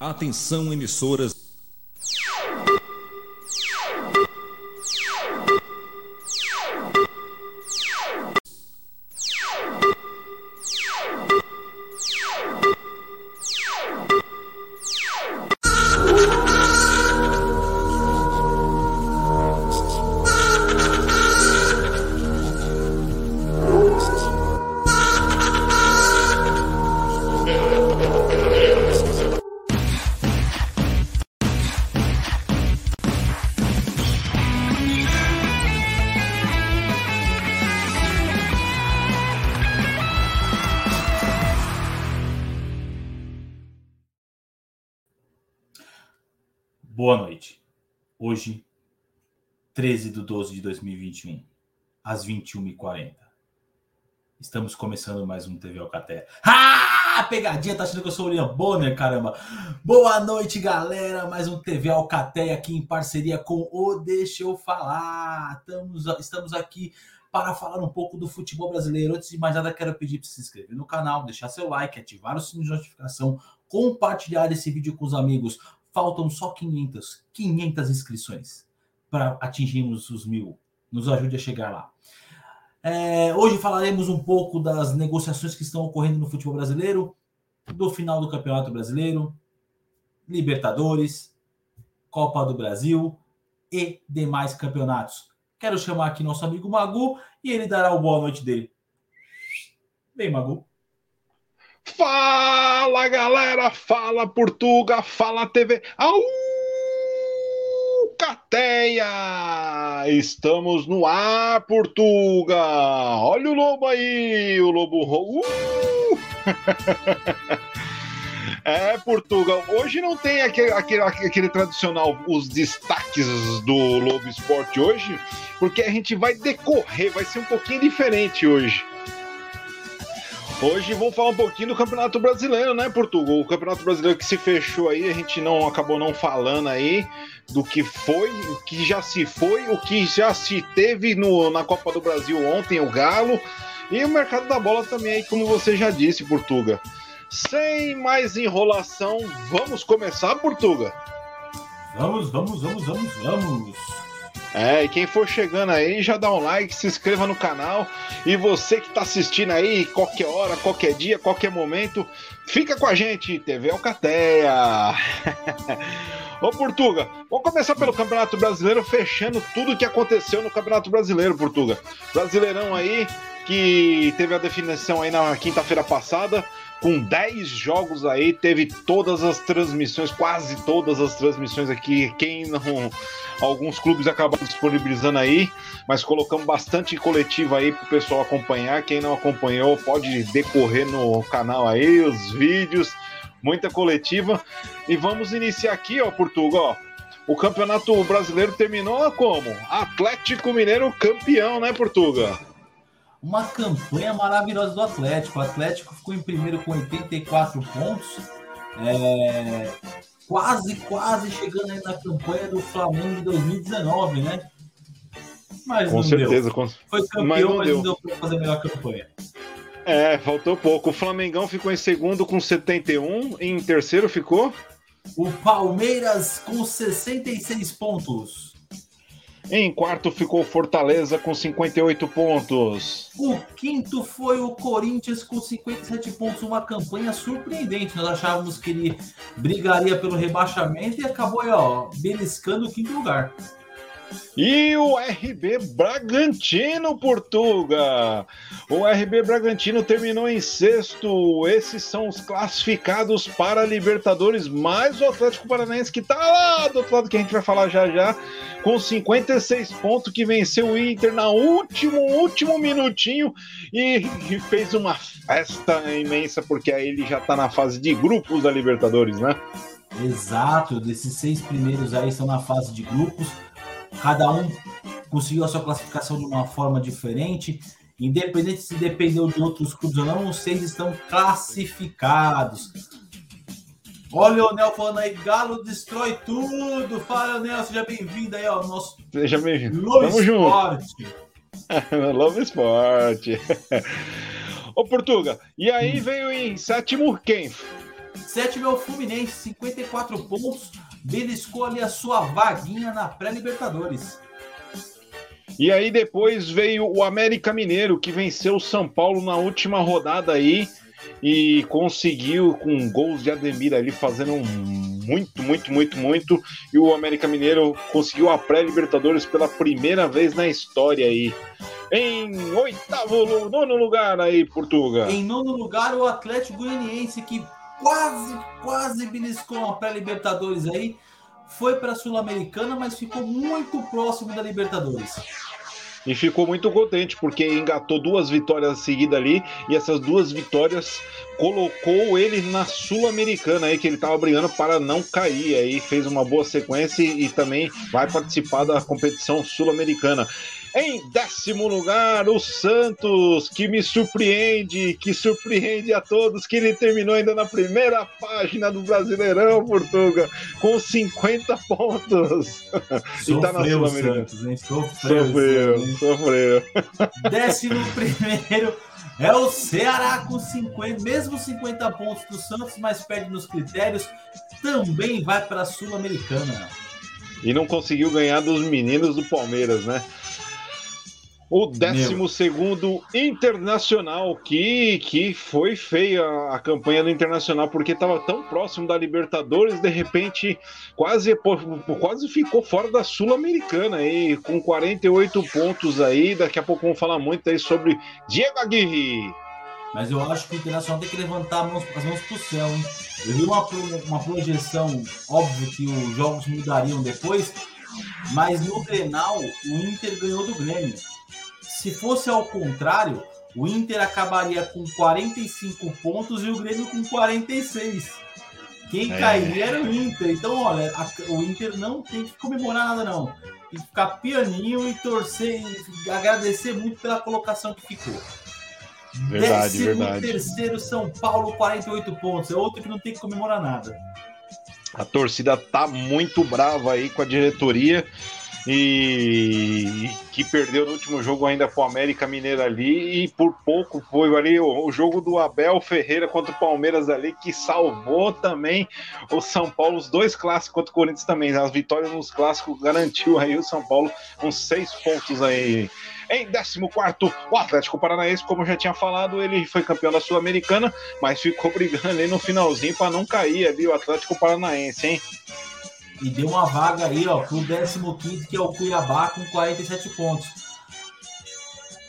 Atenção, 0.00 0.72
emissoras. 0.72 1.49
12 50.30 50.54
de 50.54 50.60
2021, 50.60 51.42
às 52.04 52.24
21h40. 52.24 53.16
Estamos 54.40 54.76
começando 54.76 55.26
mais 55.26 55.48
um 55.48 55.58
TV 55.58 55.80
Alcaté. 55.80 56.24
Ah! 56.46 57.26
Pegadinha, 57.28 57.74
tá 57.74 57.82
achando 57.82 58.00
que 58.00 58.06
eu 58.06 58.12
sou 58.12 58.26
o 58.26 58.28
William 58.28 58.54
Bonner, 58.54 58.96
caramba. 58.96 59.36
Boa 59.84 60.20
noite, 60.20 60.60
galera. 60.60 61.26
Mais 61.26 61.48
um 61.48 61.60
TV 61.60 61.88
Alcaté 61.88 62.52
aqui 62.52 62.76
em 62.76 62.86
parceria 62.86 63.38
com 63.38 63.68
o 63.72 63.98
Deixa 63.98 64.44
Eu 64.44 64.56
Falar. 64.56 65.58
Estamos, 65.58 66.06
estamos 66.20 66.52
aqui 66.52 66.94
para 67.32 67.52
falar 67.52 67.82
um 67.82 67.88
pouco 67.88 68.16
do 68.16 68.28
futebol 68.28 68.70
brasileiro. 68.70 69.16
Antes 69.16 69.30
de 69.30 69.36
mais 69.36 69.56
nada, 69.56 69.74
quero 69.74 69.92
pedir 69.94 70.20
para 70.20 70.28
se 70.28 70.40
inscrever 70.40 70.76
no 70.76 70.86
canal, 70.86 71.24
deixar 71.24 71.48
seu 71.48 71.68
like, 71.68 71.98
ativar 71.98 72.36
o 72.36 72.40
sininho 72.40 72.70
de 72.70 72.76
notificação, 72.76 73.40
compartilhar 73.68 74.50
esse 74.52 74.70
vídeo 74.70 74.96
com 74.96 75.04
os 75.04 75.12
amigos. 75.12 75.58
Faltam 75.92 76.30
só 76.30 76.52
500, 76.52 77.24
500 77.32 77.90
inscrições 77.90 78.69
para 79.10 79.36
atingirmos 79.40 80.08
os 80.10 80.26
mil. 80.26 80.58
Nos 80.90 81.08
ajude 81.08 81.36
a 81.36 81.38
chegar 81.38 81.70
lá. 81.70 81.90
É, 82.82 83.34
hoje 83.34 83.58
falaremos 83.58 84.08
um 84.08 84.22
pouco 84.22 84.58
das 84.60 84.96
negociações 84.96 85.54
que 85.54 85.62
estão 85.62 85.82
ocorrendo 85.82 86.18
no 86.18 86.30
futebol 86.30 86.54
brasileiro, 86.54 87.14
do 87.66 87.90
final 87.90 88.20
do 88.20 88.30
Campeonato 88.30 88.70
Brasileiro, 88.70 89.34
Libertadores, 90.28 91.34
Copa 92.10 92.44
do 92.44 92.54
Brasil 92.54 93.18
e 93.70 94.00
demais 94.08 94.54
campeonatos. 94.54 95.30
Quero 95.58 95.78
chamar 95.78 96.06
aqui 96.06 96.22
nosso 96.22 96.44
amigo 96.44 96.68
Magu 96.68 97.20
e 97.44 97.52
ele 97.52 97.66
dará 97.66 97.92
o 97.92 98.00
boa 98.00 98.20
noite 98.20 98.42
dele. 98.42 98.72
Bem, 100.14 100.30
Magu. 100.30 100.66
Fala 101.84 103.08
galera, 103.08 103.70
fala 103.70 104.26
Portuga, 104.26 105.02
fala 105.02 105.46
TV. 105.46 105.82
Au! 105.96 106.49
Cateia! 108.50 110.08
Estamos 110.08 110.84
no 110.88 111.06
ar, 111.06 111.60
Portuga! 111.60 112.56
Olha 112.56 113.48
o 113.48 113.54
lobo 113.54 113.86
aí, 113.86 114.60
o 114.60 114.72
lobo. 114.72 115.40
Uh! 115.40 116.18
É, 118.62 118.98
Portugal. 118.98 119.64
Hoje 119.68 120.02
não 120.02 120.16
tem 120.16 120.42
aquele, 120.42 120.70
aquele, 120.72 121.00
aquele 121.00 121.48
tradicional, 121.48 122.18
os 122.28 122.46
destaques 122.46 123.26
do 123.62 123.98
Lobo 123.98 124.28
Esporte 124.28 124.78
hoje, 124.78 125.18
porque 125.58 125.80
a 125.82 125.90
gente 125.90 126.14
vai 126.14 126.34
decorrer, 126.34 127.10
vai 127.10 127.24
ser 127.24 127.38
um 127.38 127.44
pouquinho 127.44 127.80
diferente 127.80 128.46
hoje. 128.46 128.84
Hoje 130.62 130.92
vamos 130.92 131.14
falar 131.14 131.30
um 131.30 131.36
pouquinho 131.36 131.68
do 131.70 131.74
Campeonato 131.74 132.20
Brasileiro, 132.20 132.74
né, 132.74 132.90
Portugal? 132.90 133.40
O 133.40 133.46
Campeonato 133.46 133.82
Brasileiro 133.82 134.18
que 134.18 134.24
se 134.26 134.36
fechou 134.36 134.90
aí, 134.90 135.08
a 135.08 135.14
gente 135.14 135.40
não 135.40 135.66
acabou 135.66 135.98
não 135.98 136.12
falando 136.12 136.68
aí 136.68 137.06
do 137.48 137.64
que 137.64 137.82
foi, 137.82 138.28
o 138.28 138.56
que 138.64 138.84
já 138.84 139.00
se 139.00 139.24
foi, 139.24 139.70
o 139.70 139.78
que 139.78 140.04
já 140.04 140.34
se 140.34 140.60
teve 140.74 141.14
no, 141.14 141.48
na 141.48 141.64
Copa 141.64 141.90
do 141.92 142.00
Brasil 142.02 142.46
ontem, 142.46 142.78
o 142.78 142.90
Galo, 142.90 143.40
e 143.90 144.04
o 144.04 144.08
mercado 144.08 144.48
da 144.48 144.60
bola 144.60 144.84
também 144.84 145.14
aí, 145.14 145.24
como 145.24 145.46
você 145.46 145.78
já 145.78 145.90
disse, 145.90 146.24
Portuga. 146.24 146.78
Sem 147.30 147.96
mais 147.96 148.36
enrolação, 148.36 149.16
vamos 149.48 149.82
começar, 149.82 150.36
Portuga? 150.36 150.92
Vamos, 151.96 152.28
vamos, 152.28 152.60
vamos, 152.60 152.84
vamos, 152.84 153.14
vamos. 153.22 154.09
É, 154.52 154.84
e 154.84 154.88
quem 154.88 155.06
for 155.06 155.28
chegando 155.28 155.70
aí, 155.70 156.02
já 156.02 156.16
dá 156.16 156.32
um 156.32 156.40
like, 156.40 156.74
se 156.74 156.86
inscreva 156.86 157.26
no 157.26 157.36
canal. 157.36 157.86
E 158.26 158.36
você 158.36 158.80
que 158.80 158.90
tá 158.90 159.02
assistindo 159.02 159.52
aí, 159.52 159.84
qualquer 159.84 160.26
hora, 160.26 160.56
qualquer 160.56 160.94
dia, 160.94 161.18
qualquer 161.18 161.50
momento, 161.50 162.06
fica 162.46 162.76
com 162.76 162.86
a 162.86 162.94
gente, 162.94 163.38
TV 163.38 163.70
Alcateia. 163.70 164.52
Ô 166.42 166.50
Portuga, 166.50 167.06
vamos 167.30 167.48
começar 167.48 167.76
pelo 167.76 167.92
Campeonato 167.92 168.36
Brasileiro, 168.36 168.82
fechando 168.82 169.42
tudo 169.54 169.76
que 169.76 169.84
aconteceu 169.84 170.42
no 170.42 170.50
Campeonato 170.50 170.90
Brasileiro, 170.90 171.36
Portuga. 171.36 171.78
Brasileirão 172.12 172.74
aí, 172.74 173.06
que 173.46 174.12
teve 174.16 174.34
a 174.34 174.38
definição 174.38 175.02
aí 175.02 175.10
na 175.10 175.36
quinta-feira 175.36 175.84
passada 175.84 176.44
com 176.80 176.98
10 176.98 177.46
jogos 177.46 178.04
aí, 178.06 178.32
teve 178.32 178.66
todas 178.66 179.22
as 179.22 179.38
transmissões, 179.40 180.10
quase 180.10 180.56
todas 180.64 181.00
as 181.00 181.14
transmissões 181.16 181.68
aqui. 181.68 182.12
Quem 182.18 182.46
não. 182.46 182.90
Alguns 183.40 183.78
clubes 183.78 184.06
acabaram 184.06 184.44
disponibilizando 184.44 185.18
aí, 185.18 185.50
mas 185.88 186.04
colocamos 186.04 186.44
bastante 186.44 186.96
coletiva 186.96 187.58
aí 187.58 187.72
pro 187.72 187.86
pessoal 187.86 188.20
acompanhar. 188.20 188.82
Quem 188.82 189.00
não 189.00 189.14
acompanhou 189.14 189.76
pode 189.78 190.24
decorrer 190.24 190.86
no 190.86 191.22
canal 191.22 191.66
aí, 191.66 192.00
os 192.00 192.32
vídeos, 192.32 192.92
muita 193.42 193.70
coletiva. 193.70 194.42
E 194.86 194.96
vamos 194.96 195.32
iniciar 195.32 195.72
aqui, 195.72 196.00
ó, 196.02 196.10
Portugal. 196.10 196.76
O 197.26 197.36
Campeonato 197.36 198.02
Brasileiro 198.04 198.52
terminou 198.52 199.10
como? 199.12 199.50
Atlético 199.70 200.52
Mineiro 200.52 200.92
campeão, 200.98 201.60
né, 201.60 201.72
Portugal? 201.72 202.38
Uma 203.22 203.44
campanha 203.44 204.14
maravilhosa 204.14 204.74
do 204.74 204.82
Atlético. 204.82 205.38
O 205.38 205.42
Atlético 205.42 205.94
ficou 205.94 206.14
em 206.14 206.22
primeiro 206.22 206.62
com 206.62 206.72
84 206.72 207.60
pontos, 207.60 208.18
é, 208.78 209.70
quase, 210.26 210.76
quase 210.76 211.30
chegando 211.30 211.72
aí 211.72 211.82
na 211.82 211.94
campanha 211.94 212.48
do 212.48 212.60
Flamengo 212.60 213.16
de 213.16 213.22
2019, 213.22 214.22
né? 214.22 214.40
Mas 215.66 215.90
com 215.90 216.02
certeza, 216.02 216.42
deu. 216.42 216.54
Com... 216.54 216.68
foi 216.88 217.06
campeão, 217.06 217.26
mas 217.26 217.44
não, 217.44 217.56
mas 217.56 217.66
deu. 217.66 217.82
deu 217.82 217.96
para 217.96 218.16
fazer 218.16 218.36
a 218.36 218.40
melhor 218.40 218.62
campanha. 218.62 219.06
É, 219.84 220.18
faltou 220.18 220.56
pouco. 220.56 220.90
O 220.90 220.92
Flamengão 220.92 221.48
ficou 221.48 221.70
em 221.72 221.76
segundo 221.76 222.24
com 222.26 222.40
71, 222.40 223.36
e 223.40 223.46
em 223.46 223.62
terceiro 223.62 224.08
ficou? 224.08 224.52
O 225.16 225.30
Palmeiras 225.32 226.42
com 226.44 226.64
66 226.64 227.72
pontos. 227.72 228.49
Em 229.50 229.72
quarto 229.72 230.12
ficou 230.12 230.44
Fortaleza 230.44 231.18
com 231.18 231.34
58 231.34 232.06
pontos. 232.06 233.10
O 233.18 233.36
quinto 233.56 234.04
foi 234.04 234.40
o 234.40 234.50
Corinthians 234.50 235.24
com 235.24 235.40
57 235.40 236.12
pontos, 236.12 236.42
uma 236.42 236.60
campanha 236.60 237.12
surpreendente. 237.12 237.96
Nós 237.96 238.08
achávamos 238.08 238.58
que 238.58 238.70
ele 238.70 238.98
brigaria 239.36 239.98
pelo 239.98 240.14
rebaixamento 240.14 241.00
e 241.00 241.04
acabou 241.04 241.40
aí, 241.40 241.50
ó, 241.50 241.88
beliscando 241.96 242.68
o 242.68 242.72
quinto 242.72 242.92
lugar. 242.92 243.34
E 244.36 244.76
o 244.76 244.96
RB 244.96 245.58
Bragantino, 245.74 246.98
Portuga. 246.98 248.26
O 248.70 248.86
RB 248.86 249.22
Bragantino 249.22 249.82
terminou 249.82 250.28
em 250.28 250.40
sexto. 250.40 251.46
Esses 251.48 251.82
são 251.82 252.08
os 252.08 252.20
classificados 252.20 253.28
para 253.28 253.62
a 253.62 253.66
Libertadores, 253.66 254.48
mais 254.48 255.00
o 255.00 255.06
Atlético 255.06 255.48
Paranaense, 255.48 255.92
que 255.92 256.00
está 256.00 256.16
lá 256.16 256.68
do 256.68 256.78
outro 256.78 256.94
lado, 256.94 257.08
que 257.08 257.16
a 257.16 257.20
gente 257.20 257.32
vai 257.32 257.42
falar 257.42 257.68
já 257.68 257.88
já, 257.88 258.16
com 258.62 258.78
56 258.78 259.72
pontos, 259.72 260.12
que 260.12 260.24
venceu 260.24 260.68
o 260.68 260.78
Inter 260.78 261.12
na 261.12 261.28
último, 261.28 262.00
último 262.00 262.58
minutinho 262.58 263.34
e, 263.72 264.06
e 264.30 264.40
fez 264.40 264.74
uma 264.74 264.94
festa 264.94 265.82
imensa, 265.92 266.42
porque 266.42 266.72
aí 266.72 266.88
ele 266.88 267.06
já 267.06 267.18
está 267.18 267.36
na 267.36 267.50
fase 267.50 267.78
de 267.78 267.94
grupos 267.94 268.42
da 268.42 268.50
Libertadores, 268.50 269.18
né? 269.18 269.36
Exato, 270.04 270.80
desses 270.80 271.14
seis 271.14 271.40
primeiros 271.40 271.92
aí 271.94 272.08
estão 272.08 272.26
na 272.26 272.38
fase 272.38 272.72
de 272.72 272.82
grupos 272.82 273.26
cada 274.02 274.30
um 274.30 274.50
conseguiu 275.08 275.44
a 275.44 275.48
sua 275.48 275.62
classificação 275.62 276.18
de 276.18 276.24
uma 276.24 276.46
forma 276.46 276.80
diferente. 276.80 277.60
Independente 277.98 278.62
se 278.62 278.74
dependeu 278.76 279.28
de 279.28 279.40
outros 279.40 279.74
clubes 279.74 279.98
ou 279.98 280.04
não, 280.04 280.28
os 280.28 280.36
seis 280.36 280.62
estão 280.62 280.94
classificados. 281.08 282.72
Olha 284.12 284.32
o 284.32 284.36
Leonel 284.36 284.72
falando 284.72 284.98
aí, 284.98 285.14
Galo 285.14 285.62
destrói 285.62 286.18
tudo. 286.24 286.98
Fala, 287.00 287.34
Leonel, 287.34 287.62
seja 287.64 287.84
bem-vindo 287.84 288.34
aí 288.36 288.46
ao 288.46 288.66
nosso 288.66 288.96
Seja 289.12 289.38
bem-vindo. 289.38 289.84
Tamo 289.84 290.20
Esporte. 290.20 290.86
junto. 290.98 291.30
Love 292.16 292.42
Esporte. 292.42 293.40
Ô, 294.74 294.84
Portuga, 294.84 295.38
e 295.58 295.70
aí 295.70 296.00
veio 296.00 296.30
em 296.32 296.56
sétimo 296.56 297.18
quem? 297.18 297.52
Sétimo 298.26 298.66
é 298.66 298.68
o 298.68 298.76
Fluminense, 298.76 299.32
54 299.32 300.18
pontos, 300.24 300.72
beliscou 301.04 301.64
ali 301.64 301.80
a 301.80 301.88
sua 301.88 302.20
vaguinha 302.20 302.92
na 302.92 303.08
pré-Libertadores. 303.08 304.18
E 305.58 305.70
aí 305.70 305.90
depois 305.90 306.48
veio 306.48 306.86
o 306.86 307.02
América 307.02 307.52
Mineiro, 307.52 307.98
que 307.98 308.12
venceu 308.12 308.56
o 308.56 308.60
São 308.60 308.88
Paulo 308.88 309.20
na 309.20 309.36
última 309.36 309.80
rodada 309.80 310.32
aí 310.32 310.66
e 311.22 311.64
conseguiu 311.68 312.54
com 312.54 312.90
gols 312.90 313.22
de 313.22 313.30
Ademir 313.30 313.74
ali 313.74 313.90
fazendo 313.90 314.36
muito, 314.36 315.42
muito, 315.42 315.72
muito, 315.72 315.98
muito. 315.98 316.42
E 316.72 316.78
o 316.78 316.94
América 316.94 317.26
Mineiro 317.26 317.74
conseguiu 317.92 318.30
a 318.30 318.38
pré-Libertadores 318.38 319.26
pela 319.26 319.48
primeira 319.48 320.06
vez 320.06 320.34
na 320.34 320.46
história 320.46 321.06
aí. 321.06 321.34
Em 321.92 322.54
oitavo, 322.54 323.48
nono 323.50 323.76
lugar 323.76 324.20
aí, 324.20 324.44
Portugal. 324.44 325.10
Em 325.10 325.24
nono 325.24 325.56
lugar, 325.56 325.94
o 325.94 326.06
Atlético 326.06 326.58
Goianiense, 326.58 327.20
que 327.22 327.44
quase, 327.80 328.38
quase 328.62 329.06
beliscou 329.06 329.66
a 329.66 329.76
pré-Libertadores 329.76 330.66
aí. 330.68 330.96
Foi 331.48 331.76
para 331.76 331.92
a 331.92 331.96
Sul-Americana, 331.96 332.76
mas 332.76 332.96
ficou 332.96 333.26
muito 333.26 333.82
próximo 333.90 334.32
da 334.32 334.42
Libertadores 334.42 335.16
e 336.06 336.14
ficou 336.14 336.46
muito 336.46 336.70
contente 336.70 337.16
porque 337.16 337.46
engatou 337.46 338.00
duas 338.00 338.30
vitórias 338.30 338.78
seguidas 338.80 339.18
ali 339.18 339.42
e 339.68 339.76
essas 339.76 340.00
duas 340.00 340.32
vitórias 340.32 341.00
colocou 341.36 342.18
ele 342.18 342.40
na 342.50 342.64
Sul-Americana 342.64 343.66
aí 343.66 343.78
que 343.78 343.86
ele 343.86 343.96
estava 343.96 344.16
brigando 344.16 344.48
para 344.48 344.80
não 344.80 345.02
cair 345.02 345.56
aí 345.56 345.80
fez 345.80 346.06
uma 346.06 346.24
boa 346.24 346.44
sequência 346.44 347.02
e, 347.02 347.24
e 347.24 347.28
também 347.28 347.70
vai 347.92 348.10
participar 348.10 348.64
da 348.64 348.80
competição 348.80 349.44
sul-americana. 349.44 350.26
Em 350.74 351.08
décimo 351.10 351.66
lugar, 351.66 352.28
o 352.28 352.38
Santos, 352.38 353.48
que 353.48 353.66
me 353.66 353.82
surpreende, 353.82 354.94
que 354.94 355.12
surpreende 355.12 355.92
a 355.92 356.00
todos, 356.00 356.46
que 356.46 356.56
ele 356.56 356.74
terminou 356.74 357.14
ainda 357.14 357.34
na 357.34 357.44
primeira 357.44 358.04
página 358.20 358.70
do 358.70 358.82
Brasileirão, 358.82 359.64
Portuga, 359.64 360.28
com 360.60 360.78
50 360.78 361.58
pontos. 361.68 362.70
Sofreu, 363.24 363.38
e 363.38 363.40
tá 363.40 363.52
na 363.52 363.90
Santos? 363.90 364.60
Sofreu, 364.60 365.26
sofreu, 365.26 365.86
sofreu. 365.98 366.62
Décimo 367.30 367.84
primeiro 367.92 368.76
é 369.18 369.34
o 369.34 369.50
Ceará 369.50 370.24
com 370.26 370.38
50, 370.38 371.02
mesmo 371.02 371.38
50 371.38 371.90
pontos 371.92 372.24
do 372.30 372.38
Santos, 372.38 372.78
mas 372.78 373.02
perde 373.02 373.30
nos 373.30 373.46
critérios, 373.46 374.08
também 374.62 375.22
vai 375.22 375.44
para 375.44 375.62
a 375.62 375.66
Sul-Americana. 375.66 376.68
E 377.42 377.52
não 377.52 377.66
conseguiu 377.66 378.10
ganhar 378.10 378.40
dos 378.40 378.64
meninos 378.66 379.16
do 379.16 379.24
Palmeiras, 379.24 379.84
né? 379.84 380.02
O 381.50 381.66
12 381.66 383.02
Internacional, 383.12 384.36
que, 384.36 384.98
que 385.00 385.34
foi 385.34 385.74
feia 385.74 386.22
a 386.52 386.60
campanha 386.60 387.02
do 387.02 387.10
Internacional, 387.10 387.68
porque 387.68 387.90
estava 387.90 388.20
tão 388.20 388.44
próximo 388.44 388.86
da 388.86 388.96
Libertadores, 388.96 389.80
de 389.80 389.88
repente 389.88 390.56
quase, 390.94 391.36
quase 391.98 392.28
ficou 392.28 392.62
fora 392.62 392.88
da 392.92 393.02
Sul-Americana 393.02 393.98
com 394.44 394.62
48 394.62 395.42
pontos 395.52 396.00
aí. 396.00 396.36
Daqui 396.36 396.60
a 396.60 396.62
pouco 396.62 396.82
vamos 396.82 397.00
falar 397.00 397.18
muito 397.18 397.50
aí 397.50 397.58
sobre 397.58 397.98
Diego 398.28 398.60
Aguirre. 398.60 399.34
Mas 399.92 400.08
eu 400.12 400.20
acho 400.30 400.46
que 400.46 400.54
o 400.54 400.58
Internacional 400.58 401.00
tem 401.00 401.08
que 401.08 401.16
levantar 401.16 401.64
as 401.64 401.72
mãos, 401.72 401.84
as 401.96 402.04
mãos 402.04 402.20
pro 402.20 402.38
céu, 402.38 402.68
hein? 402.68 402.84
Eu 403.26 403.32
vi 403.32 403.42
uma, 403.42 403.66
uma 404.06 404.22
projeção, 404.22 404.86
óbvio 405.28 405.70
que 405.72 405.86
os 405.86 406.16
jogos 406.16 406.46
mudariam 406.46 407.02
depois, 407.02 407.52
mas 408.34 408.64
no 408.64 408.84
Grenal 408.84 409.40
o 409.40 409.74
Inter 409.84 410.16
ganhou 410.20 410.46
do 410.46 410.54
Grêmio. 410.54 410.94
Se 411.80 411.90
fosse 411.94 412.28
ao 412.28 412.44
contrário, 412.44 413.22
o 413.56 413.66
Inter 413.66 414.02
acabaria 414.02 414.62
com 414.66 414.84
45 414.84 415.90
pontos 416.02 416.44
e 416.44 416.50
o 416.50 416.58
Grêmio 416.58 416.84
com 416.84 417.02
46. 417.02 418.12
Quem 418.90 419.10
é. 419.10 419.18
cairia 419.18 419.64
era 419.64 419.82
o 419.82 419.90
Inter. 419.90 420.28
Então, 420.28 420.62
olha, 420.62 420.92
a, 420.94 421.32
o 421.32 421.42
Inter 421.42 421.78
não 421.78 422.02
tem 422.02 422.24
que 422.24 422.36
comemorar 422.36 422.88
nada, 422.88 423.02
não. 423.02 423.32
Tem 423.70 423.80
que 423.80 423.86
ficar 423.86 424.08
pianinho 424.18 424.86
e 424.90 424.94
torcer 424.96 425.62
e 426.04 426.10
agradecer 426.10 426.74
muito 426.74 427.00
pela 427.00 427.18
colocação 427.18 427.72
que 427.72 427.86
ficou. 427.86 428.20
Verdade, 429.30 429.78
Décimo 429.78 430.04
verdade. 430.04 430.20
terceiro 430.20 430.78
São 430.78 431.08
Paulo, 431.08 431.54
48 431.54 432.14
pontos. 432.16 432.50
É 432.50 432.54
outro 432.54 432.82
que 432.82 432.88
não 432.90 432.98
tem 432.98 433.14
que 433.14 433.20
comemorar 433.20 433.62
nada. 433.62 433.96
A 434.92 435.04
torcida 435.06 435.56
tá 435.56 435.86
muito 435.86 436.44
brava 436.44 436.92
aí 436.92 437.08
com 437.08 437.22
a 437.22 437.24
diretoria 437.24 438.06
e 438.72 440.08
que 440.30 440.44
perdeu 440.44 440.86
no 440.86 440.92
último 440.92 441.20
jogo 441.24 441.44
ainda 441.44 441.66
com 441.66 441.80
o 441.80 441.84
América 441.84 442.24
Mineiro 442.24 442.62
ali 442.62 443.24
e 443.24 443.28
por 443.28 443.52
pouco 443.64 444.00
foi 444.08 444.32
ali 444.36 444.60
o, 444.60 444.86
o, 444.86 444.92
jogo 444.92 445.20
do 445.20 445.40
Abel 445.40 445.80
Ferreira 445.80 446.28
contra 446.28 446.52
o 446.52 446.58
Palmeiras 446.58 447.08
ali 447.08 447.34
que 447.42 447.52
salvou 447.52 448.32
também 448.32 448.88
o 449.28 449.40
São 449.40 449.68
Paulo, 449.68 449.96
os 449.96 450.08
dois 450.08 450.36
clássicos 450.36 450.74
contra 450.74 450.92
o 450.92 450.94
Corinthians 450.94 451.24
também, 451.24 451.50
as 451.50 451.72
vitórias 451.72 452.12
nos 452.12 452.30
clássicos 452.30 452.80
garantiu 452.80 453.40
aí 453.40 453.56
o 453.58 453.62
São 453.64 453.82
Paulo 453.82 454.08
uns 454.40 454.54
seis 454.54 454.94
pontos 454.94 455.42
aí. 455.42 455.90
Em 456.30 456.46
14, 456.46 456.80
o 457.50 457.56
Atlético 457.56 457.98
Paranaense, 457.98 458.44
como 458.44 458.62
eu 458.62 458.66
já 458.66 458.76
tinha 458.76 458.94
falado, 458.94 459.42
ele 459.42 459.66
foi 459.66 459.82
campeão 459.82 460.12
da 460.12 460.20
Sul-Americana, 460.20 460.94
mas 461.20 461.40
ficou 461.40 461.72
brigando 461.72 462.08
ali 462.08 462.28
no 462.28 462.38
finalzinho 462.38 462.96
para 462.96 463.10
não 463.10 463.26
cair 463.26 463.66
ali 463.66 463.88
o 463.88 463.92
Atlético 463.92 464.38
Paranaense, 464.38 465.08
hein? 465.08 465.20
E 466.22 466.30
deu 466.30 466.48
uma 466.48 466.66
vaga 466.66 467.06
aí, 467.06 467.26
ó, 467.26 467.40
pro 467.40 467.64
15 467.64 468.46
que 468.46 468.56
é 468.56 468.60
o 468.60 468.72
Cuiabá 468.72 469.30
com 469.30 469.44
47 469.46 470.10
pontos. 470.10 470.48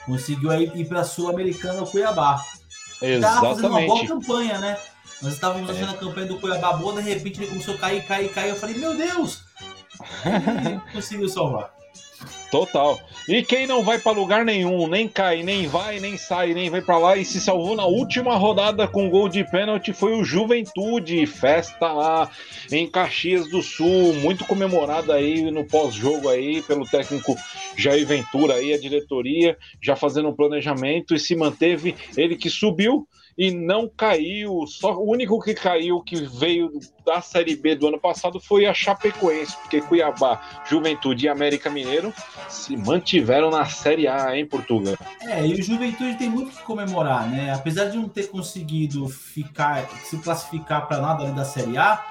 Conseguiu 0.05 0.51
aí 0.51 0.71
ir 0.75 0.85
para 0.85 1.01
a 1.01 1.05
Sul-Americana 1.05 1.83
o 1.83 1.87
Cuiabá. 1.87 2.43
Exatamente. 3.01 3.21
Tava 3.21 3.55
fazendo 3.55 3.69
uma 3.69 3.81
boa 3.81 4.07
campanha, 4.07 4.57
né? 4.57 4.77
Nós 5.21 5.33
estávamos 5.33 5.69
é. 5.69 5.73
achando 5.73 5.91
a 5.91 5.97
campanha 5.97 6.27
do 6.27 6.39
Cuiabá 6.39 6.73
boa, 6.73 7.01
de 7.01 7.09
repente 7.09 7.39
ele 7.39 7.47
começou 7.47 7.75
a 7.75 7.77
cair, 7.77 8.05
cair, 8.05 8.29
cair. 8.33 8.49
Eu 8.49 8.55
falei, 8.55 8.77
meu 8.77 8.95
Deus! 8.97 9.43
conseguiu 10.93 11.29
salvar. 11.29 11.80
Total. 12.51 12.99
E 13.29 13.41
quem 13.43 13.65
não 13.65 13.81
vai 13.81 13.97
para 13.97 14.11
lugar 14.11 14.43
nenhum, 14.43 14.85
nem 14.85 15.07
cai, 15.07 15.41
nem 15.41 15.67
vai, 15.67 16.01
nem 16.01 16.17
sai, 16.17 16.53
nem 16.53 16.69
vai 16.69 16.81
para 16.81 16.97
lá 16.97 17.15
e 17.15 17.23
se 17.23 17.39
salvou 17.39 17.77
na 17.77 17.85
última 17.85 18.35
rodada 18.35 18.87
com 18.87 19.09
gol 19.09 19.29
de 19.29 19.43
pênalti 19.49 19.93
foi 19.93 20.13
o 20.13 20.23
Juventude. 20.23 21.25
Festa 21.25 21.93
lá 21.93 22.29
em 22.69 22.89
Caxias 22.89 23.49
do 23.49 23.61
Sul, 23.61 24.13
muito 24.15 24.45
comemorada 24.45 25.13
aí 25.13 25.49
no 25.49 25.63
pós-jogo 25.63 26.27
aí 26.27 26.61
pelo 26.63 26.85
técnico 26.85 27.37
Jair 27.77 28.05
Ventura 28.05 28.55
aí, 28.55 28.73
a 28.73 28.79
diretoria 28.79 29.57
já 29.81 29.95
fazendo 29.95 30.27
um 30.27 30.35
planejamento 30.35 31.15
e 31.15 31.19
se 31.19 31.35
manteve 31.35 31.95
ele 32.17 32.35
que 32.35 32.49
subiu 32.49 33.07
e 33.38 33.51
não 33.51 33.88
caiu. 33.88 34.65
Só 34.67 34.93
o 34.93 35.09
único 35.09 35.39
que 35.39 35.53
caiu 35.53 36.01
que 36.01 36.15
veio 36.23 36.71
da 37.05 37.21
Série 37.21 37.55
B 37.55 37.75
do 37.75 37.88
ano 37.88 38.00
passado 38.00 38.39
foi 38.39 38.65
a 38.65 38.73
Chapecoense, 38.73 39.57
porque 39.57 39.81
Cuiabá, 39.81 40.63
Juventude 40.69 41.25
e 41.25 41.29
América 41.29 41.69
Mineiro 41.69 42.13
se 42.47 42.75
mantiveram 42.77 43.50
na 43.50 43.65
Série 43.65 44.07
A 44.07 44.38
em 44.38 44.45
Portugal. 44.45 44.95
É, 45.21 45.45
e 45.45 45.53
o 45.53 45.63
Juventude 45.63 46.17
tem 46.17 46.29
muito 46.29 46.51
que 46.51 46.63
comemorar, 46.63 47.29
né? 47.29 47.53
Apesar 47.53 47.85
de 47.85 47.97
não 47.97 48.07
ter 48.07 48.27
conseguido 48.27 49.07
ficar, 49.09 49.88
se 50.03 50.17
classificar 50.17 50.88
para 50.88 51.01
nada 51.01 51.31
da 51.31 51.45
Série 51.45 51.77
A, 51.77 52.03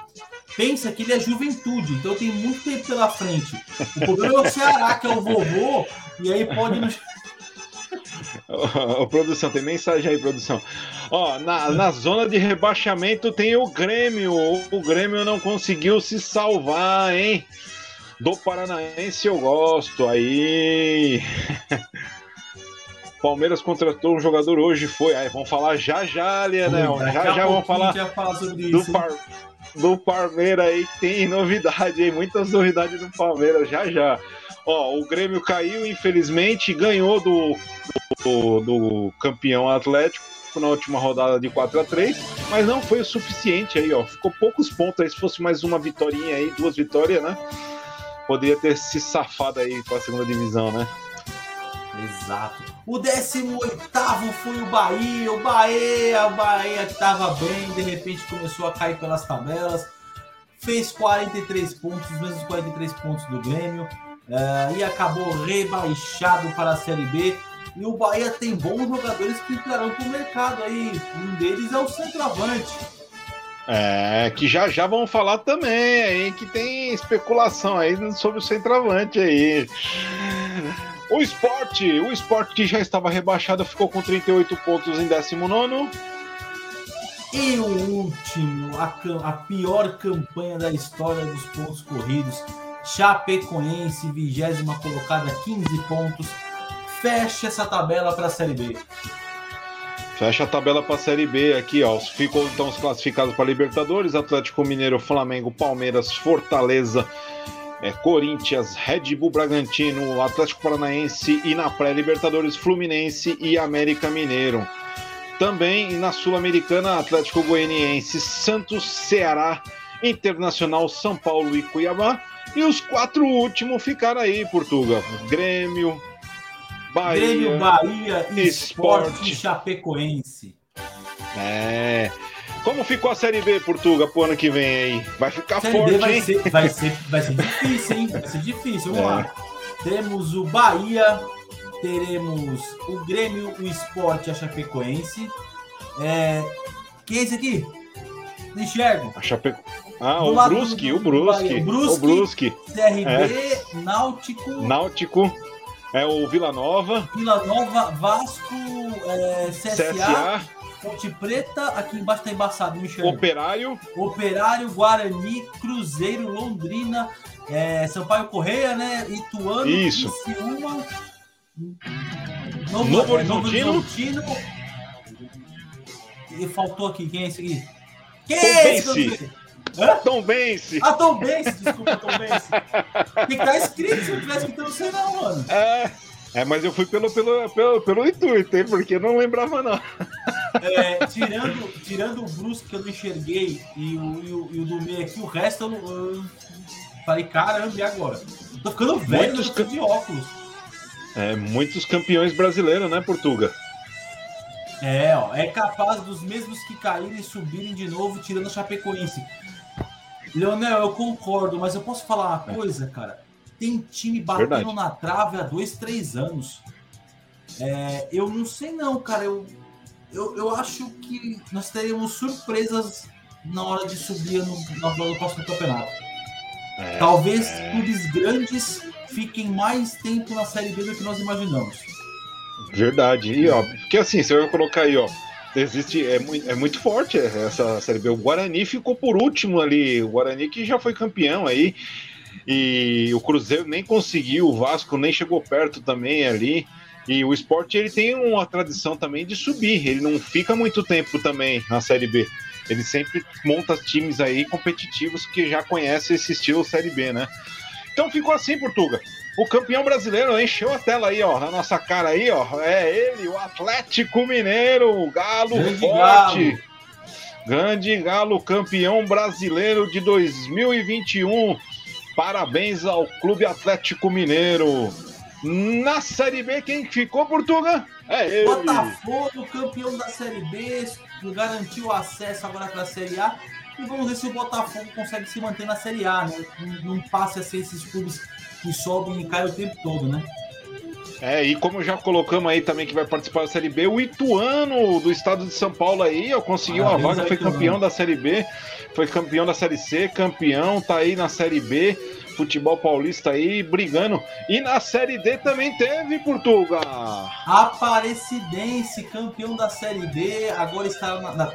pensa 0.55 0.91
que 0.91 1.03
ele 1.03 1.13
é 1.13 1.19
Juventude, 1.19 1.93
então 1.93 2.15
tem 2.15 2.31
muito 2.31 2.63
tempo 2.63 2.85
pela 2.85 3.09
frente. 3.09 3.55
O 3.97 3.99
problema 4.01 4.39
é 4.39 4.41
o 4.41 4.49
Ceará, 4.49 4.95
que 4.95 5.07
é 5.07 5.09
o 5.09 5.21
vovô, 5.21 5.85
e 6.19 6.31
aí 6.31 6.45
pode 6.45 6.79
Ô, 8.47 9.07
produção, 9.07 9.49
tem 9.49 9.61
mensagem 9.61 10.11
aí, 10.11 10.17
produção. 10.17 10.61
Ó, 11.09 11.39
na, 11.39 11.71
na 11.71 11.91
zona 11.91 12.27
de 12.27 12.37
rebaixamento 12.37 13.31
tem 13.31 13.55
o 13.55 13.67
Grêmio. 13.67 14.33
O 14.71 14.81
Grêmio 14.81 15.25
não 15.25 15.39
conseguiu 15.39 15.99
se 15.99 16.19
salvar, 16.19 17.13
hein? 17.13 17.45
Do 18.19 18.37
Paranaense 18.37 19.27
eu 19.27 19.39
gosto. 19.39 20.07
Aí. 20.07 21.21
Palmeiras 23.21 23.61
contratou 23.61 24.15
um 24.15 24.19
jogador 24.19 24.57
hoje, 24.57 24.87
foi. 24.87 25.15
Aí 25.15 25.29
vamos 25.29 25.47
falar 25.47 25.75
já 25.75 26.05
já, 26.05 26.47
Lianel. 26.47 26.99
Já 27.13 27.31
já 27.33 27.45
vamos 27.45 27.67
falar, 27.67 27.93
falar 28.07 28.39
do, 28.39 28.91
par, 28.91 29.09
do 29.75 29.97
Palmeiras 29.97 30.65
aí. 30.65 30.87
Tem 30.99 31.27
novidade 31.27 32.01
aí, 32.01 32.11
muitas 32.11 32.51
novidades 32.51 32.99
do 32.99 33.11
Palmeiras 33.11 33.69
já 33.69 33.89
já. 33.89 34.19
Ó, 34.65 34.97
o 34.97 35.05
Grêmio 35.05 35.41
caiu, 35.41 35.85
infelizmente, 35.85 36.73
ganhou 36.73 37.19
do, 37.19 37.55
do, 38.23 38.59
do 38.61 39.13
campeão 39.19 39.69
Atlético 39.69 40.25
na 40.55 40.67
última 40.67 40.99
rodada 40.99 41.39
de 41.39 41.49
4 41.49 41.79
a 41.79 41.83
3 41.83 42.41
mas 42.51 42.67
não 42.67 42.81
foi 42.81 42.99
o 42.99 43.05
suficiente 43.05 43.79
aí, 43.79 43.93
ó. 43.93 44.03
Ficou 44.05 44.29
poucos 44.37 44.69
pontos 44.69 44.99
aí. 44.99 45.09
Se 45.09 45.15
fosse 45.15 45.41
mais 45.41 45.63
uma 45.63 45.79
vitória 45.79 46.35
aí, 46.35 46.51
duas 46.57 46.75
vitórias, 46.75 47.23
né? 47.23 47.37
Poderia 48.27 48.57
ter 48.57 48.77
se 48.77 48.99
safado 48.99 49.61
aí 49.61 49.81
para 49.85 49.97
a 49.97 50.01
segunda 50.01 50.25
divisão, 50.25 50.69
né? 50.69 50.85
Exato. 52.03 52.61
O 52.85 52.99
18 52.99 53.79
foi 54.43 54.61
o 54.61 54.65
Bahia. 54.65 55.31
O 55.31 55.39
Bahia, 55.39 56.27
o 56.27 56.31
Bahia 56.31 56.85
que 56.85 56.91
estava 56.91 57.33
bem, 57.35 57.71
de 57.71 57.81
repente 57.83 58.21
começou 58.27 58.67
a 58.67 58.73
cair 58.73 58.97
pelas 58.97 59.25
tabelas. 59.25 59.87
Fez 60.59 60.91
43 60.91 61.73
pontos, 61.75 62.11
os 62.11 62.19
mesmos 62.19 62.43
43 62.43 62.93
pontos 62.93 63.25
do 63.27 63.39
Grêmio 63.39 63.87
uh, 64.29 64.77
e 64.77 64.83
acabou 64.83 65.31
rebaixado 65.43 66.49
para 66.51 66.71
a 66.71 66.77
Série 66.77 67.05
B. 67.07 67.35
E 67.75 67.85
o 67.85 67.93
Bahia 67.93 68.29
tem 68.31 68.55
bons 68.55 68.87
jogadores 68.87 69.39
que 69.41 69.53
entrarão 69.53 69.91
para 69.91 70.05
o 70.05 70.09
mercado 70.09 70.63
aí. 70.63 70.91
Um 71.15 71.35
deles 71.35 71.71
é 71.71 71.77
o 71.77 71.87
centroavante. 71.87 72.77
É, 73.67 74.31
que 74.35 74.47
já 74.47 74.67
já 74.67 74.87
vamos 74.87 75.09
falar 75.09 75.37
também 75.39 76.03
aí, 76.03 76.31
que 76.31 76.45
tem 76.47 76.93
especulação 76.93 77.77
aí 77.77 77.95
sobre 78.13 78.39
o 78.39 78.41
centroavante 78.41 79.19
aí. 79.19 79.67
O 81.09 81.21
esporte, 81.21 81.85
o 81.99 82.11
esporte 82.11 82.55
que 82.55 82.65
já 82.65 82.79
estava 82.79 83.09
rebaixado, 83.09 83.63
ficou 83.63 83.87
com 83.87 84.01
38 84.01 84.55
pontos 84.57 84.99
em 84.99 85.07
19. 85.07 85.89
E 87.33 87.57
o 87.57 87.65
último, 87.65 88.77
a, 88.77 88.93
a, 89.23 89.31
pior 89.33 89.97
campanha 89.97 90.57
da 90.57 90.71
história 90.71 91.25
dos 91.25 91.45
pontos 91.47 91.81
corridos. 91.81 92.43
Chapecoense, 92.83 94.11
vigésima 94.11 94.77
colocada, 94.79 95.31
15 95.43 95.65
pontos. 95.87 96.27
Fecha 97.01 97.47
essa 97.47 97.65
tabela 97.65 98.13
para 98.13 98.27
a 98.27 98.29
Série 98.29 98.53
B. 98.53 98.77
Fecha 100.17 100.43
a 100.43 100.47
tabela 100.47 100.83
para 100.83 100.95
a 100.95 100.99
Série 100.99 101.25
B 101.25 101.53
aqui, 101.53 101.83
ó. 101.83 101.99
Ficou 101.99 102.45
então 102.45 102.69
os 102.69 102.77
classificados 102.77 103.33
para 103.35 103.45
Libertadores: 103.45 104.13
Atlético 104.13 104.63
Mineiro, 104.63 104.99
Flamengo, 104.99 105.51
Palmeiras, 105.51 106.11
Fortaleza, 106.13 107.07
é, 107.81 107.91
Corinthians, 107.91 108.75
Red 108.75 109.15
Bull 109.15 109.31
Bragantino, 109.31 110.21
Atlético 110.21 110.61
Paranaense 110.61 111.41
e 111.43 111.55
na 111.55 111.69
pré-Libertadores, 111.69 112.55
Fluminense 112.55 113.35
e 113.39 113.57
América 113.57 114.09
Mineiro. 114.09 114.67
Também 115.39 115.93
na 115.93 116.11
Sul-Americana, 116.11 116.99
Atlético 116.99 117.41
Goianiense, 117.41 118.21
Santos, 118.21 118.87
Ceará, 118.87 119.63
Internacional, 120.03 120.87
São 120.87 121.15
Paulo 121.15 121.57
e 121.57 121.63
Cuiabá. 121.63 122.21
E 122.55 122.63
os 122.63 122.81
quatro 122.81 123.25
últimos 123.25 123.83
ficaram 123.83 124.21
aí, 124.21 124.45
Portugal. 124.49 125.01
Grêmio, 125.29 126.01
Bahia, 126.93 127.19
Grêmio, 127.19 127.59
Bahia, 127.59 128.27
Esporte 128.35 129.31
e 129.31 129.35
Chapecoense. 129.35 130.55
É. 131.37 132.11
Como 132.63 132.83
ficou 132.83 133.09
a 133.09 133.15
Série 133.15 133.41
B, 133.41 133.59
Portuga, 133.59 134.07
pro 134.07 134.23
ano 134.23 134.37
que 134.37 134.49
vem 134.49 134.65
aí? 134.65 135.05
Vai 135.17 135.31
ficar 135.31 135.61
série 135.61 135.77
forte, 135.77 135.97
vai 135.97 136.15
hein? 136.15 136.21
Ser, 136.21 136.49
vai, 136.49 136.69
ser, 136.69 136.91
vai 137.09 137.21
ser 137.21 137.33
difícil, 137.33 137.97
hein? 137.97 138.07
Vai 138.07 138.27
ser 138.27 138.37
difícil, 138.39 138.93
vamos 138.93 138.99
é. 138.99 139.15
lá. 139.15 139.33
Temos 139.83 140.35
o 140.35 140.43
Bahia, 140.43 141.19
teremos 141.81 142.61
o 142.87 143.03
Grêmio, 143.05 143.55
o 143.57 143.63
Esporte 143.63 144.29
e 144.29 144.31
a 144.31 144.35
Chapecoense. 144.35 145.27
É... 146.01 146.43
Quem 147.05 147.17
é 147.17 147.21
esse 147.23 147.35
aqui? 147.35 147.65
Não 148.53 148.61
enxergo. 148.61 149.11
A 149.15 149.21
Chape... 149.21 149.55
Ah, 150.01 150.23
o 150.23 150.33
Brusque, 150.49 150.91
o 150.91 150.99
Brusque. 150.99 151.53
O 151.53 151.63
Brusque, 151.63 151.93
o 151.93 151.99
Brusque. 151.99 152.51
CRB, 152.73 153.05
é. 153.05 153.63
Náutico. 153.83 154.51
Náutico. 154.51 155.31
É 155.93 156.05
o 156.05 156.27
Vila 156.27 156.51
Nova. 156.51 157.07
Vila 157.15 157.45
Nova, 157.45 157.91
Vasco, 157.91 158.55
é, 159.05 159.47
CSA, 159.51 159.93
CSA. 159.93 160.41
Ponte 160.81 161.09
Preta, 161.11 161.65
aqui 161.67 161.97
embaixo 161.97 162.23
tá 162.23 162.31
embaçado, 162.31 162.79
Michel. 162.79 163.05
Operário. 163.05 163.79
Operário, 163.95 164.71
Guarani, 164.71 165.43
Cruzeiro, 165.59 166.27
Londrina, 166.27 167.07
é, 167.47 167.85
Sampaio 167.85 168.27
Correia, 168.29 168.75
né? 168.75 169.05
Ituano, 169.07 169.69
Isso. 169.69 170.11
Criciúma, 170.23 170.83
Novo, 172.71 172.89
Novo 172.89 173.13
Horizontino. 173.13 174.21
Novo 174.23 174.37
E 176.31 176.47
faltou 176.47 176.87
aqui, 176.87 177.07
quem 177.07 177.23
é 177.23 177.27
esse 177.27 177.41
aqui? 177.41 177.63
Quem 178.25 178.37
é 178.37 178.77
esse? 178.77 179.40
Hã? 179.77 179.95
Tom 180.03 180.21
Bense. 180.21 180.79
Ah, 180.81 180.93
Tom 180.93 181.17
Bense, 181.17 181.51
desculpa, 181.63 181.97
Tom 181.97 182.17
Bense. 182.17 182.49
Tem 183.27 183.37
que 183.37 183.43
estar 183.43 183.57
escrito, 183.57 184.05
se 184.05 184.11
eu 184.11 184.21
tivesse 184.21 184.39
escrito, 184.39 184.59
eu 184.59 184.65
não 184.65 184.71
sei 184.71 184.91
não, 184.91 185.21
mano. 185.21 185.45
É, 185.49 185.91
é, 186.33 186.45
mas 186.45 186.63
eu 186.63 186.71
fui 186.71 186.85
pelo, 186.85 187.11
pelo, 187.11 187.49
pelo, 187.49 187.81
pelo 187.81 188.07
intuito, 188.07 188.55
hein, 188.55 188.65
porque 188.69 188.95
eu 188.95 188.99
não 188.99 189.17
lembrava 189.17 189.61
não. 189.61 189.79
É, 190.61 191.05
tirando, 191.07 191.73
tirando 191.83 192.23
o 192.23 192.29
Brusque 192.29 192.69
que 192.69 192.75
eu 192.75 192.81
não 192.81 192.89
enxerguei 192.89 193.61
e 193.75 193.97
o, 193.97 194.23
e 194.23 194.31
o, 194.31 194.49
e 194.51 194.59
o 194.59 194.65
do 194.65 194.81
meio 194.81 195.01
aqui, 195.01 195.19
o 195.19 195.25
resto 195.25 195.63
eu, 195.63 195.71
eu 195.73 196.25
falei, 197.05 197.25
caramba, 197.25 197.73
e 197.75 197.81
agora? 197.81 198.19
Tô 198.63 198.71
ficando 198.71 198.99
velho, 198.99 199.35
Muitos 199.35 199.69
de 199.69 199.79
óculos. 199.79 200.25
É, 201.15 201.35
muitos 201.35 201.85
campeões 201.85 202.35
brasileiros, 202.35 202.89
né, 202.89 203.01
Portuga? 203.01 203.53
É, 204.81 205.15
ó, 205.15 205.35
é 205.35 205.47
capaz 205.47 206.01
dos 206.01 206.23
mesmos 206.23 206.59
que 206.63 206.75
caírem 206.75 207.21
subirem 207.21 207.73
de 207.73 207.87
novo, 207.87 208.21
tirando 208.21 208.47
a 208.47 208.49
Chapecoense. 208.49 209.21
Leonel, 210.33 210.79
eu 210.81 210.93
concordo, 210.93 211.59
mas 211.59 211.75
eu 211.75 211.81
posso 211.81 212.05
falar 212.05 212.43
uma 212.43 212.51
é. 212.51 212.55
coisa, 212.55 212.87
cara? 212.87 213.23
Tem 213.59 213.79
time 213.91 214.19
batendo 214.19 214.49
Verdade. 214.49 214.75
na 214.75 214.89
trave 214.89 215.37
há 215.37 215.43
dois, 215.43 215.77
três 215.77 216.15
anos. 216.15 216.61
É, 217.59 218.07
eu 218.11 218.29
não 218.29 218.45
sei 218.45 218.71
não, 218.71 218.99
cara. 218.99 219.23
Eu, 219.25 219.45
eu, 220.11 220.37
eu 220.37 220.55
acho 220.55 220.89
que 220.91 221.39
nós 221.51 221.69
teremos 221.69 222.13
surpresas 222.13 223.07
na 223.45 223.63
hora 223.63 223.87
de 223.87 223.95
subir 223.95 224.45
no, 224.45 224.55
no, 224.55 225.09
no 225.09 225.15
próximo 225.17 225.45
campeonato. 225.45 225.91
É, 226.77 226.97
Talvez 226.97 227.47
é... 227.47 227.71
clubes 227.71 228.11
grandes 228.11 228.81
fiquem 229.09 229.47
mais 229.49 229.93
tempo 229.95 230.33
na 230.33 230.45
Série 230.45 230.69
B 230.69 230.83
do 230.83 230.95
que 230.95 231.03
nós 231.03 231.19
imaginamos. 231.19 231.77
Verdade. 232.73 233.31
E 233.33 233.49
ó, 233.49 233.61
porque 233.63 233.97
assim, 233.97 234.23
você 234.23 234.37
vai 234.37 234.49
colocar 234.49 234.81
aí, 234.81 234.97
ó. 234.97 235.07
Existe, 235.55 236.05
é, 236.05 236.17
é 236.47 236.55
muito 236.55 236.79
forte 236.79 237.17
essa 237.17 237.81
Série 237.81 237.99
B. 237.99 238.09
O 238.09 238.15
Guarani 238.15 238.65
ficou 238.65 238.95
por 238.95 239.21
último 239.21 239.59
ali. 239.59 240.01
O 240.01 240.09
Guarani 240.09 240.49
que 240.49 240.63
já 240.63 240.79
foi 240.79 240.93
campeão 240.93 241.45
aí. 241.45 241.75
E 242.47 243.11
o 243.13 243.19
Cruzeiro 243.19 243.67
nem 243.67 243.83
conseguiu, 243.83 244.47
o 244.47 244.55
Vasco 244.55 244.97
nem 244.97 245.11
chegou 245.11 245.41
perto 245.41 245.81
também 245.81 246.25
ali. 246.25 246.65
E 247.07 247.23
o 247.25 247.33
esporte 247.33 247.77
ele 247.77 247.89
tem 247.89 248.15
uma 248.15 248.45
tradição 248.45 248.95
também 248.95 249.25
de 249.25 249.35
subir. 249.35 249.87
Ele 249.87 250.01
não 250.01 250.19
fica 250.19 250.55
muito 250.55 250.83
tempo 250.83 251.19
também 251.19 251.63
na 251.69 251.81
Série 251.81 252.07
B. 252.07 252.25
Ele 252.69 252.83
sempre 252.83 253.23
monta 253.43 253.75
times 253.75 254.21
aí 254.21 254.45
competitivos 254.45 255.25
que 255.25 255.49
já 255.49 255.63
conhecem 255.63 256.15
esse 256.15 256.31
estilo 256.31 256.63
Série 256.63 256.91
B, 256.91 257.11
né? 257.11 257.27
Então 257.91 258.09
ficou 258.09 258.33
assim, 258.33 258.57
Portuga. 258.57 259.01
O 259.37 259.45
campeão 259.45 259.83
brasileiro 259.83 260.39
encheu 260.39 260.73
a 260.73 260.79
tela 260.79 261.07
aí, 261.07 261.23
ó, 261.23 261.39
na 261.39 261.49
nossa 261.49 261.79
cara 261.79 262.09
aí, 262.09 262.29
ó. 262.29 262.59
É 262.61 262.89
ele, 262.89 263.27
o 263.27 263.37
Atlético 263.37 264.27
Mineiro, 264.27 265.01
o 265.01 265.09
Galo 265.09 265.55
Grande 265.55 265.79
forte. 265.79 266.51
Galo. 266.51 266.71
Grande 267.47 267.97
Galo, 267.97 268.41
campeão 268.41 269.05
brasileiro 269.05 269.89
de 269.89 269.99
2021. 270.01 271.57
Parabéns 272.15 272.85
ao 272.85 273.07
Clube 273.21 273.45
Atlético 273.45 274.09
Mineiro. 274.09 274.93
Na 275.43 276.01
Série 276.01 276.43
B, 276.43 276.61
quem 276.61 276.85
ficou, 276.85 277.25
Portuga? 277.25 277.85
É 278.07 278.27
ele. 278.27 278.45
Botafogo, 278.45 279.47
campeão 279.47 279.97
da 279.97 280.07
Série 280.07 280.41
B, 280.51 280.85
garantiu 281.33 281.91
acesso 281.91 282.45
agora 282.45 282.67
para 282.67 282.83
a 282.83 282.85
Série 282.85 283.19
A. 283.19 283.35
E 283.79 283.85
vamos 283.85 284.07
ver 284.07 284.15
se 284.15 284.27
o 284.27 284.33
Botafogo 284.33 284.85
consegue 284.93 285.27
se 285.27 285.39
manter 285.39 285.65
na 285.65 285.75
Série 285.75 286.05
A, 286.05 286.25
né? 286.25 286.45
Não, 286.59 286.95
não 286.95 287.01
passe 287.01 287.39
a 287.39 287.43
ser 287.43 287.57
esses 287.57 287.83
clubes 287.85 288.21
que 288.61 288.73
sobem 288.73 289.21
e 289.21 289.25
caem 289.25 289.45
o 289.45 289.53
tempo 289.53 289.75
todo, 289.83 290.07
né? 290.07 290.23
É, 291.21 291.43
e 291.43 291.55
como 291.55 291.83
já 291.83 291.95
colocamos 291.97 292.51
aí 292.51 292.61
também 292.61 292.87
que 292.87 292.95
vai 292.95 293.05
participar 293.05 293.41
da 293.41 293.47
Série 293.47 293.69
B, 293.69 293.85
o 293.85 294.01
Ituano 294.01 294.99
do 294.99 295.11
estado 295.11 295.45
de 295.45 295.53
São 295.53 295.71
Paulo 295.71 296.01
aí, 296.01 296.33
ó, 296.33 296.41
conseguiu 296.41 296.83
uma 296.83 296.97
vaga, 296.97 297.27
foi 297.27 297.37
campeão 297.37 297.79
da 297.79 297.91
Série 297.91 298.15
B, 298.15 298.43
foi 298.95 299.05
campeão 299.05 299.45
da 299.45 299.53
Série 299.53 299.77
C, 299.77 300.07
campeão, 300.07 300.81
tá 300.81 300.97
aí 300.97 301.15
na 301.15 301.29
Série 301.29 301.59
B, 301.59 301.95
futebol 302.35 302.75
paulista 302.75 303.29
aí 303.29 303.61
brigando. 303.61 304.19
E 304.49 304.59
na 304.61 304.79
Série 304.79 305.19
D 305.19 305.37
também 305.37 305.77
teve 305.77 306.17
Portugal. 306.19 307.29
Aparecidense, 307.45 309.03
campeão 309.03 309.55
da 309.55 309.69
Série 309.69 310.07
D, 310.07 310.49
agora 310.49 310.87
está 310.87 311.21
na, 311.21 311.35
na, 311.35 311.45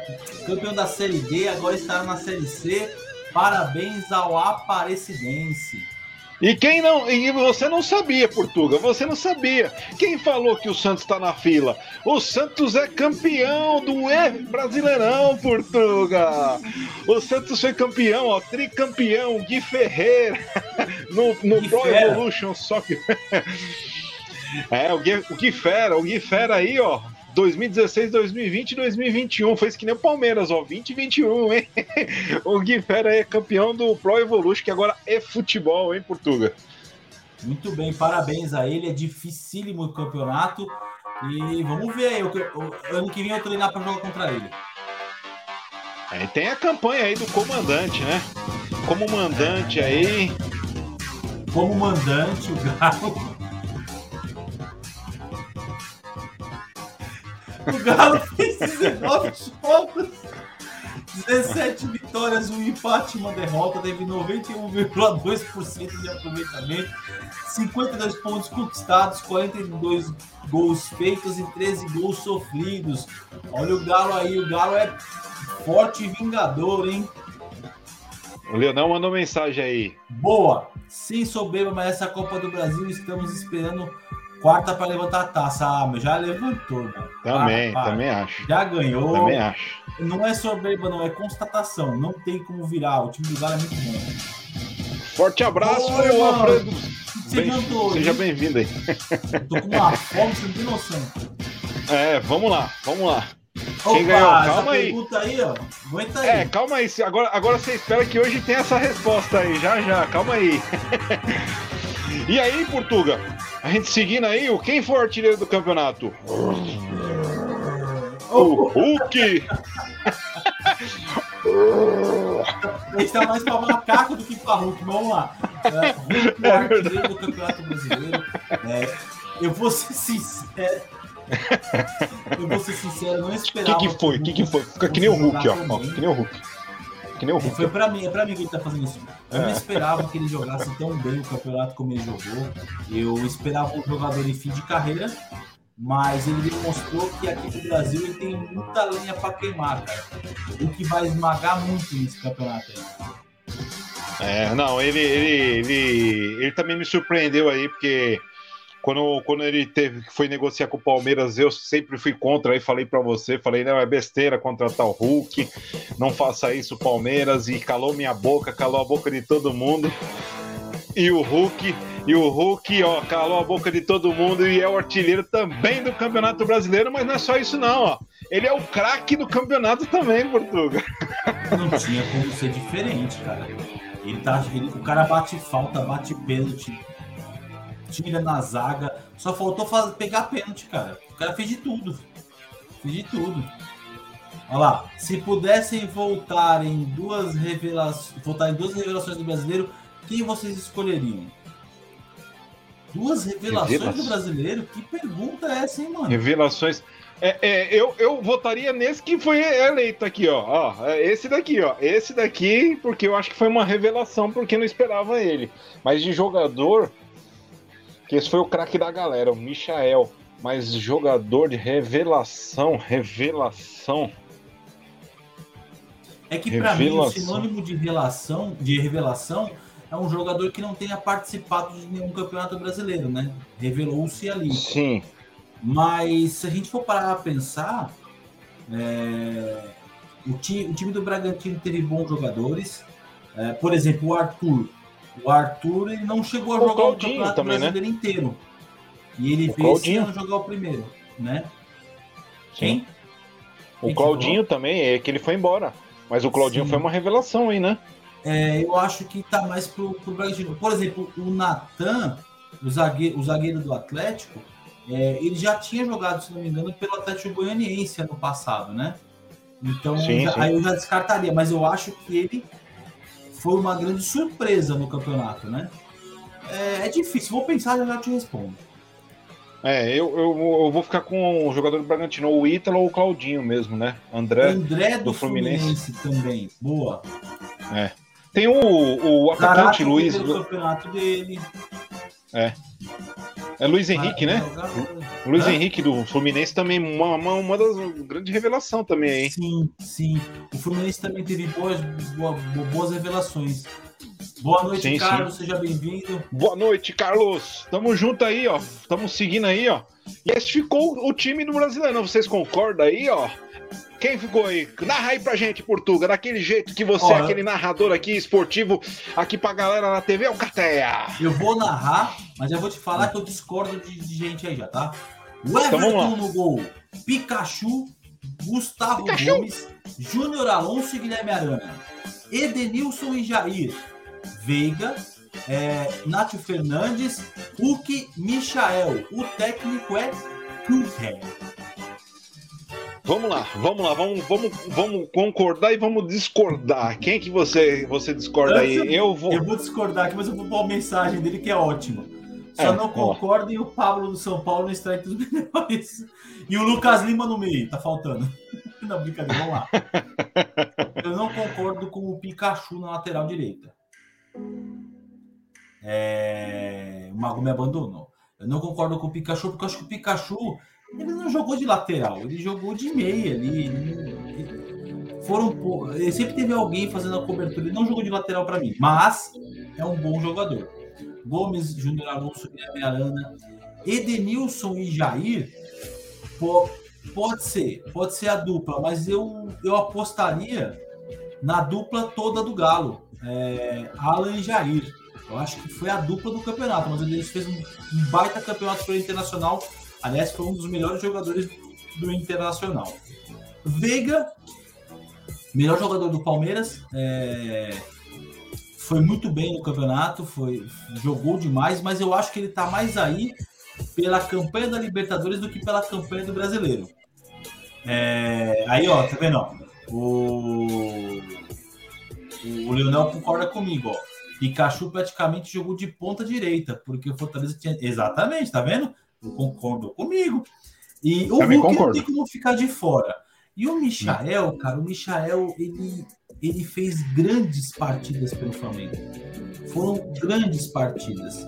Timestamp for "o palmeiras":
29.95-30.51, 160.77-161.41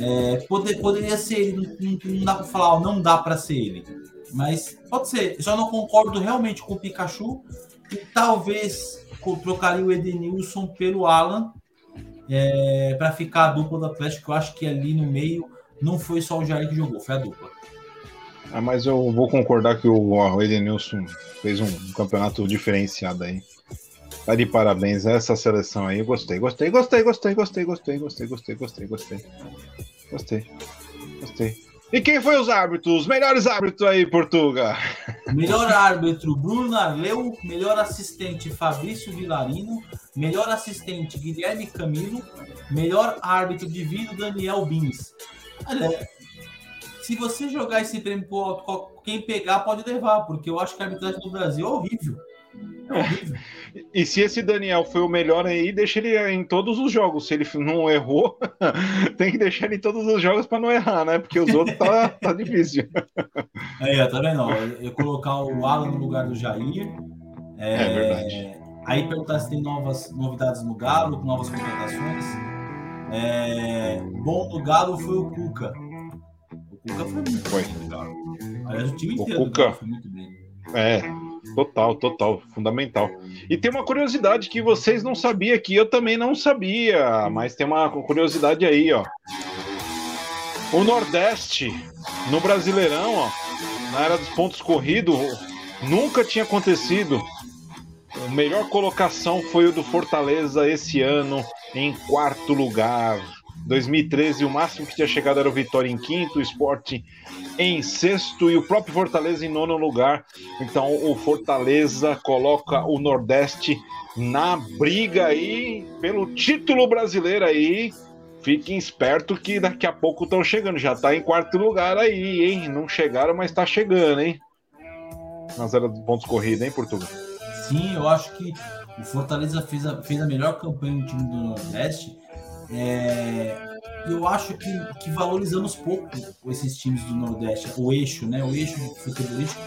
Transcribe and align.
É, 0.00 0.36
poder, 0.46 0.80
poderia 0.80 1.16
ser 1.16 1.40
ele, 1.40 1.76
não, 1.80 1.98
não 2.04 2.24
dá 2.24 2.34
para 2.36 2.44
falar, 2.44 2.80
não 2.80 3.02
dá 3.02 3.18
para 3.18 3.36
ser 3.36 3.56
ele. 3.56 3.84
Mas 4.32 4.78
pode 4.88 5.08
ser. 5.08 5.36
Eu 5.36 5.42
só 5.42 5.56
não 5.56 5.70
concordo 5.70 6.20
realmente 6.20 6.62
com 6.62 6.74
o 6.74 6.78
Pikachu. 6.78 7.42
E 7.90 7.96
talvez 7.96 9.06
trocaria 9.42 9.84
o 9.84 9.90
Edenilson 9.90 10.66
pelo 10.66 11.06
Alan 11.06 11.52
é, 12.28 12.94
para 12.98 13.12
ficar 13.12 13.46
a 13.46 13.52
dupla 13.52 13.78
do 13.78 13.86
Atlético. 13.86 14.30
Eu 14.30 14.36
acho 14.36 14.54
que 14.54 14.66
ali 14.66 14.94
no 14.94 15.10
meio 15.10 15.48
não 15.80 15.98
foi 15.98 16.20
só 16.20 16.38
o 16.38 16.44
Jair 16.44 16.68
que 16.68 16.74
jogou, 16.74 17.00
foi 17.00 17.14
a 17.14 17.18
dupla. 17.18 17.50
Ah, 18.52 18.60
mas 18.60 18.86
eu 18.86 19.12
vou 19.12 19.28
concordar 19.28 19.80
que 19.80 19.86
o 19.86 20.42
Edenilson 20.42 21.04
fez 21.42 21.60
um 21.60 21.92
campeonato 21.92 22.46
diferenciado 22.48 23.24
aí. 23.24 23.42
Tá 24.24 24.34
de 24.34 24.46
parabéns 24.46 25.06
a 25.06 25.12
essa 25.12 25.36
seleção 25.36 25.86
aí. 25.86 26.02
Gostei, 26.02 26.38
gostei, 26.38 26.70
gostei, 26.70 27.02
gostei, 27.02 27.34
gostei, 27.34 27.64
gostei, 27.64 27.98
gostei, 27.98 28.26
gostei, 28.26 28.56
gostei, 28.56 28.86
gostei. 28.86 29.24
Gostei. 30.10 30.46
Gostei. 31.20 31.68
E 31.90 32.02
quem 32.02 32.20
foi 32.20 32.38
os 32.38 32.50
árbitros? 32.50 33.02
Os 33.02 33.06
melhores 33.06 33.46
árbitros 33.46 33.88
aí, 33.88 34.04
Portuga. 34.04 34.76
Melhor 35.32 35.72
árbitro, 35.72 36.36
Bruno 36.36 36.76
Arleu. 36.76 37.36
Melhor 37.42 37.78
assistente, 37.78 38.50
Fabrício 38.50 39.10
Vilarino. 39.12 39.82
Melhor 40.14 40.48
assistente, 40.50 41.18
Guilherme 41.18 41.66
Camilo. 41.66 42.22
Melhor 42.70 43.18
árbitro 43.22 43.66
de 43.66 43.84
vídeo, 43.84 44.16
Daniel 44.16 44.66
Bins. 44.66 45.14
Olha, 45.66 46.08
se 47.02 47.16
você 47.16 47.48
jogar 47.48 47.80
esse 47.80 48.00
prêmio 48.00 48.28
pro 48.28 48.38
alto, 48.38 49.02
quem 49.02 49.22
pegar 49.22 49.60
pode 49.60 49.88
levar, 49.88 50.22
porque 50.22 50.50
eu 50.50 50.60
acho 50.60 50.76
que 50.76 50.82
a 50.82 50.86
arbitragem 50.86 51.20
do 51.20 51.30
Brasil 51.30 51.66
é 51.66 51.70
horrível. 51.70 52.16
E 53.94 54.04
se 54.04 54.20
esse 54.22 54.42
Daniel 54.42 54.84
foi 54.84 55.02
o 55.02 55.08
melhor 55.08 55.46
aí, 55.46 55.72
deixa 55.72 55.98
ele 55.98 56.18
em 56.30 56.44
todos 56.44 56.78
os 56.78 56.90
jogos. 56.90 57.26
Se 57.26 57.34
ele 57.34 57.46
não 57.54 57.90
errou, 57.90 58.38
tem 59.16 59.30
que 59.30 59.38
deixar 59.38 59.66
ele 59.66 59.76
em 59.76 59.80
todos 59.80 60.06
os 60.06 60.20
jogos 60.20 60.46
para 60.46 60.60
não 60.60 60.70
errar, 60.70 61.04
né? 61.04 61.18
Porque 61.18 61.38
os 61.38 61.54
outros 61.54 61.76
tá, 61.76 62.08
tá 62.08 62.32
difícil. 62.32 62.88
Aí, 63.80 63.96
tá 64.08 64.20
vendo? 64.20 64.42
Eu 64.80 64.92
colocar 64.92 65.42
o 65.42 65.66
Alan 65.66 65.90
no 65.90 65.98
lugar 65.98 66.26
do 66.26 66.34
Jair. 66.34 66.88
É, 67.58 67.74
é 67.74 67.94
verdade. 67.94 68.58
Aí 68.86 69.06
perguntar 69.06 69.40
se 69.40 69.50
tem 69.50 69.60
novas 69.60 70.10
novidades 70.12 70.62
no 70.64 70.74
Galo, 70.74 71.22
novas 71.24 71.50
contratações. 71.50 72.57
É, 73.12 74.00
bom 74.24 74.48
do 74.48 74.62
Galo 74.62 74.98
foi 74.98 75.16
o 75.16 75.30
Cuca. 75.30 75.72
O 76.72 76.76
Cuca 76.76 77.04
foi 77.04 77.12
muito 77.14 77.48
foi. 77.48 77.62
bem 77.62 77.74
no 77.74 77.88
Galo. 77.88 78.14
Aliás, 78.66 78.90
o 78.90 78.96
time 78.96 79.14
inteiro 79.14 79.42
o 79.42 79.44
Cuca... 79.46 79.72
foi 79.72 79.88
muito 79.88 80.10
bem. 80.10 80.28
É, 80.74 81.02
Total, 81.54 81.94
total, 81.94 82.42
fundamental. 82.54 83.10
E 83.48 83.56
tem 83.56 83.70
uma 83.70 83.84
curiosidade 83.84 84.48
que 84.48 84.62
vocês 84.62 85.02
não 85.02 85.14
sabiam, 85.14 85.58
que 85.58 85.74
eu 85.74 85.86
também 85.86 86.16
não 86.16 86.34
sabia, 86.34 87.28
mas 87.30 87.54
tem 87.54 87.66
uma 87.66 87.88
curiosidade 87.90 88.64
aí, 88.64 88.92
ó. 88.92 89.04
O 90.72 90.84
Nordeste, 90.84 91.72
no 92.30 92.40
Brasileirão, 92.40 93.14
ó, 93.14 93.30
na 93.92 94.04
era 94.04 94.18
dos 94.18 94.28
pontos 94.30 94.60
corridos, 94.60 95.16
nunca 95.82 96.24
tinha 96.24 96.44
acontecido. 96.44 97.22
A 98.26 98.30
melhor 98.30 98.68
colocação 98.68 99.42
foi 99.42 99.66
o 99.66 99.72
do 99.72 99.82
Fortaleza 99.82 100.68
esse 100.68 101.00
ano, 101.00 101.44
em 101.74 101.92
quarto 102.08 102.52
lugar. 102.52 103.20
2013, 103.66 104.44
o 104.44 104.50
máximo 104.50 104.86
que 104.86 104.94
tinha 104.94 105.06
chegado 105.06 105.40
era 105.40 105.48
o 105.48 105.52
Vitória 105.52 105.90
em 105.90 105.98
quinto, 105.98 106.38
o 106.38 106.42
Sport 106.42 107.00
em 107.58 107.82
sexto 107.82 108.50
e 108.50 108.56
o 108.56 108.66
próprio 108.66 108.94
Fortaleza 108.94 109.44
em 109.44 109.48
nono 109.48 109.76
lugar. 109.76 110.24
Então 110.60 111.10
o 111.10 111.14
Fortaleza 111.14 112.16
coloca 112.22 112.84
o 112.86 112.98
Nordeste 112.98 113.78
na 114.16 114.56
briga 114.78 115.26
aí 115.26 115.86
pelo 116.00 116.34
título 116.34 116.86
brasileiro 116.88 117.44
aí. 117.44 117.92
Fiquem 118.42 118.78
espertos 118.78 119.38
que 119.40 119.60
daqui 119.60 119.86
a 119.86 119.92
pouco 119.92 120.24
estão 120.24 120.42
chegando. 120.42 120.78
Já 120.78 120.92
está 120.92 121.14
em 121.14 121.20
quarto 121.20 121.58
lugar 121.58 121.98
aí, 121.98 122.44
hein? 122.44 122.68
Não 122.68 122.88
chegaram, 122.88 123.34
mas 123.34 123.50
está 123.50 123.66
chegando, 123.66 124.20
hein? 124.20 124.40
Na 125.58 125.66
zero 125.66 125.88
de 125.88 126.00
pontos 126.06 126.24
corrida, 126.24 126.64
hein, 126.64 126.70
Portugal? 126.70 127.08
Sim, 127.68 127.94
eu 127.94 128.08
acho 128.08 128.32
que 128.36 128.52
o 129.00 129.04
Fortaleza 129.04 129.62
fez 129.62 129.86
a, 129.86 130.02
fez 130.02 130.20
a 130.20 130.26
melhor 130.26 130.58
campanha 130.58 131.00
do 131.02 131.06
time 131.06 131.22
do 131.22 131.36
Nordeste. 131.36 132.16
É, 132.70 133.56
eu 134.06 134.26
acho 134.26 134.54
que, 134.54 134.70
que 135.02 135.10
valorizamos 135.10 135.74
pouco 135.74 136.08
esses 136.46 136.76
times 136.76 137.02
do 137.04 137.14
Nordeste, 137.14 137.68
o 137.76 137.92
eixo, 137.92 138.26
né? 138.26 138.42
O 138.44 138.54
eixo 138.54 138.78
futebolístico 138.96 139.62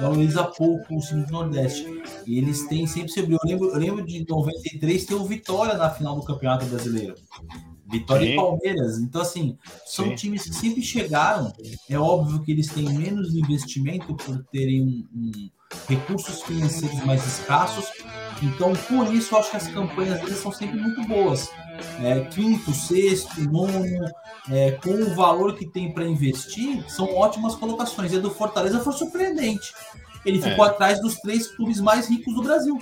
valoriza 0.00 0.44
pouco 0.44 0.96
os 0.96 1.06
times 1.06 1.26
do 1.26 1.32
Nordeste. 1.32 1.86
E 2.26 2.38
eles 2.38 2.66
têm 2.66 2.86
sempre 2.86 3.10
sobre. 3.10 3.34
Eu 3.34 3.40
lembro, 3.44 3.70
eu 3.70 3.78
lembro 3.78 4.04
de 4.04 4.24
93 4.28 5.04
ter 5.04 5.14
o 5.14 5.24
Vitória 5.24 5.74
na 5.74 5.90
final 5.90 6.16
do 6.16 6.22
Campeonato 6.22 6.66
Brasileiro. 6.66 7.14
Vitória 7.90 8.26
Sim. 8.26 8.32
e 8.32 8.36
Palmeiras. 8.36 8.98
Então, 8.98 9.20
assim, 9.20 9.58
são 9.84 10.06
Sim. 10.06 10.14
times 10.14 10.44
que 10.44 10.54
sempre 10.54 10.82
chegaram. 10.82 11.52
É 11.88 11.98
óbvio 11.98 12.42
que 12.42 12.50
eles 12.50 12.68
têm 12.68 12.88
menos 12.88 13.34
investimento 13.34 14.14
por 14.14 14.42
terem 14.44 14.82
um, 14.82 15.06
um, 15.14 15.50
recursos 15.88 16.42
financeiros 16.42 17.04
mais 17.04 17.26
escassos. 17.26 17.86
Então, 18.42 18.72
por 18.72 19.12
isso, 19.12 19.36
acho 19.36 19.50
que 19.50 19.56
as 19.56 19.68
campanhas 19.68 20.20
deles 20.20 20.38
são 20.38 20.50
sempre 20.52 20.78
muito 20.78 21.02
boas 21.06 21.48
é, 22.02 22.20
quinto, 22.20 22.72
sexto, 22.72 23.40
nono, 23.50 24.10
é, 24.50 24.72
com 24.72 24.90
o 24.90 25.14
valor 25.14 25.54
que 25.56 25.66
tem 25.66 25.92
para 25.92 26.04
investir, 26.04 26.84
são 26.88 27.14
ótimas 27.14 27.54
colocações. 27.54 28.12
E 28.12 28.16
a 28.16 28.20
do 28.20 28.30
Fortaleza 28.30 28.80
foi 28.80 28.92
surpreendente. 28.92 29.72
Ele 30.24 30.40
ficou 30.40 30.64
é. 30.64 30.68
atrás 30.68 31.00
dos 31.00 31.16
três 31.16 31.48
clubes 31.48 31.80
mais 31.80 32.08
ricos 32.08 32.34
do 32.34 32.42
Brasil. 32.42 32.78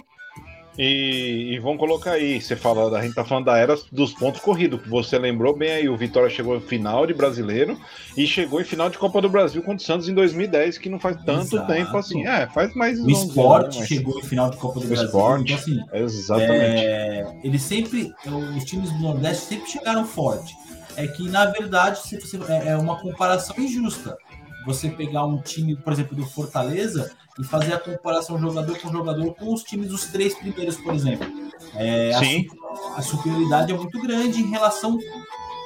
E, 0.82 1.52
e 1.52 1.58
vamos 1.58 1.78
colocar 1.78 2.12
aí, 2.12 2.40
você 2.40 2.56
fala, 2.56 2.98
a 2.98 3.02
gente 3.02 3.14
tá 3.14 3.22
falando 3.22 3.44
da 3.44 3.58
era 3.58 3.76
dos 3.92 4.14
pontos 4.14 4.40
corridos, 4.40 4.80
você 4.88 5.18
lembrou 5.18 5.54
bem 5.54 5.72
aí, 5.72 5.88
o 5.90 5.94
Vitória 5.94 6.30
chegou 6.30 6.56
em 6.56 6.60
final 6.62 7.06
de 7.06 7.12
brasileiro 7.12 7.78
e 8.16 8.26
chegou 8.26 8.62
em 8.62 8.64
final 8.64 8.88
de 8.88 8.96
Copa 8.96 9.20
do 9.20 9.28
Brasil 9.28 9.60
contra 9.60 9.76
o 9.76 9.86
Santos 9.86 10.08
em 10.08 10.14
2010, 10.14 10.78
que 10.78 10.88
não 10.88 10.98
faz 10.98 11.18
tanto 11.22 11.54
Exato. 11.56 11.70
tempo 11.70 11.94
assim. 11.98 12.26
É, 12.26 12.46
faz 12.46 12.74
mais. 12.74 12.98
O 12.98 13.10
esporte 13.10 13.78
né, 13.78 13.86
chegou 13.86 14.18
em 14.20 14.22
final 14.22 14.48
de 14.48 14.56
Copa 14.56 14.80
do 14.80 14.86
o 14.86 14.88
Brasil. 14.88 15.04
Esporte, 15.04 15.52
então, 15.52 15.56
assim, 15.56 15.84
exatamente. 15.92 16.82
É, 16.82 17.30
eles 17.44 17.60
sempre, 17.60 18.14
os 18.56 18.64
times 18.64 18.90
do 18.90 19.00
Nordeste 19.00 19.44
sempre 19.44 19.70
chegaram 19.70 20.06
forte. 20.06 20.56
É 20.96 21.06
que, 21.06 21.28
na 21.28 21.44
verdade, 21.44 22.00
é, 22.48 22.68
é 22.68 22.76
uma 22.78 22.98
comparação 22.98 23.54
injusta 23.58 24.16
você 24.64 24.88
pegar 24.88 25.24
um 25.24 25.40
time, 25.40 25.76
por 25.76 25.92
exemplo, 25.92 26.16
do 26.16 26.26
Fortaleza 26.26 27.10
e 27.38 27.44
fazer 27.44 27.72
a 27.72 27.78
comparação 27.78 28.38
jogador 28.38 28.78
com 28.78 28.90
jogador 28.90 29.34
com 29.34 29.52
os 29.52 29.62
times 29.62 29.88
dos 29.88 30.06
três 30.06 30.34
primeiros, 30.34 30.76
por 30.76 30.94
exemplo. 30.94 31.26
É, 31.74 32.12
Sim. 32.18 32.46
A, 32.94 32.98
a, 32.98 33.02
superioridade 33.02 33.72
é 33.72 33.76
muito 33.76 34.00
grande 34.00 34.40
em 34.40 34.50
relação 34.50 34.98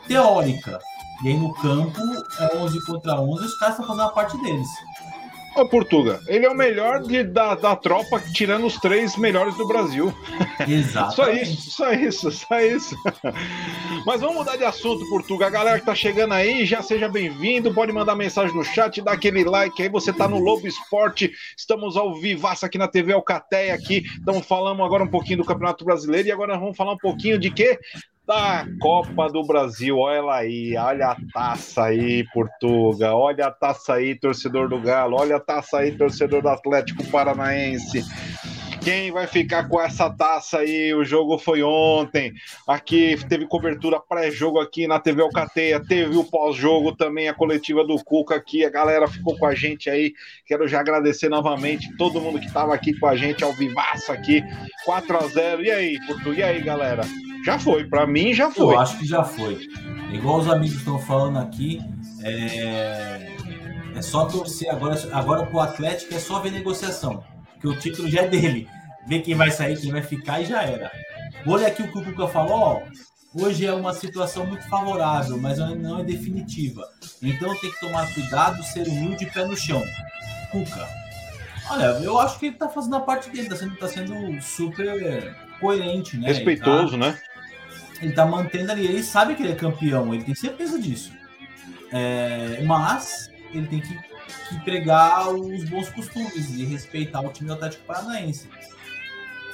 teórica. 0.06 0.78
E 1.24 1.28
aí 1.28 1.38
no 1.38 1.52
campo 1.54 2.00
é 2.38 2.56
11 2.56 2.84
contra 2.84 3.20
11 3.20 3.44
os 3.44 3.58
caras 3.58 3.74
estão 3.74 3.86
fazendo 3.86 4.08
a 4.08 4.12
parte 4.12 4.36
deles. 4.42 4.68
Ô, 5.56 5.64
Portuga, 5.66 6.20
ele 6.26 6.44
é 6.44 6.50
o 6.50 6.56
melhor 6.56 7.00
de, 7.00 7.22
da, 7.22 7.54
da 7.54 7.76
tropa, 7.76 8.20
tirando 8.32 8.66
os 8.66 8.76
três 8.76 9.16
melhores 9.16 9.56
do 9.56 9.68
Brasil. 9.68 10.12
Exato. 10.66 11.14
só 11.14 11.30
isso, 11.30 11.70
só 11.70 11.92
isso, 11.92 12.30
só 12.32 12.60
isso. 12.60 12.96
Mas 14.04 14.20
vamos 14.20 14.36
mudar 14.36 14.56
de 14.56 14.64
assunto, 14.64 15.08
Portuga. 15.08 15.46
A 15.46 15.50
galera 15.50 15.78
que 15.78 15.86
tá 15.86 15.94
chegando 15.94 16.34
aí, 16.34 16.66
já 16.66 16.82
seja 16.82 17.08
bem-vindo. 17.08 17.72
Pode 17.72 17.92
mandar 17.92 18.16
mensagem 18.16 18.54
no 18.54 18.64
chat, 18.64 19.00
dar 19.00 19.12
aquele 19.12 19.44
like 19.44 19.80
aí. 19.80 19.88
Você 19.88 20.12
tá 20.12 20.26
no 20.26 20.40
Lobo 20.40 20.66
Esporte. 20.66 21.32
Estamos 21.56 21.96
ao 21.96 22.20
vivaço 22.20 22.66
aqui 22.66 22.76
na 22.76 22.88
TV 22.88 23.12
Alcateia 23.12 23.74
aqui. 23.74 24.02
Então 24.20 24.42
falamos 24.42 24.84
agora 24.84 25.04
um 25.04 25.10
pouquinho 25.10 25.38
do 25.38 25.44
Campeonato 25.44 25.84
Brasileiro 25.84 26.28
e 26.28 26.32
agora 26.32 26.58
vamos 26.58 26.76
falar 26.76 26.94
um 26.94 26.98
pouquinho 26.98 27.38
de 27.38 27.50
quê? 27.50 27.78
Da 28.26 28.66
Copa 28.80 29.28
do 29.28 29.44
Brasil. 29.44 29.98
Olha 29.98 30.16
ela 30.16 30.36
aí, 30.36 30.76
olha 30.76 31.08
a 31.08 31.16
taça 31.32 31.84
aí, 31.84 32.24
Portuga. 32.32 33.14
Olha 33.14 33.46
a 33.46 33.50
taça 33.50 33.94
aí, 33.94 34.14
torcedor 34.14 34.68
do 34.68 34.80
Galo. 34.80 35.16
Olha 35.18 35.36
a 35.36 35.40
taça 35.40 35.78
aí, 35.78 35.92
torcedor 35.92 36.42
do 36.42 36.48
Atlético 36.48 37.04
Paranaense. 37.10 38.02
Quem 38.84 39.10
vai 39.10 39.26
ficar 39.26 39.66
com 39.66 39.80
essa 39.80 40.10
taça 40.10 40.58
aí? 40.58 40.92
O 40.92 41.02
jogo 41.04 41.38
foi 41.38 41.62
ontem. 41.62 42.34
Aqui 42.68 43.16
teve 43.30 43.46
cobertura 43.46 43.98
pré-jogo 43.98 44.60
aqui 44.60 44.86
na 44.86 45.00
TV 45.00 45.22
Alcateia. 45.22 45.82
Teve 45.82 46.18
o 46.18 46.24
pós-jogo 46.24 46.94
também, 46.94 47.26
a 47.26 47.32
coletiva 47.32 47.82
do 47.82 47.96
Cuca 48.04 48.34
aqui. 48.34 48.62
A 48.62 48.68
galera 48.68 49.08
ficou 49.08 49.38
com 49.38 49.46
a 49.46 49.54
gente 49.54 49.88
aí. 49.88 50.12
Quero 50.46 50.68
já 50.68 50.80
agradecer 50.80 51.30
novamente 51.30 51.96
todo 51.96 52.20
mundo 52.20 52.38
que 52.38 52.46
estava 52.46 52.74
aqui 52.74 52.92
com 53.00 53.06
a 53.06 53.16
gente 53.16 53.42
ao 53.42 53.54
vivaço 53.54 54.12
aqui. 54.12 54.44
4 54.84 55.16
a 55.16 55.26
0 55.28 55.64
E 55.64 55.70
aí, 55.70 55.98
Portuga? 56.06 56.40
E 56.40 56.42
aí, 56.42 56.60
galera? 56.60 57.04
Já 57.44 57.58
foi, 57.58 57.84
para 57.84 58.06
mim 58.06 58.34
já 58.34 58.50
foi. 58.50 58.74
Eu 58.74 58.80
acho 58.80 58.98
que 58.98 59.06
já 59.06 59.24
foi. 59.24 59.66
Igual 60.12 60.40
os 60.40 60.48
amigos 60.48 60.76
estão 60.76 60.98
falando 60.98 61.38
aqui, 61.38 61.80
é, 62.22 63.34
é 63.96 64.02
só 64.02 64.26
torcer 64.26 64.70
agora, 64.70 64.96
agora 65.12 65.46
pro 65.46 65.60
Atlético 65.60 66.14
é 66.14 66.18
só 66.18 66.38
ver 66.40 66.52
negociação, 66.52 67.24
que 67.64 67.68
o 67.68 67.78
título 67.78 68.10
já 68.10 68.22
é 68.22 68.28
dele. 68.28 68.68
Ver 69.06 69.22
quem 69.22 69.34
vai 69.34 69.50
sair, 69.50 69.80
quem 69.80 69.90
vai 69.90 70.02
ficar 70.02 70.40
e 70.40 70.44
já 70.44 70.62
era. 70.62 70.92
Olha 71.46 71.66
aqui 71.66 71.82
o 71.82 71.90
que 71.90 71.98
o 71.98 72.04
Cuca 72.04 72.28
falou, 72.28 72.58
ó, 72.58 72.82
hoje 73.34 73.66
é 73.66 73.72
uma 73.72 73.94
situação 73.94 74.46
muito 74.46 74.68
favorável, 74.68 75.38
mas 75.38 75.58
não 75.58 76.00
é 76.00 76.04
definitiva. 76.04 76.86
Então 77.22 77.58
tem 77.58 77.70
que 77.70 77.80
tomar 77.80 78.12
cuidado, 78.12 78.62
ser 78.62 78.86
humilde 78.86 79.24
e 79.24 79.30
pé 79.30 79.46
no 79.46 79.56
chão. 79.56 79.82
Cuca. 80.50 80.86
Olha, 81.70 81.84
eu 82.02 82.18
acho 82.18 82.38
que 82.38 82.46
ele 82.46 82.56
tá 82.56 82.68
fazendo 82.68 82.96
a 82.96 83.00
parte 83.00 83.30
dele, 83.30 83.48
tá 83.48 83.56
sendo, 83.56 83.76
tá 83.76 83.88
sendo 83.88 84.42
super 84.42 85.34
coerente, 85.58 86.18
né? 86.18 86.28
Respeitoso, 86.28 86.98
tá, 86.98 86.98
né? 86.98 87.18
ele 88.02 88.12
tá 88.12 88.26
mantendo 88.26 88.72
ali, 88.72 88.84
ele 88.84 89.02
sabe 89.02 89.34
que 89.34 89.42
ele 89.42 89.52
é 89.52 89.56
campeão, 89.56 90.12
ele 90.12 90.24
tem 90.24 90.34
certeza 90.34 90.78
disso. 90.78 91.12
É, 91.90 92.62
mas 92.66 93.30
ele 93.54 93.66
tem 93.66 93.80
que, 93.80 93.98
que 94.48 94.60
pregar 94.64 95.28
os 95.28 95.64
bons 95.64 95.88
costumes 95.90 96.50
e 96.54 96.64
respeitar 96.64 97.20
o 97.20 97.30
time 97.30 97.48
do 97.48 97.54
Atlético 97.54 97.84
Paranaense. 97.84 98.48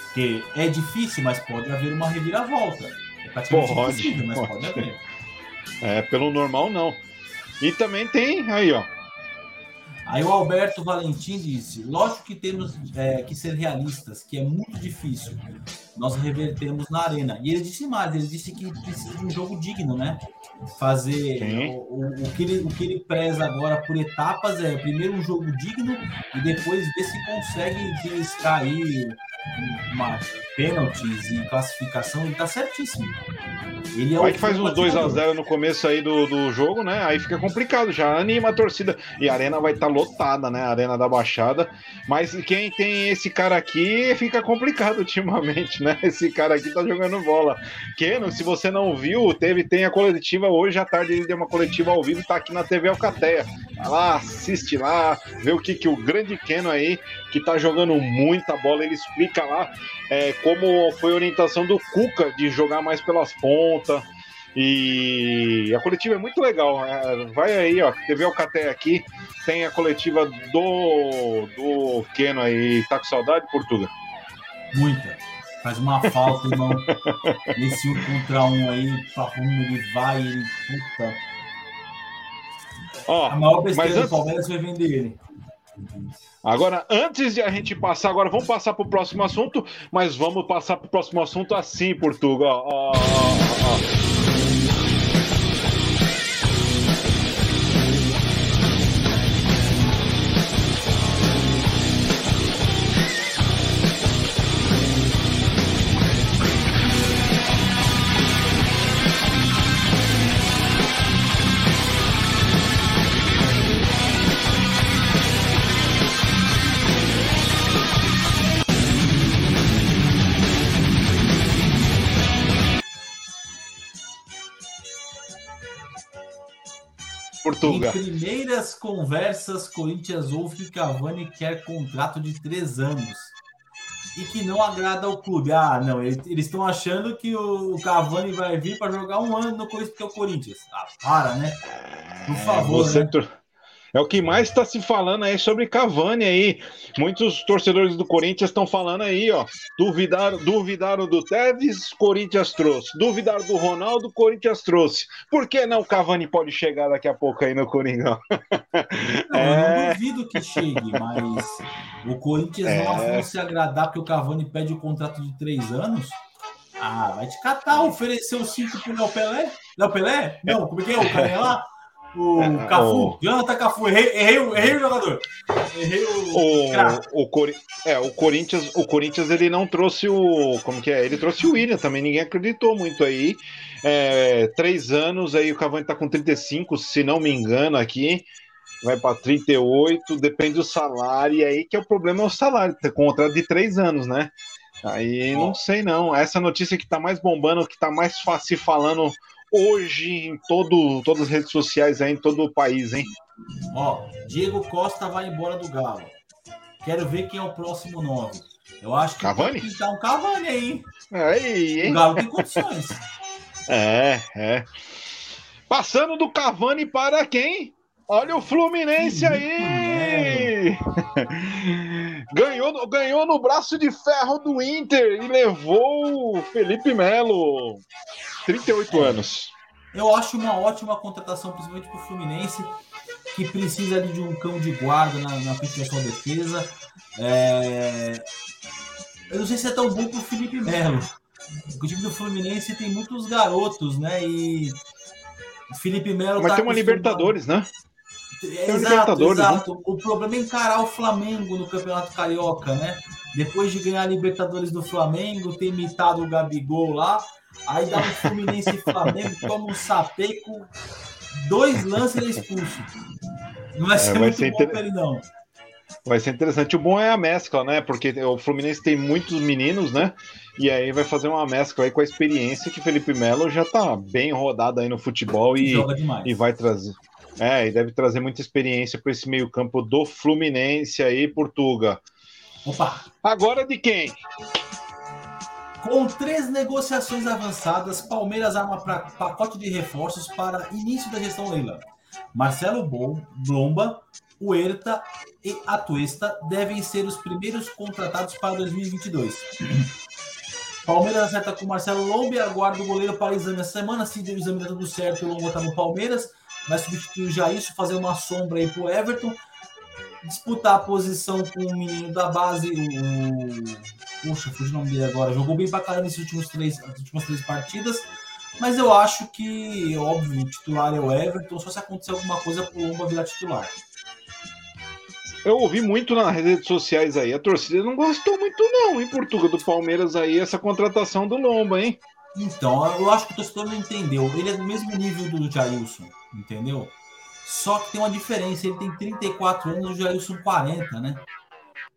Porque 0.07 0.43
é 0.57 0.69
difícil, 0.69 1.23
mas 1.23 1.39
pode 1.41 1.71
haver 1.71 1.93
uma 1.93 2.09
reviravolta. 2.09 2.85
É 3.25 3.29
praticamente 3.29 3.75
pode, 3.75 3.93
impossível, 3.93 4.27
mas 4.27 4.39
pode. 4.39 4.53
pode 4.53 4.67
haver. 4.67 5.01
É, 5.83 6.03
pelo 6.03 6.31
normal 6.31 6.69
não. 6.71 6.95
E 7.63 7.73
também 7.73 8.07
tem 8.09 8.51
aí, 8.51 8.73
ó. 8.73 8.83
Aí 10.11 10.25
o 10.25 10.33
Alberto 10.33 10.83
Valentim 10.83 11.39
disse: 11.39 11.85
lógico 11.85 12.25
que 12.25 12.35
temos 12.35 12.75
é, 12.97 13.23
que 13.23 13.35
ser 13.35 13.55
realistas, 13.55 14.25
que 14.25 14.39
é 14.39 14.45
muito 14.45 14.79
difícil. 14.79 15.37
Nós 15.97 16.17
revertemos 16.17 16.87
na 16.91 17.03
arena. 17.03 17.39
E 17.43 17.51
ele 17.51 17.63
disse 17.63 17.87
mais: 17.87 18.15
ele 18.15 18.27
disse 18.27 18.53
que 18.53 18.71
precisa 18.83 19.17
de 19.17 19.25
um 19.25 19.31
jogo 19.31 19.59
digno, 19.61 19.97
né? 19.97 20.19
Fazer 20.79 21.43
o, 21.71 21.95
o, 21.95 22.25
o, 22.25 22.33
que 22.33 22.43
ele, 22.43 22.59
o 22.61 22.69
que 22.69 22.85
ele 22.85 23.01
preza 23.01 23.45
agora 23.45 23.81
por 23.87 23.97
etapas 23.97 24.63
é 24.63 24.77
primeiro 24.77 25.15
um 25.15 25.23
jogo 25.23 25.47
digno 25.57 25.97
e 26.35 26.41
depois 26.43 26.85
ver 26.95 27.05
se 27.05 27.27
consegue 27.27 28.03
beliscar 28.03 28.63
aí 28.63 29.05
uma 29.05 29.30
pênaltis 30.57 31.31
e 31.31 31.49
classificação. 31.49 32.25
Ele 32.25 32.35
tá 32.35 32.47
certíssimo. 32.47 33.07
Ele 33.97 34.15
é 34.15 34.19
Vai 34.19 34.33
que 34.33 34.39
faz 34.39 34.59
uns 34.59 34.75
2 34.75 34.95
a 34.95 35.09
0 35.09 35.35
no 35.35 35.45
começo 35.45 35.89
aí 35.89 36.03
do, 36.03 36.27
do 36.27 36.53
jogo, 36.53 36.83
né? 36.83 37.03
Aí 37.03 37.19
fica 37.19 37.39
complicado, 37.39 37.91
já 37.91 38.19
anima 38.19 38.51
a 38.51 38.53
torcida. 38.53 38.97
E 39.19 39.29
a 39.29 39.33
arena 39.33 39.59
vai 39.59 39.73
estar 39.73 39.87
tá 39.87 39.93
lotada, 39.93 40.51
né? 40.51 40.61
A 40.63 40.71
arena 40.71 40.99
da 40.99 41.09
Baixada. 41.09 41.69
Mas 42.07 42.35
quem 42.45 42.71
tem 42.71 43.09
esse 43.09 43.31
cara 43.31 43.57
aqui 43.57 44.15
fica 44.17 44.43
complicado 44.43 44.99
ultimamente, 44.99 45.83
né? 45.83 45.99
Esse 46.11 46.31
cara 46.31 46.57
aqui 46.57 46.71
tá 46.71 46.83
jogando 46.87 47.21
bola. 47.23 47.57
Keno, 47.97 48.31
se 48.31 48.43
você 48.43 48.71
não 48.71 48.97
viu, 48.97 49.33
teve, 49.33 49.65
tem 49.65 49.85
a 49.85 49.91
coletiva 49.91 50.49
hoje 50.49 50.79
à 50.79 50.85
tarde, 50.85 51.13
ele 51.13 51.27
deu 51.27 51.37
uma 51.37 51.47
coletiva 51.47 51.91
ao 51.91 52.03
vivo, 52.03 52.25
tá 52.27 52.37
aqui 52.37 52.53
na 52.53 52.65
TV 52.65 52.89
Alcateia. 52.89 53.45
Vai 53.77 53.89
lá, 53.89 54.17
assiste 54.17 54.77
lá, 54.77 55.19
vê 55.43 55.53
o 55.53 55.59
que, 55.59 55.75
que 55.75 55.89
o 55.89 55.97
grande 55.97 56.37
Keno 56.37 56.71
aí, 56.71 56.99
que 57.33 57.43
tá 57.43 57.57
jogando 57.59 57.95
muita 57.95 58.57
bola, 58.57 58.85
ele 58.85 58.95
explica 58.95 59.30
lá 59.39 59.71
é, 60.11 60.33
como 60.35 60.91
foi 60.93 61.13
a 61.13 61.15
orientação 61.15 61.67
do 61.67 61.79
Cuca 61.93 62.33
de 62.33 62.51
jogar 62.51 62.83
mais 62.83 63.01
pelas 63.01 63.33
pontas. 63.35 64.03
E 64.57 65.73
a 65.77 65.81
coletiva 65.81 66.17
é 66.17 66.19
muito 66.19 66.41
legal. 66.41 66.85
É, 66.85 67.25
vai 67.27 67.57
aí, 67.57 67.81
ó. 67.81 67.93
TV 68.07 68.25
Alcaté 68.25 68.69
aqui. 68.69 69.05
Tem 69.47 69.65
a 69.65 69.71
coletiva 69.71 70.27
do, 70.27 71.47
do 71.57 72.05
Keno 72.15 72.41
aí. 72.41 72.85
Tá 72.89 72.99
com 72.99 73.05
saudade, 73.05 73.47
Portuga? 73.53 73.89
Muita. 74.75 75.17
Faz 75.63 75.79
uma 75.79 76.01
falta, 76.11 76.49
irmão. 76.49 76.71
Esse 77.57 77.89
um 77.89 77.95
contra 78.05 78.45
um 78.45 78.71
aí, 78.71 79.05
pra 79.15 79.25
rumo 79.25 79.63
ele 79.63 79.93
vai, 79.93 80.21
ele. 80.21 80.45
Puta. 80.97 81.15
Ó, 83.07 83.27
a 83.27 83.37
maior 83.37 83.63
besteira 83.63 84.03
do 84.03 84.09
Palmeiras 84.09 84.47
foi 84.47 84.59
vender 84.59 84.85
ele. 84.85 85.21
Agora, 86.43 86.87
antes 86.89 87.35
de 87.35 87.43
a 87.43 87.51
gente 87.51 87.75
passar, 87.75 88.11
agora 88.11 88.31
vamos 88.31 88.47
passar 88.47 88.73
para 88.73 88.87
o 88.87 88.89
próximo 88.89 89.23
assunto, 89.23 89.65
mas 89.93 90.17
vamos 90.17 90.47
passar 90.47 90.77
para 90.79 90.87
o 90.87 90.91
próximo 90.91 91.23
assunto 91.23 91.55
assim, 91.55 91.95
Portugal. 91.95 92.65
Ó, 92.67 92.93
ó, 92.93 92.93
ó, 92.93 94.10
Portuga. 127.61 127.89
Em 127.89 127.93
primeiras 127.93 128.75
conversas, 128.75 129.69
Corinthians 129.69 130.33
ouve 130.33 130.57
que 130.57 130.71
Cavani 130.71 131.31
quer 131.31 131.65
contrato 131.65 132.21
de 132.21 132.41
três 132.41 132.79
anos 132.79 133.17
e 134.17 134.25
que 134.25 134.45
não 134.45 134.63
agrada 134.63 135.07
ao 135.07 135.19
clube. 135.19 135.53
Ah, 135.53 135.81
não, 135.81 136.03
eles 136.03 136.47
estão 136.47 136.67
achando 136.67 137.17
que 137.17 137.35
o 137.37 137.77
Cavani 137.83 138.33
vai 138.33 138.59
vir 138.59 138.79
para 138.79 138.93
jogar 138.93 139.21
um 139.21 139.37
ano 139.37 139.57
no 139.57 139.69
Corinthians, 139.69 139.91
porque 139.91 140.03
é 140.03 140.07
o 140.07 140.11
Corinthians. 140.11 140.59
Ah, 140.73 140.87
para, 141.03 141.35
né? 141.37 141.53
Por 142.27 142.37
favor. 142.37 142.85
Você, 142.85 143.05
né? 143.05 143.11
É 143.93 144.01
o 144.01 144.07
que 144.07 144.23
mais 144.23 144.49
está 144.49 144.65
se 144.65 144.81
falando 144.81 145.25
aí 145.25 145.39
sobre 145.39 145.67
Cavani 145.67 146.25
aí. 146.25 146.61
Muitos 146.99 147.45
torcedores 147.45 147.97
do 147.97 148.05
Corinthians 148.05 148.51
estão 148.51 148.67
falando 148.67 149.03
aí, 149.03 149.31
ó. 149.31 149.45
Duvidaram, 149.79 150.39
duvidaram 150.39 151.07
do 151.07 151.25
Tevez, 151.25 151.93
Corinthians 151.99 152.53
trouxe. 152.53 152.97
Duvidaram 152.99 153.45
do 153.45 153.57
Ronaldo, 153.57 154.13
Corinthians 154.13 154.63
trouxe. 154.63 155.07
Por 155.31 155.49
que 155.49 155.67
não 155.67 155.83
Cavani 155.83 156.27
pode 156.27 156.53
chegar 156.53 156.89
daqui 156.89 157.09
a 157.09 157.15
pouco 157.15 157.45
aí 157.45 157.55
no 157.55 157.67
Coringão? 157.67 158.19
Não, 159.31 159.41
é... 159.41 159.53
eu 159.53 159.57
não 159.57 159.83
é. 159.91 159.95
duvido 159.95 160.29
que 160.29 160.41
chegue, 160.41 160.93
mas 160.93 161.49
o 162.07 162.19
Corinthians 162.19 162.69
é... 162.69 162.85
não 162.85 162.97
vai 162.97 163.23
se 163.23 163.39
agradar 163.39 163.87
porque 163.87 163.99
o 163.99 164.05
Cavani 164.05 164.45
pede 164.45 164.73
o 164.73 164.77
um 164.77 164.81
contrato 164.81 165.21
de 165.21 165.37
três 165.37 165.73
anos. 165.73 166.09
Ah, 166.81 167.13
vai 167.17 167.27
te 167.27 167.41
catar, 167.43 167.83
ofereceu 167.83 168.45
cinco 168.45 168.79
pro 168.81 168.97
Léo 168.97 169.09
Pelé? 169.09 169.53
Léo 169.79 169.93
Pelé? 169.93 170.41
Não, 170.43 170.67
como 170.67 170.81
é 170.81 170.85
que 170.85 170.93
é 170.93 170.99
o 170.99 171.13
cara 171.13 171.41
lá? 171.41 171.67
O 172.17 172.43
é, 172.43 172.67
Cafu, 172.67 172.97
o... 172.97 173.19
Jonathan 173.23 173.57
Cafu, 173.57 173.89
errei, 173.89 174.09
errei, 174.15 174.37
errei 174.37 174.77
o 174.77 174.81
jogador. 174.81 175.21
Errei 175.77 176.05
o. 176.05 176.37
O, 176.37 177.23
o, 177.23 177.29
Cori... 177.29 177.55
é, 177.87 177.99
o 177.99 178.11
Corinthians, 178.11 178.75
o 178.75 178.85
Corinthians 178.85 179.31
ele 179.31 179.49
não 179.49 179.67
trouxe 179.67 180.09
o. 180.09 180.59
Como 180.65 180.83
que 180.83 180.91
é? 180.91 181.05
Ele 181.05 181.17
trouxe 181.17 181.47
o 181.47 181.53
William 181.53 181.77
também, 181.77 182.03
ninguém 182.03 182.21
acreditou 182.21 182.77
muito 182.77 183.05
aí. 183.05 183.37
É, 183.85 184.49
três 184.57 184.91
anos, 184.91 185.35
aí 185.35 185.53
o 185.53 185.57
Cavani 185.57 185.87
tá 185.87 185.95
com 185.95 186.09
35, 186.09 186.77
se 186.77 187.05
não 187.05 187.21
me 187.21 187.31
engano, 187.31 187.77
aqui. 187.77 188.25
Vai 188.83 188.97
para 188.97 189.15
38, 189.15 190.17
depende 190.17 190.55
do 190.55 190.65
salário, 190.65 191.37
e 191.37 191.45
aí 191.45 191.65
que 191.65 191.77
é 191.77 191.79
o 191.79 191.87
problema 191.87 192.23
é 192.23 192.27
o 192.27 192.31
salário, 192.31 192.75
ter 192.81 192.93
contrato 192.93 193.35
de 193.35 193.47
três 193.47 193.79
anos, 193.79 194.07
né? 194.07 194.31
Aí 194.83 195.35
não 195.35 195.55
sei 195.55 195.83
não. 195.83 196.15
Essa 196.15 196.41
notícia 196.41 196.79
que 196.79 196.89
tá 196.89 196.99
mais 196.99 197.21
bombando, 197.21 197.67
que 197.67 197.79
tá 197.79 197.91
mais 197.91 198.19
fácil 198.21 198.59
falando 198.59 199.13
hoje 199.53 200.11
em 200.29 200.39
todo, 200.49 201.03
todas 201.05 201.23
as 201.23 201.29
redes 201.29 201.51
sociais 201.51 202.01
aí, 202.01 202.13
em 202.13 202.17
todo 202.17 202.43
o 202.45 202.53
país, 202.53 202.93
hein? 202.93 203.05
Ó, 203.75 204.07
Diego 204.29 204.63
Costa 204.69 205.09
vai 205.09 205.27
embora 205.29 205.57
do 205.57 205.69
Galo. 205.69 206.03
Quero 206.85 207.07
ver 207.09 207.29
quem 207.29 207.39
é 207.41 207.43
o 207.43 207.53
próximo 207.53 208.03
nove. 208.03 208.39
Eu 208.81 208.95
acho 208.95 209.17
que 209.17 209.23
Cavani? 209.23 209.61
tem 209.61 209.71
que 209.71 209.85
um 209.85 209.99
Cavani 209.99 210.49
aí, 210.49 210.71
hein? 210.71 210.85
Aí, 211.13 211.81
O 211.81 211.85
hein? 211.87 211.93
Galo 211.93 212.15
tem 212.15 212.27
condições. 212.27 212.89
É, 213.69 214.21
é. 214.35 214.65
Passando 215.69 216.17
do 216.17 216.29
Cavani 216.33 216.85
para 216.87 217.25
quem? 217.25 217.73
Olha 218.09 218.35
o 218.35 218.41
Fluminense 218.41 219.25
aí! 219.25 220.77
ganhou, 222.33 222.73
no- 222.73 222.87
ganhou 222.87 223.27
no 223.27 223.39
braço 223.39 223.79
de 223.79 223.91
ferro 223.91 224.39
do 224.39 224.61
Inter 224.63 225.23
e 225.23 225.29
levou 225.29 226.37
o 226.39 226.43
Felipe 226.43 226.93
Melo. 226.95 227.79
38 228.47 229.01
anos. 229.01 229.51
Eu 229.95 230.15
acho 230.15 230.37
uma 230.37 230.57
ótima 230.59 230.97
contratação, 230.97 231.53
principalmente 231.53 231.89
para 231.89 231.97
o 232.01 232.07
Fluminense, 232.07 232.65
que 233.35 233.47
precisa 233.49 233.97
ali 233.97 234.13
de 234.13 234.21
um 234.21 234.35
cão 234.37 234.59
de 234.61 234.73
guarda 234.73 235.19
na, 235.19 235.31
na 235.41 235.53
da 235.55 235.85
sua 235.85 236.01
defesa. 236.01 236.69
É, 237.19 238.23
Eu 239.31 239.41
não 239.41 239.47
sei 239.47 239.57
se 239.57 239.67
é 239.67 239.71
tão 239.73 239.89
bom 239.91 240.07
para 240.09 240.19
o 240.19 240.23
Felipe 240.23 240.61
Melo. 240.61 240.99
O 241.83 241.87
time 241.87 242.03
do 242.03 242.11
Fluminense 242.11 242.75
tem 242.77 242.91
muitos 242.91 243.27
garotos, 243.27 243.99
né? 243.99 244.25
E 244.25 244.71
o 245.73 245.75
Felipe 245.77 246.13
Melo 246.15 246.41
Mas 246.41 246.51
tá 246.53 246.57
tem 246.57 246.65
uma 246.65 246.73
Libertadores, 246.75 247.47
né? 247.47 247.67
É, 248.43 248.71
exato, 248.71 249.17
né? 249.17 249.27
exato. 249.33 249.83
O 249.85 249.97
problema 249.97 250.35
é 250.35 250.39
encarar 250.39 250.81
o 250.83 250.87
Flamengo 250.87 251.59
no 251.59 251.67
Campeonato 251.67 252.13
Carioca, 252.13 252.75
né? 252.75 252.99
Depois 253.37 253.71
de 253.73 253.81
ganhar 253.81 254.03
a 254.03 254.07
Libertadores 254.07 254.73
do 254.73 254.83
Flamengo, 254.83 255.57
ter 255.57 255.67
imitado 255.67 256.23
o 256.23 256.29
Gabigol 256.29 256.93
lá, 256.93 257.23
aí 257.67 257.87
dá 257.87 257.99
um 257.99 258.03
Fluminense 258.03 258.71
e 258.71 258.79
Flamengo, 258.79 259.37
toma 259.41 259.67
um 259.67 259.75
sapeco, 259.75 260.67
dois 261.49 261.85
lances 261.85 262.17
ele 262.17 262.27
é 262.27 262.31
expulso. 262.31 262.83
Não 263.77 263.87
vai 263.87 263.99
ser 263.99 264.13
vai 264.13 264.21
muito 264.23 264.37
ser 264.39 264.51
bom 264.51 264.57
inter- 264.57 264.71
pra 264.71 264.81
ele, 264.81 264.91
não. 264.91 265.21
Vai 266.07 266.19
ser 266.21 266.31
interessante. 266.31 266.77
O 266.77 266.79
bom 266.79 266.99
é 266.99 267.11
a 267.11 267.17
mescla, 267.17 267.63
né? 267.65 267.81
Porque 267.81 268.13
o 268.25 268.39
Fluminense 268.39 268.83
tem 268.83 268.97
muitos 268.97 269.39
meninos, 269.41 269.93
né? 269.93 270.13
E 270.59 270.71
aí 270.71 270.93
vai 270.93 271.05
fazer 271.05 271.29
uma 271.29 271.45
mescla 271.47 271.85
aí 271.85 271.91
com 271.91 272.01
a 272.01 272.05
experiência 272.05 272.71
que 272.71 272.81
o 272.81 272.83
Felipe 272.83 273.13
Melo 273.13 273.51
já 273.51 273.65
tá 273.65 273.97
bem 273.97 274.33
rodado 274.33 274.81
aí 274.81 274.89
no 274.89 274.99
futebol 274.99 275.57
e, 275.57 275.75
e 276.25 276.33
vai 276.35 276.53
trazer. 276.53 276.95
É, 277.39 277.67
e 277.67 277.71
deve 277.71 277.93
trazer 277.93 278.21
muita 278.21 278.41
experiência 278.41 279.01
para 279.01 279.13
esse 279.13 279.29
meio-campo 279.29 279.83
do 279.83 280.05
Fluminense 280.05 281.03
aí, 281.03 281.29
Portuga. 281.29 282.01
Opa! 282.67 283.05
Agora 283.23 283.67
de 283.67 283.79
quem? 283.79 284.13
Com 285.83 286.07
três 286.07 286.51
negociações 286.51 287.27
avançadas, 287.27 288.03
Palmeiras 288.03 288.57
arma 288.57 288.83
pra, 288.83 288.99
pacote 288.99 289.59
de 289.59 289.71
reforços 289.71 290.29
para 290.29 290.69
início 290.73 291.11
da 291.11 291.19
gestão 291.19 291.51
Leila. 291.51 291.81
Marcelo 292.35 292.83
Bom, 292.83 293.21
Blomba, 293.47 294.01
Huerta 294.41 295.03
e 295.45 295.57
Atuesta 295.67 296.39
devem 296.49 296.83
ser 296.83 297.05
os 297.07 297.17
primeiros 297.17 297.71
contratados 297.71 298.37
para 298.37 298.57
2022. 298.57 299.35
Palmeiras 300.85 301.25
acerta 301.25 301.53
com 301.53 301.67
Marcelo 301.67 302.05
Lomba 302.05 302.35
e 302.35 302.41
aguarda 302.41 302.83
o 302.83 302.87
goleiro 302.87 303.17
para 303.17 303.35
exame 303.35 303.61
essa 303.61 303.73
semana. 303.73 304.05
Se 304.05 304.21
o 304.21 304.39
exame 304.39 304.59
der 304.59 304.69
tudo 304.69 304.87
certo, 304.87 305.25
o 305.25 305.29
Lomba 305.29 305.49
está 305.49 305.61
no 305.61 305.75
Palmeiras. 305.75 306.31
Vai 306.69 306.79
substituir 306.79 307.25
o 307.25 307.31
Jair, 307.31 307.63
fazer 307.75 307.95
uma 307.95 308.15
sombra 308.15 308.59
aí 308.59 308.69
pro 308.69 308.89
Everton. 308.89 309.35
Disputar 310.25 310.75
a 310.75 310.79
posição 310.81 311.43
com 311.43 311.65
o 311.65 311.77
menino 311.77 312.13
da 312.13 312.29
base, 312.29 312.71
o. 312.71 314.29
Puxa, 314.29 314.51
fugiu 314.51 314.75
o 314.75 314.79
nome 314.79 314.91
dele 314.91 315.05
agora. 315.05 315.33
Jogou 315.33 315.57
bem 315.57 315.71
pra 315.71 315.81
caramba 315.81 316.05
nesses 316.05 316.19
últimos 316.19 316.49
três, 316.49 316.79
últimas 316.83 317.25
três 317.25 317.41
partidas. 317.43 317.99
Mas 318.59 318.79
eu 318.79 318.93
acho 318.93 319.27
que, 319.29 319.97
óbvio, 319.97 320.43
o 320.43 320.51
titular 320.51 320.95
é 320.95 321.01
o 321.01 321.11
Everton, 321.11 321.59
só 321.59 321.71
se 321.71 321.79
acontecer 321.79 322.11
alguma 322.11 322.39
coisa 322.41 322.63
pro 322.65 322.81
Lomba 322.81 323.07
virar 323.07 323.25
titular. 323.25 323.69
Eu 325.45 325.57
ouvi 325.57 325.81
muito 325.81 326.15
nas 326.15 326.35
redes 326.35 326.67
sociais 326.67 327.17
aí. 327.17 327.33
A 327.33 327.39
torcida 327.39 327.83
não 327.83 327.97
gostou 327.97 328.39
muito, 328.39 328.63
não, 328.63 329.01
em 329.01 329.09
Portugal 329.09 329.49
do 329.49 329.59
Palmeiras 329.65 330.15
aí, 330.15 330.39
essa 330.39 330.59
contratação 330.59 331.27
do 331.27 331.37
Lomba, 331.37 331.81
hein? 331.81 331.99
Então, 332.37 332.87
eu 332.99 333.11
acho 333.11 333.27
que 333.27 333.33
o 333.33 333.37
torcedor 333.37 333.67
não 333.67 333.75
entendeu. 333.75 334.25
Ele 334.37 334.51
é 334.51 334.57
do 334.57 334.63
mesmo 334.65 334.91
nível 334.97 335.29
do 335.31 335.51
Jailson, 335.51 336.05
entendeu? 336.35 336.89
Só 337.47 337.79
que 337.81 337.93
tem 337.93 338.01
uma 338.01 338.11
diferença. 338.11 338.67
Ele 338.67 338.79
tem 338.79 338.97
34 338.97 339.71
anos, 339.71 339.91
o 339.91 339.95
Jailson 340.01 340.37
40, 340.39 341.01
né? 341.01 341.17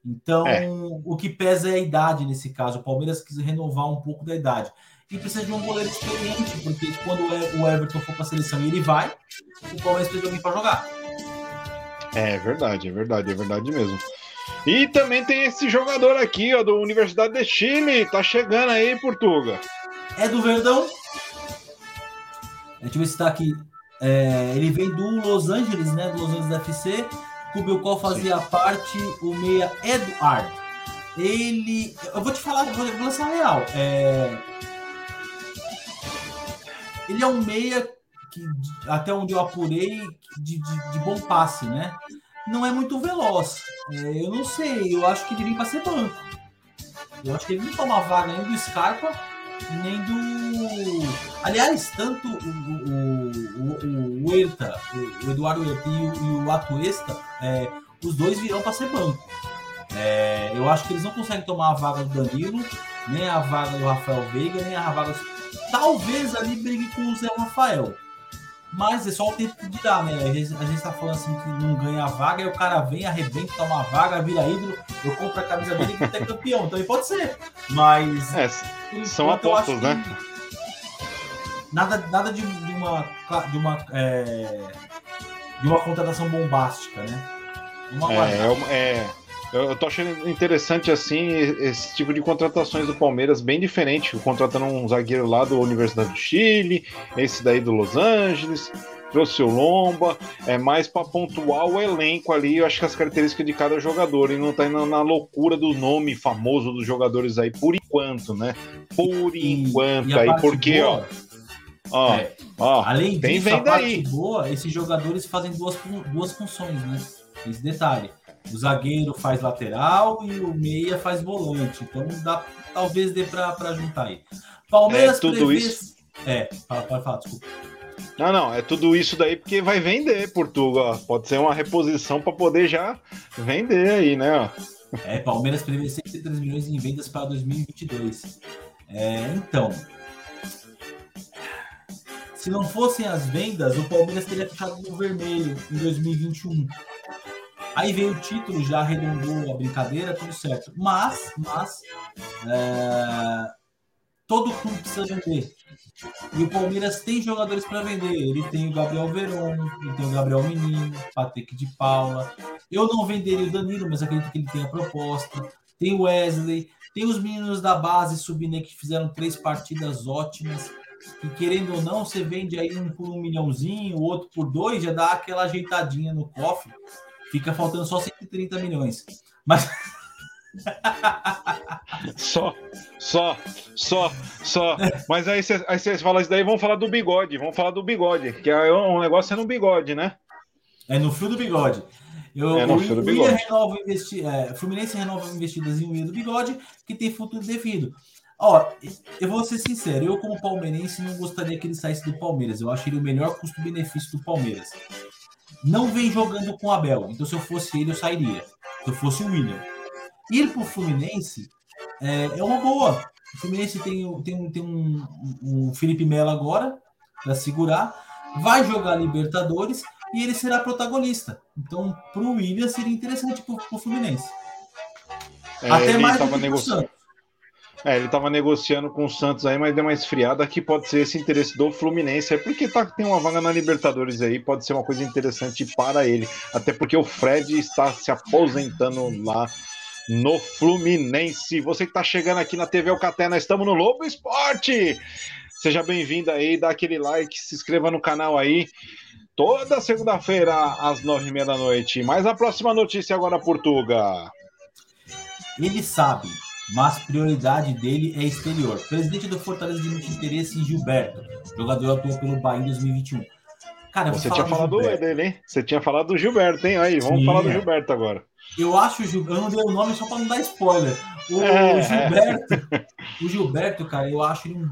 Então, 0.05 0.45
É. 0.47 0.67
o 1.05 1.15
que 1.15 1.29
pesa 1.29 1.69
é 1.69 1.75
a 1.75 1.79
idade 1.79 2.25
nesse 2.25 2.49
caso. 2.49 2.79
O 2.79 2.83
Palmeiras 2.83 3.21
quis 3.21 3.37
renovar 3.37 3.89
um 3.89 4.01
pouco 4.01 4.25
da 4.25 4.35
idade. 4.35 4.71
E 5.11 5.17
precisa 5.17 5.45
de 5.45 5.51
um 5.53 5.61
goleiro 5.61 5.89
experiente, 5.89 6.57
porque 6.63 6.87
quando 7.05 7.21
o 7.21 7.33
E- 7.35 7.61
o 7.61 7.67
Everton 7.67 7.99
for 7.99 8.15
para 8.15 8.23
a 8.23 8.27
seleção 8.27 8.59
e 8.61 8.67
ele 8.67 8.81
vai, 8.81 9.07
o 9.71 9.81
Palmeiras 9.83 10.07
precisa 10.07 10.21
de 10.21 10.25
alguém 10.25 10.41
para 10.41 10.51
jogar. 10.51 10.87
É 12.15 12.37
verdade, 12.39 12.87
é 12.87 12.91
verdade, 12.91 13.31
é 13.31 13.35
verdade 13.35 13.71
mesmo. 13.71 13.97
E 14.65 14.87
também 14.87 15.23
tem 15.23 15.43
esse 15.45 15.69
jogador 15.69 16.17
aqui, 16.17 16.53
ó, 16.53 16.63
do 16.63 16.75
Universidade 16.79 17.33
de 17.33 17.45
Chile, 17.45 18.05
tá 18.09 18.21
chegando 18.23 18.71
aí, 18.71 18.99
Portuga. 18.99 19.59
É 20.17 20.27
do 20.27 20.41
Verdão. 20.41 20.87
Deixa 22.81 22.95
eu 22.97 22.99
ver 23.01 23.07
se 23.07 23.17
tá 23.17 23.27
aqui. 23.27 23.53
É, 24.01 24.53
ele 24.55 24.69
vem 24.71 24.89
do 24.89 25.09
Los 25.21 25.49
Angeles, 25.49 25.93
né? 25.93 26.09
Do 26.09 26.21
Los 26.23 26.31
Angeles 26.31 26.51
FC, 26.67 27.05
clube 27.53 27.71
o 27.71 27.79
qual 27.79 27.99
fazia 27.99 28.37
parte 28.37 28.97
o 29.21 29.33
meia 29.35 29.71
Eduard. 29.83 30.51
Ele. 31.17 31.95
Eu 32.13 32.21
vou 32.21 32.33
te 32.33 32.39
falar, 32.39 32.65
vou 32.65 32.85
vou 32.85 33.05
lançar 33.05 33.27
a 33.27 33.35
real. 33.35 33.59
É, 33.73 34.37
ele 37.07 37.23
é 37.23 37.27
um 37.27 37.41
meia 37.41 37.87
que, 38.31 38.41
até 38.87 39.13
onde 39.13 39.33
eu 39.33 39.39
apurei, 39.39 40.01
de, 40.37 40.59
de- 40.59 40.91
de 40.91 40.99
bom 40.99 41.19
passe, 41.21 41.65
né? 41.65 41.95
Não 42.47 42.65
é 42.65 42.71
muito 42.71 42.99
veloz. 42.99 43.61
É, 43.91 44.25
eu 44.25 44.29
não 44.31 44.43
sei, 44.43 44.93
eu 44.93 45.05
acho 45.07 45.25
que 45.27 45.33
ele 45.35 45.43
vem 45.45 45.55
para 45.55 45.65
ser 45.65 45.83
banco. 45.83 46.15
Eu 47.23 47.35
acho 47.35 47.45
que 47.45 47.53
ele 47.53 47.65
não 47.65 47.73
toma 47.73 48.01
vaga 48.01 48.33
nem 48.33 48.43
do 48.51 48.57
Scarpa, 48.57 49.11
nem 49.83 49.97
do. 50.01 50.23
Aliás, 51.43 51.91
tanto 51.95 52.27
o, 52.27 52.31
o, 52.31 53.31
o, 53.59 54.27
o 54.27 54.31
o, 54.31 55.31
Eduardo 55.31 55.61
Huerta 55.61 55.89
e 55.89 55.91
o, 55.91 56.13
e 56.13 56.45
o 56.45 56.51
Atuesta, 56.51 57.17
é, 57.41 57.69
os 58.03 58.15
dois 58.15 58.39
virão 58.39 58.61
para 58.61 58.73
ser 58.73 58.89
banco. 58.89 59.21
É, 59.95 60.51
eu 60.55 60.69
acho 60.69 60.87
que 60.87 60.93
eles 60.93 61.03
não 61.03 61.11
conseguem 61.11 61.45
tomar 61.45 61.71
a 61.71 61.73
vaga 61.73 62.03
do 62.03 62.23
Danilo, 62.23 62.63
nem 63.07 63.27
a 63.27 63.39
vaga 63.39 63.77
do 63.77 63.85
Rafael 63.85 64.23
Veiga, 64.31 64.61
nem 64.63 64.75
a 64.75 64.91
vaga. 64.91 65.15
Talvez 65.71 66.35
ali 66.35 66.55
brigue 66.55 66.87
com 66.89 67.01
o 67.01 67.15
Zé 67.15 67.27
Rafael. 67.37 67.93
Mas 68.75 69.05
é 69.05 69.11
só 69.11 69.29
o 69.29 69.33
tempo 69.33 69.55
que 69.55 69.67
dirá, 69.69 70.01
né? 70.01 70.13
A 70.15 70.33
gente, 70.33 70.47
gente 70.49 70.81
tá 70.81 70.91
falando 70.91 71.15
assim 71.15 71.33
que 71.39 71.47
não 71.49 71.75
ganha 71.75 72.03
a 72.03 72.07
vaga, 72.07 72.41
aí 72.43 72.49
o 72.49 72.53
cara 72.53 72.81
vem, 72.81 73.05
arrebenta, 73.05 73.53
toma 73.55 73.81
a 73.81 73.83
vaga, 73.83 74.21
vira 74.21 74.47
ídolo, 74.47 74.75
eu 75.05 75.15
compro 75.15 75.39
a 75.39 75.43
camisa 75.43 75.75
dele 75.75 75.95
e 75.99 76.03
é 76.03 76.25
campeão. 76.25 76.67
Também 76.67 76.85
pode 76.85 77.05
ser. 77.07 77.37
Mas 77.69 78.33
É, 78.35 78.49
São 79.05 79.29
apostas, 79.29 79.79
né? 79.79 80.03
Nada, 81.71 81.97
nada 82.11 82.31
de, 82.33 82.41
de 82.41 82.71
uma 82.73 83.05
de 83.51 83.57
uma 83.57 83.85
é, 83.91 84.61
de 85.61 85.67
uma 85.67 85.79
contratação 85.79 86.29
bombástica, 86.29 87.01
né? 87.01 87.29
Vamos 87.93 88.15
é, 88.15 88.37
é, 88.37 88.49
uma- 88.49 88.67
é, 88.71 89.07
eu 89.53 89.69
eu 89.69 89.75
tô 89.75 89.87
achando 89.87 90.27
interessante, 90.29 90.91
assim, 90.91 91.29
esse 91.29 91.95
tipo 91.95 92.13
de 92.13 92.21
contratações 92.21 92.87
do 92.87 92.95
Palmeiras, 92.95 93.41
bem 93.41 93.59
diferente. 93.59 94.17
Contratando 94.17 94.65
um 94.65 94.87
zagueiro 94.87 95.27
lá 95.27 95.45
do 95.45 95.59
Universidade 95.59 96.09
do 96.09 96.17
Chile, 96.17 96.85
esse 97.15 97.43
daí 97.43 97.59
do 97.61 97.71
Los 97.71 97.95
Angeles, 97.95 98.71
trouxe 99.11 99.43
o 99.43 99.47
Lomba, 99.47 100.17
é 100.47 100.57
mais 100.57 100.87
para 100.87 101.05
pontuar 101.05 101.67
o 101.67 101.79
elenco 101.79 102.33
ali, 102.33 102.57
eu 102.57 102.65
acho 102.65 102.79
que 102.79 102.85
as 102.85 102.95
características 102.95 103.45
de 103.45 103.53
cada 103.53 103.79
jogador, 103.79 104.31
e 104.31 104.37
não 104.37 104.51
tá 104.51 104.65
indo 104.65 104.83
na 104.87 105.01
loucura 105.01 105.55
do 105.55 105.71
nome 105.73 106.15
famoso 106.15 106.71
dos 106.73 106.85
jogadores 106.85 107.37
aí, 107.37 107.51
por 107.51 107.75
enquanto, 107.75 108.33
né? 108.33 108.55
Por 108.95 109.35
E- 109.35 109.53
enquanto, 109.53 110.09
e 110.09 110.13
aí, 110.17 110.35
porque, 110.41 110.81
boa, 110.81 111.07
ó, 111.91 112.07
ó, 112.07 112.15
é, 112.15 112.31
ó, 112.59 112.83
além 112.83 113.19
tem 113.19 113.35
disso, 113.35 113.49
a 113.49 113.57
venda 113.57 113.71
parte 113.71 113.97
boa, 114.09 114.49
esses 114.49 114.73
jogadores 114.73 115.27
fazem 115.27 115.51
duas, 115.51 115.77
duas 116.11 116.31
funções, 116.33 116.81
né? 116.81 116.99
Esse 117.47 117.61
detalhe. 117.61 118.09
O 118.51 118.57
zagueiro 118.57 119.13
faz 119.13 119.41
lateral 119.41 120.19
e 120.23 120.39
o 120.39 120.53
meia 120.53 120.97
faz 120.97 121.21
volante. 121.21 121.83
Então 121.83 122.05
dá, 122.23 122.45
talvez 122.73 123.11
dê 123.11 123.23
para 123.23 123.73
juntar 123.73 124.07
aí. 124.07 124.21
Palmeiras 124.69 125.17
É, 125.17 125.19
tudo 125.21 125.37
prevê- 125.37 125.55
isso. 125.55 125.95
É, 126.25 126.49
pode 126.67 126.87
falar, 127.03 127.17
desculpa. 127.17 127.45
Não, 128.17 128.31
não, 128.31 128.53
é 128.53 128.61
tudo 128.61 128.95
isso 128.95 129.15
daí 129.15 129.35
porque 129.35 129.61
vai 129.61 129.79
vender, 129.79 130.31
Portugal. 130.33 130.97
Pode 131.07 131.27
ser 131.27 131.39
uma 131.39 131.53
reposição 131.53 132.21
para 132.21 132.33
poder 132.33 132.67
já 132.67 132.99
vender 133.37 133.89
aí, 133.89 134.15
né? 134.15 134.49
É, 135.05 135.17
Palmeiras 135.19 135.63
prevê 135.63 135.89
103 135.89 136.39
milhões 136.39 136.67
em 136.67 136.77
vendas 136.77 137.07
para 137.07 137.25
2022. 137.25 138.39
É, 138.89 139.33
então, 139.35 139.71
se 142.35 142.49
não 142.51 142.63
fossem 142.63 143.07
as 143.07 143.25
vendas, 143.27 143.77
o 143.77 143.83
Palmeiras 143.85 144.25
teria 144.25 144.47
fechado 144.47 144.79
no 144.81 144.95
vermelho 144.95 145.57
em 145.71 145.77
2021. 145.77 146.67
Aí 147.75 147.91
veio 147.91 148.11
o 148.11 148.19
título, 148.19 148.63
já 148.63 148.79
arredondou 148.79 149.51
a 149.51 149.57
brincadeira, 149.57 150.13
tudo 150.13 150.31
certo. 150.31 150.71
Mas, 150.77 151.31
mas, 151.37 151.81
é, 152.47 153.51
todo 154.27 154.53
clube 154.53 154.77
precisa 154.77 155.05
vender. 155.05 155.51
E 156.33 156.43
o 156.43 156.49
Palmeiras 156.49 157.01
tem 157.01 157.21
jogadores 157.21 157.65
para 157.65 157.81
vender. 157.81 158.13
Ele 158.13 158.43
tem 158.49 158.69
o 158.69 158.73
Gabriel 158.73 159.07
Veron, 159.11 159.53
ele 159.53 159.93
tem 159.95 160.05
o 160.05 160.11
Gabriel 160.11 160.43
Menino, 160.43 160.93
Patrick 161.15 161.55
de 161.55 161.67
Paula. 161.77 162.33
Eu 162.71 162.87
não 162.87 163.05
venderia 163.05 163.47
o 163.47 163.51
Danilo, 163.51 163.89
mas 163.89 164.03
acredito 164.03 164.31
que 164.31 164.39
ele 164.39 164.51
tem 164.51 164.63
a 164.63 164.69
proposta. 164.69 165.51
Tem 165.79 165.93
o 165.93 166.03
Wesley, 166.03 166.69
tem 166.93 167.05
os 167.05 167.21
meninos 167.21 167.59
da 167.59 167.75
base 167.75 168.17
Subine 168.17 168.61
que 168.61 168.75
fizeram 168.75 169.09
três 169.09 169.35
partidas 169.35 170.07
ótimas. 170.07 170.71
E 171.23 171.27
querendo 171.29 171.73
ou 171.73 171.81
não, 171.81 172.05
você 172.05 172.23
vende 172.23 172.57
aí 172.57 172.77
um 172.77 172.89
por 172.89 173.09
um 173.09 173.19
milhãozinho, 173.19 173.97
o 173.97 174.01
outro 174.01 174.29
por 174.33 174.51
dois, 174.51 174.83
já 174.83 174.93
dá 174.93 175.07
aquela 175.07 175.43
ajeitadinha 175.43 176.13
no 176.13 176.27
cofre. 176.29 176.71
Fica 177.33 177.51
faltando 177.51 177.83
só 177.83 177.99
130 177.99 178.59
milhões. 178.59 179.03
Mas. 179.43 179.67
só, 182.15 182.53
só, 182.99 183.35
só, 183.75 184.11
só. 184.43 184.77
Mas 185.09 185.27
aí 185.27 185.41
vocês 185.41 185.99
falam 185.99 186.21
isso 186.21 186.29
daí, 186.29 186.43
vamos 186.43 186.61
falar 186.61 186.75
do 186.75 186.87
bigode, 186.87 187.39
vamos 187.39 187.55
falar 187.55 187.71
do 187.71 187.81
bigode, 187.81 188.33
que 188.33 188.51
é 188.51 188.71
um 188.71 188.99
negócio 188.99 189.33
é 189.33 189.35
no 189.35 189.47
bigode, 189.47 189.95
né? 189.95 190.15
É 190.87 190.99
no 190.99 191.11
fio 191.11 191.27
do 191.27 191.35
bigode. 191.35 191.81
Eu, 192.35 192.59
é 192.59 192.67
no 192.67 192.77
fio 192.77 192.97
do 192.97 193.01
bigode. 193.01 193.33
Renova 193.33 193.77
investi, 193.81 194.23
é, 194.23 194.53
Fluminense 194.53 194.95
renova 194.95 195.27
investidas 195.35 195.81
em 195.81 195.87
William 195.87 196.05
do 196.05 196.13
bigode, 196.13 196.55
que 196.85 196.93
tem 196.93 197.11
futuro 197.11 197.43
devido. 197.43 197.95
Ó, 198.39 198.71
eu 199.19 199.27
vou 199.27 199.43
ser 199.43 199.57
sincero, 199.57 200.05
eu 200.05 200.19
como 200.19 200.39
palmeirense 200.39 201.01
não 201.01 201.17
gostaria 201.17 201.57
que 201.57 201.65
ele 201.65 201.73
saísse 201.73 202.05
do 202.05 202.19
Palmeiras. 202.19 202.61
Eu 202.61 202.69
acho 202.69 202.87
ele 202.87 202.97
o 202.97 203.01
melhor 203.01 203.39
custo-benefício 203.39 204.19
do 204.19 204.23
Palmeiras. 204.23 204.69
Não 205.63 205.87
vem 205.87 206.11
jogando 206.11 206.57
com 206.57 206.67
o 206.67 206.71
Abel, 206.71 207.07
então 207.09 207.25
se 207.25 207.33
eu 207.33 207.39
fosse 207.39 207.79
ele 207.79 207.91
eu 207.91 207.95
sairia. 207.95 208.43
Se 208.83 208.89
eu 208.89 208.93
fosse 208.93 209.23
o 209.23 209.27
William. 209.27 209.61
Ir 210.31 210.49
para 210.49 210.61
o 210.61 210.65
Fluminense 210.65 211.49
é, 212.01 212.25
é, 212.37 212.43
uma 212.43 212.59
boa. 212.59 213.03
O 213.33 213.37
Fluminense 213.37 213.79
tem, 213.79 214.23
tem, 214.23 214.51
tem 214.51 214.63
um, 214.63 215.05
um 215.41 215.73
Felipe 215.73 216.05
Melo 216.05 216.29
agora 216.29 216.77
para 217.23 217.35
segurar, 217.35 217.93
vai 218.41 218.63
jogar 218.65 218.95
Libertadores 218.95 219.83
e 220.13 220.23
ele 220.23 220.33
será 220.33 220.59
protagonista. 220.59 221.41
Então, 221.57 221.95
para 222.11 222.21
o 222.21 222.33
William 222.33 222.67
seria 222.67 222.93
interessante 222.93 223.41
para 223.41 223.55
o 223.71 223.79
Fluminense. 223.79 224.29
É, 225.61 225.69
Até 225.69 225.97
mais 225.97 226.19
do 226.19 226.27
que 226.27 226.37
negociando. 226.37 226.89
É, 227.85 227.97
ele 227.97 228.05
estava 228.05 228.29
negociando 228.29 228.89
com 228.89 229.05
o 229.05 229.09
Santos 229.09 229.45
aí, 229.45 229.57
mas 229.57 229.75
deu 229.75 229.83
uma 229.83 229.91
esfriada 229.91 230.47
que 230.47 230.61
pode 230.61 230.87
ser 230.87 231.01
esse 231.01 231.17
interesse 231.17 231.57
do 231.57 231.69
Fluminense. 231.69 232.33
É 232.33 232.37
porque 232.37 232.67
tá, 232.67 232.85
tem 232.85 233.05
uma 233.05 233.19
vaga 233.19 233.41
na 233.41 233.51
Libertadores 233.51 234.21
aí, 234.21 234.39
pode 234.39 234.65
ser 234.65 234.73
uma 234.73 234.85
coisa 234.85 235.03
interessante 235.03 235.65
para 235.75 236.07
ele. 236.07 236.27
Até 236.53 236.71
porque 236.71 236.95
o 236.95 237.03
Fred 237.03 237.59
está 237.59 237.91
se 237.91 238.09
aposentando 238.09 239.09
lá 239.23 239.47
no 240.07 240.39
Fluminense. 240.39 241.59
Você 241.59 241.85
que 241.85 241.91
está 241.91 242.03
chegando 242.03 242.37
aqui 242.37 242.55
na 242.55 242.65
TV 242.65 242.89
Alcaté, 242.89 243.27
nós 243.27 243.43
estamos 243.43 243.65
no 243.65 243.73
Lobo 243.73 244.05
Esporte. 244.05 244.97
Seja 245.61 245.83
bem-vindo 245.83 246.31
aí, 246.31 246.57
dá 246.57 246.69
aquele 246.69 246.97
like, 246.97 247.37
se 247.37 247.55
inscreva 247.55 247.91
no 247.91 248.01
canal 248.01 248.37
aí. 248.37 248.67
Toda 249.35 249.81
segunda-feira, 249.81 250.53
às 250.79 251.01
nove 251.03 251.29
e 251.29 251.31
meia 251.31 251.45
da 251.45 251.57
noite. 251.57 252.03
Mas 252.03 252.25
a 252.25 252.35
próxima 252.35 252.73
notícia 252.73 253.15
agora, 253.15 253.39
Portuga. 253.39 254.29
Ele 255.57 255.81
sabe, 255.81 256.27
mas 256.71 256.99
prioridade 256.99 257.73
dele 257.73 258.13
é 258.17 258.23
exterior. 258.23 258.79
Presidente 258.87 259.27
do 259.27 259.39
Fortaleza 259.39 259.81
de 259.81 259.89
muito 259.89 260.07
interesse 260.07 260.59
em 260.59 260.63
Gilberto. 260.63 261.21
Jogador 261.57 261.97
atuou 261.97 262.17
pelo 262.17 262.39
Bahia 262.39 262.61
em 262.61 262.65
2021. 262.65 263.23
Cara, 263.91 264.11
Você 264.11 264.29
tinha 264.29 264.45
falado 264.45 264.77
dele, 264.77 265.21
hein? 265.21 265.39
Você 265.45 265.61
tinha 265.61 265.81
falado 265.81 266.07
do 266.07 266.17
Gilberto, 266.17 266.65
hein? 266.65 266.77
Aí, 266.77 266.99
vamos 266.99 267.19
Sim, 267.19 267.25
falar 267.25 267.41
do 267.43 267.51
Gilberto 267.51 267.93
agora. 267.93 268.25
Eu 268.57 268.75
acho 268.75 269.03
o 269.03 269.05
Gilberto, 269.05 269.35
eu 269.35 269.41
não 269.41 269.49
dei 269.49 269.63
o 269.63 269.71
nome 269.71 269.93
só 269.93 270.07
para 270.07 270.17
não 270.17 270.27
dar 270.27 270.39
spoiler. 270.39 270.97
O, 271.29 271.41
é, 271.43 271.81
Gilberto, 271.81 272.53
é. 272.71 272.85
o 273.21 273.29
Gilberto, 273.29 273.85
cara, 273.85 274.09
eu 274.09 274.23
acho 274.23 274.47
ele 274.47 274.57
um 274.57 274.69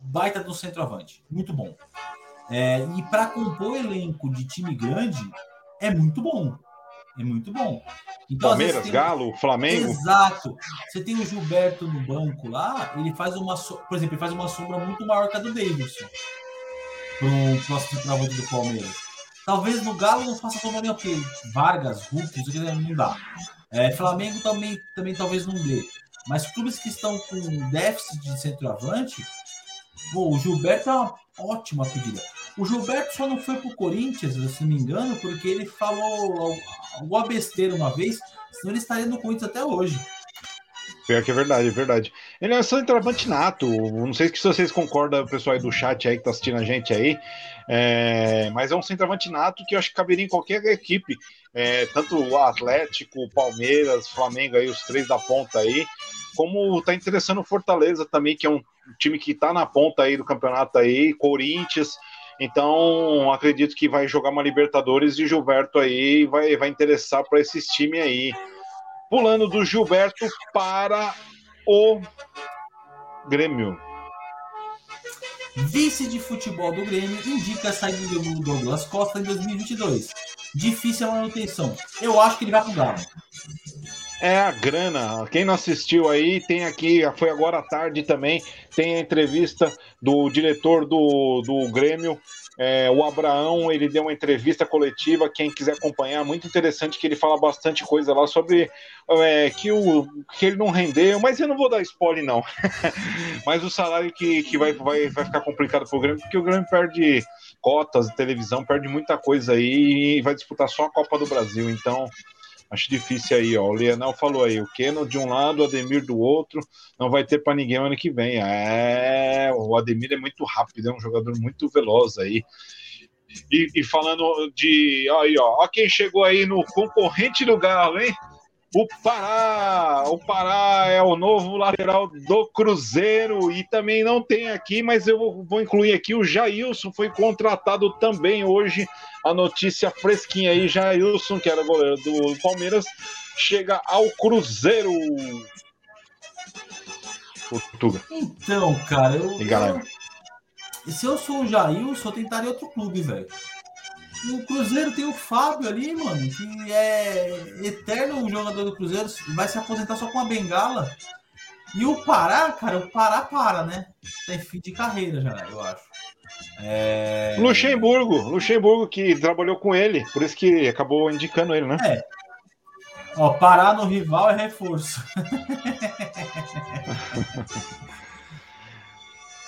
baita 0.00 0.42
do 0.42 0.52
centroavante, 0.52 1.22
muito 1.30 1.52
bom. 1.52 1.74
É, 2.50 2.80
e 2.96 3.02
para 3.04 3.26
compor 3.26 3.76
elenco 3.76 4.28
de 4.30 4.44
time 4.44 4.74
grande 4.74 5.20
é 5.80 5.90
muito 5.90 6.20
bom. 6.20 6.56
É 7.18 7.24
muito 7.24 7.52
bom. 7.52 7.82
Então, 8.30 8.50
Palmeiras, 8.50 8.82
tem... 8.82 8.92
Galo, 8.92 9.34
Flamengo. 9.38 9.90
Exato. 9.90 10.56
Você 10.88 11.02
tem 11.02 11.14
o 11.16 11.26
Gilberto 11.26 11.86
no 11.88 12.00
banco 12.06 12.48
lá, 12.48 12.92
ele 12.96 13.12
faz 13.14 13.34
uma, 13.36 13.56
por 13.56 13.96
exemplo, 13.96 14.14
ele 14.14 14.20
faz 14.20 14.32
uma 14.32 14.48
sombra 14.48 14.78
muito 14.78 15.04
maior 15.06 15.28
que 15.28 15.36
a 15.36 15.40
do 15.40 15.52
Davidson. 15.52 16.06
Pro 17.18 17.28
próximo 17.66 18.00
centroavante 18.00 18.34
do 18.36 18.48
Palmeiras. 18.48 18.96
Talvez 19.44 19.82
no 19.82 19.94
Galo 19.94 20.24
não 20.24 20.36
faça 20.36 20.58
sombra 20.60 20.82
nenhuma, 20.82 20.98
porque 20.98 21.16
Vargas, 21.54 22.06
Hulk, 22.08 22.40
isso 22.40 22.62
não 22.62 22.94
dá. 22.94 23.16
É, 23.72 23.90
Flamengo 23.92 24.40
também, 24.40 24.78
também 24.94 25.14
talvez 25.14 25.46
não 25.46 25.54
dê. 25.54 25.82
Mas 26.28 26.50
clubes 26.52 26.78
que 26.78 26.90
estão 26.90 27.18
com 27.18 27.70
déficit 27.70 28.20
de 28.20 28.40
centroavante, 28.40 29.24
pô, 30.12 30.34
o 30.34 30.38
Gilberto 30.38 30.90
é 30.90 30.92
uma 30.92 31.14
ótima 31.38 31.84
pedida. 31.84 32.20
O 32.56 32.64
Gilberto 32.64 33.16
só 33.16 33.26
não 33.26 33.38
foi 33.38 33.56
pro 33.56 33.74
Corinthians, 33.74 34.34
se 34.34 34.62
não 34.62 34.68
me 34.68 34.80
engano, 34.80 35.16
porque 35.16 35.48
ele 35.48 35.66
falou 35.66 36.56
alguma 36.94 37.26
besteira 37.26 37.74
uma 37.74 37.94
vez, 37.94 38.18
senão 38.52 38.72
ele 38.72 38.78
estaria 38.78 39.06
no 39.06 39.20
Corinthians 39.20 39.50
até 39.50 39.64
hoje. 39.64 39.98
Pior 41.08 41.22
que 41.22 41.30
é 41.30 41.34
verdade, 41.34 41.68
é 41.68 41.70
verdade. 41.70 42.12
Ele 42.38 42.52
é 42.52 42.58
um 42.58 42.62
centroavante 42.62 43.30
nato. 43.30 43.66
Não 43.66 44.12
sei 44.12 44.28
se 44.28 44.46
vocês 44.46 44.70
concordam, 44.70 45.22
o 45.22 45.26
pessoal 45.26 45.56
aí 45.56 45.62
do 45.62 45.72
chat 45.72 46.06
aí 46.06 46.18
que 46.18 46.22
tá 46.22 46.28
assistindo 46.28 46.58
a 46.58 46.64
gente 46.64 46.92
aí. 46.92 47.18
É, 47.66 48.50
mas 48.50 48.70
é 48.70 48.76
um 48.76 48.82
centroavante 48.82 49.30
nato 49.30 49.64
que 49.66 49.74
eu 49.74 49.78
acho 49.78 49.88
que 49.88 49.94
caberia 49.94 50.26
em 50.26 50.28
qualquer 50.28 50.62
equipe. 50.66 51.16
É, 51.54 51.86
tanto 51.86 52.22
o 52.22 52.36
Atlético, 52.36 53.20
o 53.20 53.30
Palmeiras, 53.30 54.06
Flamengo 54.06 54.56
aí, 54.56 54.68
os 54.68 54.82
três 54.82 55.08
da 55.08 55.18
ponta 55.18 55.60
aí. 55.60 55.86
Como 56.36 56.82
tá 56.82 56.92
interessando 56.92 57.40
o 57.40 57.44
Fortaleza 57.44 58.04
também, 58.04 58.36
que 58.36 58.46
é 58.46 58.50
um 58.50 58.62
time 58.98 59.18
que 59.18 59.34
tá 59.34 59.52
na 59.52 59.66
ponta 59.66 60.02
aí 60.02 60.16
do 60.16 60.24
campeonato 60.24 60.78
aí, 60.78 61.12
Corinthians. 61.14 61.96
Então, 62.40 63.32
acredito 63.32 63.74
que 63.74 63.88
vai 63.88 64.06
jogar 64.06 64.30
uma 64.30 64.42
Libertadores 64.42 65.18
e 65.18 65.26
Gilberto 65.26 65.78
aí 65.78 66.24
vai, 66.26 66.56
vai 66.56 66.68
interessar 66.68 67.24
para 67.24 67.40
esses 67.40 67.66
times 67.66 68.00
aí 68.00 68.32
pulando 69.10 69.48
do 69.48 69.64
Gilberto 69.64 70.26
para 70.52 71.14
o 71.66 72.00
Grêmio. 73.28 73.76
Vice 75.56 76.06
de 76.06 76.20
futebol 76.20 76.72
do 76.72 76.84
Grêmio 76.84 77.18
indica 77.26 77.70
a 77.70 77.72
saída 77.72 78.06
do 78.06 78.40
Douglas 78.40 78.84
Costa 78.84 79.18
em 79.18 79.24
2022. 79.24 80.08
Difícil 80.54 81.08
a 81.08 81.12
manutenção. 81.12 81.76
Eu 82.00 82.20
acho 82.20 82.38
que 82.38 82.44
ele 82.44 82.52
vai 82.52 82.62
pro 82.62 82.72
Galo. 82.72 82.98
É 84.20 84.38
a 84.38 84.50
grana. 84.50 85.26
Quem 85.30 85.44
não 85.44 85.54
assistiu 85.54 86.08
aí, 86.08 86.40
tem 86.40 86.64
aqui, 86.64 87.02
foi 87.16 87.30
agora 87.30 87.58
à 87.58 87.62
tarde 87.62 88.02
também, 88.02 88.42
tem 88.78 88.94
a 88.94 89.00
entrevista 89.00 89.76
do 90.00 90.30
diretor 90.30 90.86
do, 90.86 91.42
do 91.44 91.68
Grêmio, 91.72 92.16
é, 92.56 92.88
o 92.88 93.02
Abraão, 93.02 93.72
ele 93.72 93.88
deu 93.88 94.02
uma 94.02 94.12
entrevista 94.12 94.64
coletiva, 94.64 95.28
quem 95.28 95.50
quiser 95.50 95.72
acompanhar, 95.72 96.24
muito 96.24 96.46
interessante, 96.46 96.96
que 96.96 97.04
ele 97.04 97.16
fala 97.16 97.40
bastante 97.40 97.82
coisa 97.84 98.14
lá 98.14 98.24
sobre 98.28 98.70
é, 99.10 99.50
que, 99.50 99.72
o, 99.72 100.06
que 100.38 100.46
ele 100.46 100.56
não 100.56 100.70
rendeu, 100.70 101.18
mas 101.18 101.40
eu 101.40 101.48
não 101.48 101.56
vou 101.56 101.68
dar 101.68 101.82
spoiler, 101.82 102.24
não. 102.24 102.40
mas 103.44 103.64
o 103.64 103.70
salário 103.70 104.12
que, 104.12 104.44
que 104.44 104.56
vai, 104.56 104.72
vai, 104.72 105.08
vai 105.08 105.24
ficar 105.24 105.40
complicado 105.40 105.90
pro 105.90 105.98
Grêmio, 105.98 106.20
porque 106.20 106.38
o 106.38 106.42
Grêmio 106.44 106.70
perde 106.70 107.20
cotas, 107.60 108.06
televisão, 108.14 108.64
perde 108.64 108.86
muita 108.86 109.18
coisa 109.18 109.54
aí 109.54 110.18
e 110.18 110.22
vai 110.22 110.36
disputar 110.36 110.68
só 110.68 110.84
a 110.84 110.92
Copa 110.92 111.18
do 111.18 111.26
Brasil, 111.26 111.68
então 111.68 112.08
Acho 112.70 112.90
difícil 112.90 113.36
aí, 113.36 113.56
ó. 113.56 113.64
O 113.64 113.72
Leonel 113.72 114.12
falou 114.12 114.44
aí, 114.44 114.60
o 114.60 114.70
Keno 114.74 115.08
de 115.08 115.16
um 115.16 115.26
lado, 115.26 115.62
o 115.62 115.64
Ademir 115.64 116.04
do 116.04 116.18
outro, 116.18 116.60
não 116.98 117.10
vai 117.10 117.24
ter 117.24 117.38
para 117.38 117.54
ninguém 117.54 117.78
ano 117.78 117.96
que 117.96 118.10
vem. 118.10 118.36
É, 118.36 119.50
o 119.54 119.76
Ademir 119.76 120.12
é 120.12 120.16
muito 120.16 120.44
rápido, 120.44 120.90
é 120.90 120.94
um 120.94 121.00
jogador 121.00 121.32
muito 121.38 121.68
veloz 121.68 122.18
aí. 122.18 122.42
E, 123.50 123.68
e 123.74 123.84
falando 123.84 124.50
de. 124.54 125.08
Aí, 125.20 125.34
ó, 125.38 125.62
ó, 125.62 125.68
quem 125.68 125.88
chegou 125.88 126.24
aí 126.24 126.46
no 126.46 126.64
concorrente 126.64 127.44
do 127.44 127.58
Galo, 127.58 128.00
hein? 128.00 128.14
O 128.74 128.86
Pará, 129.02 130.04
o 130.08 130.18
Pará 130.18 130.88
é 130.88 131.02
o 131.02 131.16
novo 131.16 131.56
lateral 131.56 132.06
do 132.06 132.46
Cruzeiro 132.48 133.50
e 133.50 133.66
também 133.68 134.04
não 134.04 134.22
tem 134.22 134.50
aqui, 134.50 134.82
mas 134.82 135.06
eu 135.06 135.42
vou 135.48 135.62
incluir 135.62 135.94
aqui 135.94 136.14
o 136.14 136.22
Jailson 136.22 136.92
foi 136.92 137.08
contratado 137.08 137.90
também 137.94 138.44
hoje. 138.44 138.86
A 139.24 139.32
notícia 139.32 139.90
fresquinha 139.90 140.50
aí, 140.50 140.68
Jailson, 140.68 141.40
que 141.40 141.48
era 141.48 141.64
goleiro 141.64 141.96
do 141.96 142.36
Palmeiras, 142.42 142.84
chega 143.38 143.80
ao 143.86 144.08
Cruzeiro. 144.10 144.92
Portuga. 147.48 148.02
Então, 148.10 148.78
cara, 148.86 149.16
eu, 149.16 149.40
eu, 149.40 150.92
se 150.92 151.06
eu 151.06 151.16
sou 151.16 151.42
o 151.42 151.46
Jailson, 151.46 152.08
eu 152.10 152.12
tentaria 152.12 152.50
outro 152.50 152.68
clube, 152.68 153.00
velho. 153.00 153.26
No 154.24 154.44
Cruzeiro 154.44 154.92
tem 154.92 155.04
o 155.04 155.12
Fábio 155.12 155.68
ali, 155.68 155.94
mano, 155.94 156.28
que 156.30 156.72
é 156.72 157.30
eterno 157.62 158.28
jogador 158.28 158.64
do 158.64 158.74
Cruzeiro, 158.74 159.08
vai 159.34 159.46
se 159.46 159.58
aposentar 159.58 159.96
só 159.96 160.10
com 160.10 160.18
a 160.18 160.24
bengala. 160.24 160.90
E 161.74 161.84
o 161.84 162.02
Pará, 162.04 162.50
cara, 162.52 162.78
o 162.78 162.90
Pará 162.90 163.22
para, 163.22 163.64
né? 163.64 163.86
Tem 164.26 164.38
fim 164.38 164.60
de 164.60 164.72
carreira 164.72 165.20
já, 165.20 165.46
eu 165.50 165.60
acho. 165.60 165.82
É... 166.60 167.36
Luxemburgo, 167.38 168.16
Luxemburgo 168.16 168.88
que 168.88 169.18
trabalhou 169.18 169.56
com 169.56 169.74
ele, 169.74 170.04
por 170.12 170.22
isso 170.22 170.36
que 170.36 170.68
acabou 170.68 171.10
indicando 171.10 171.54
ele, 171.54 171.66
né? 171.66 171.76
É. 171.84 172.02
Ó, 173.16 173.30
parar 173.34 173.74
no 173.74 173.84
rival 173.84 174.30
é 174.30 174.36
reforço. 174.36 175.02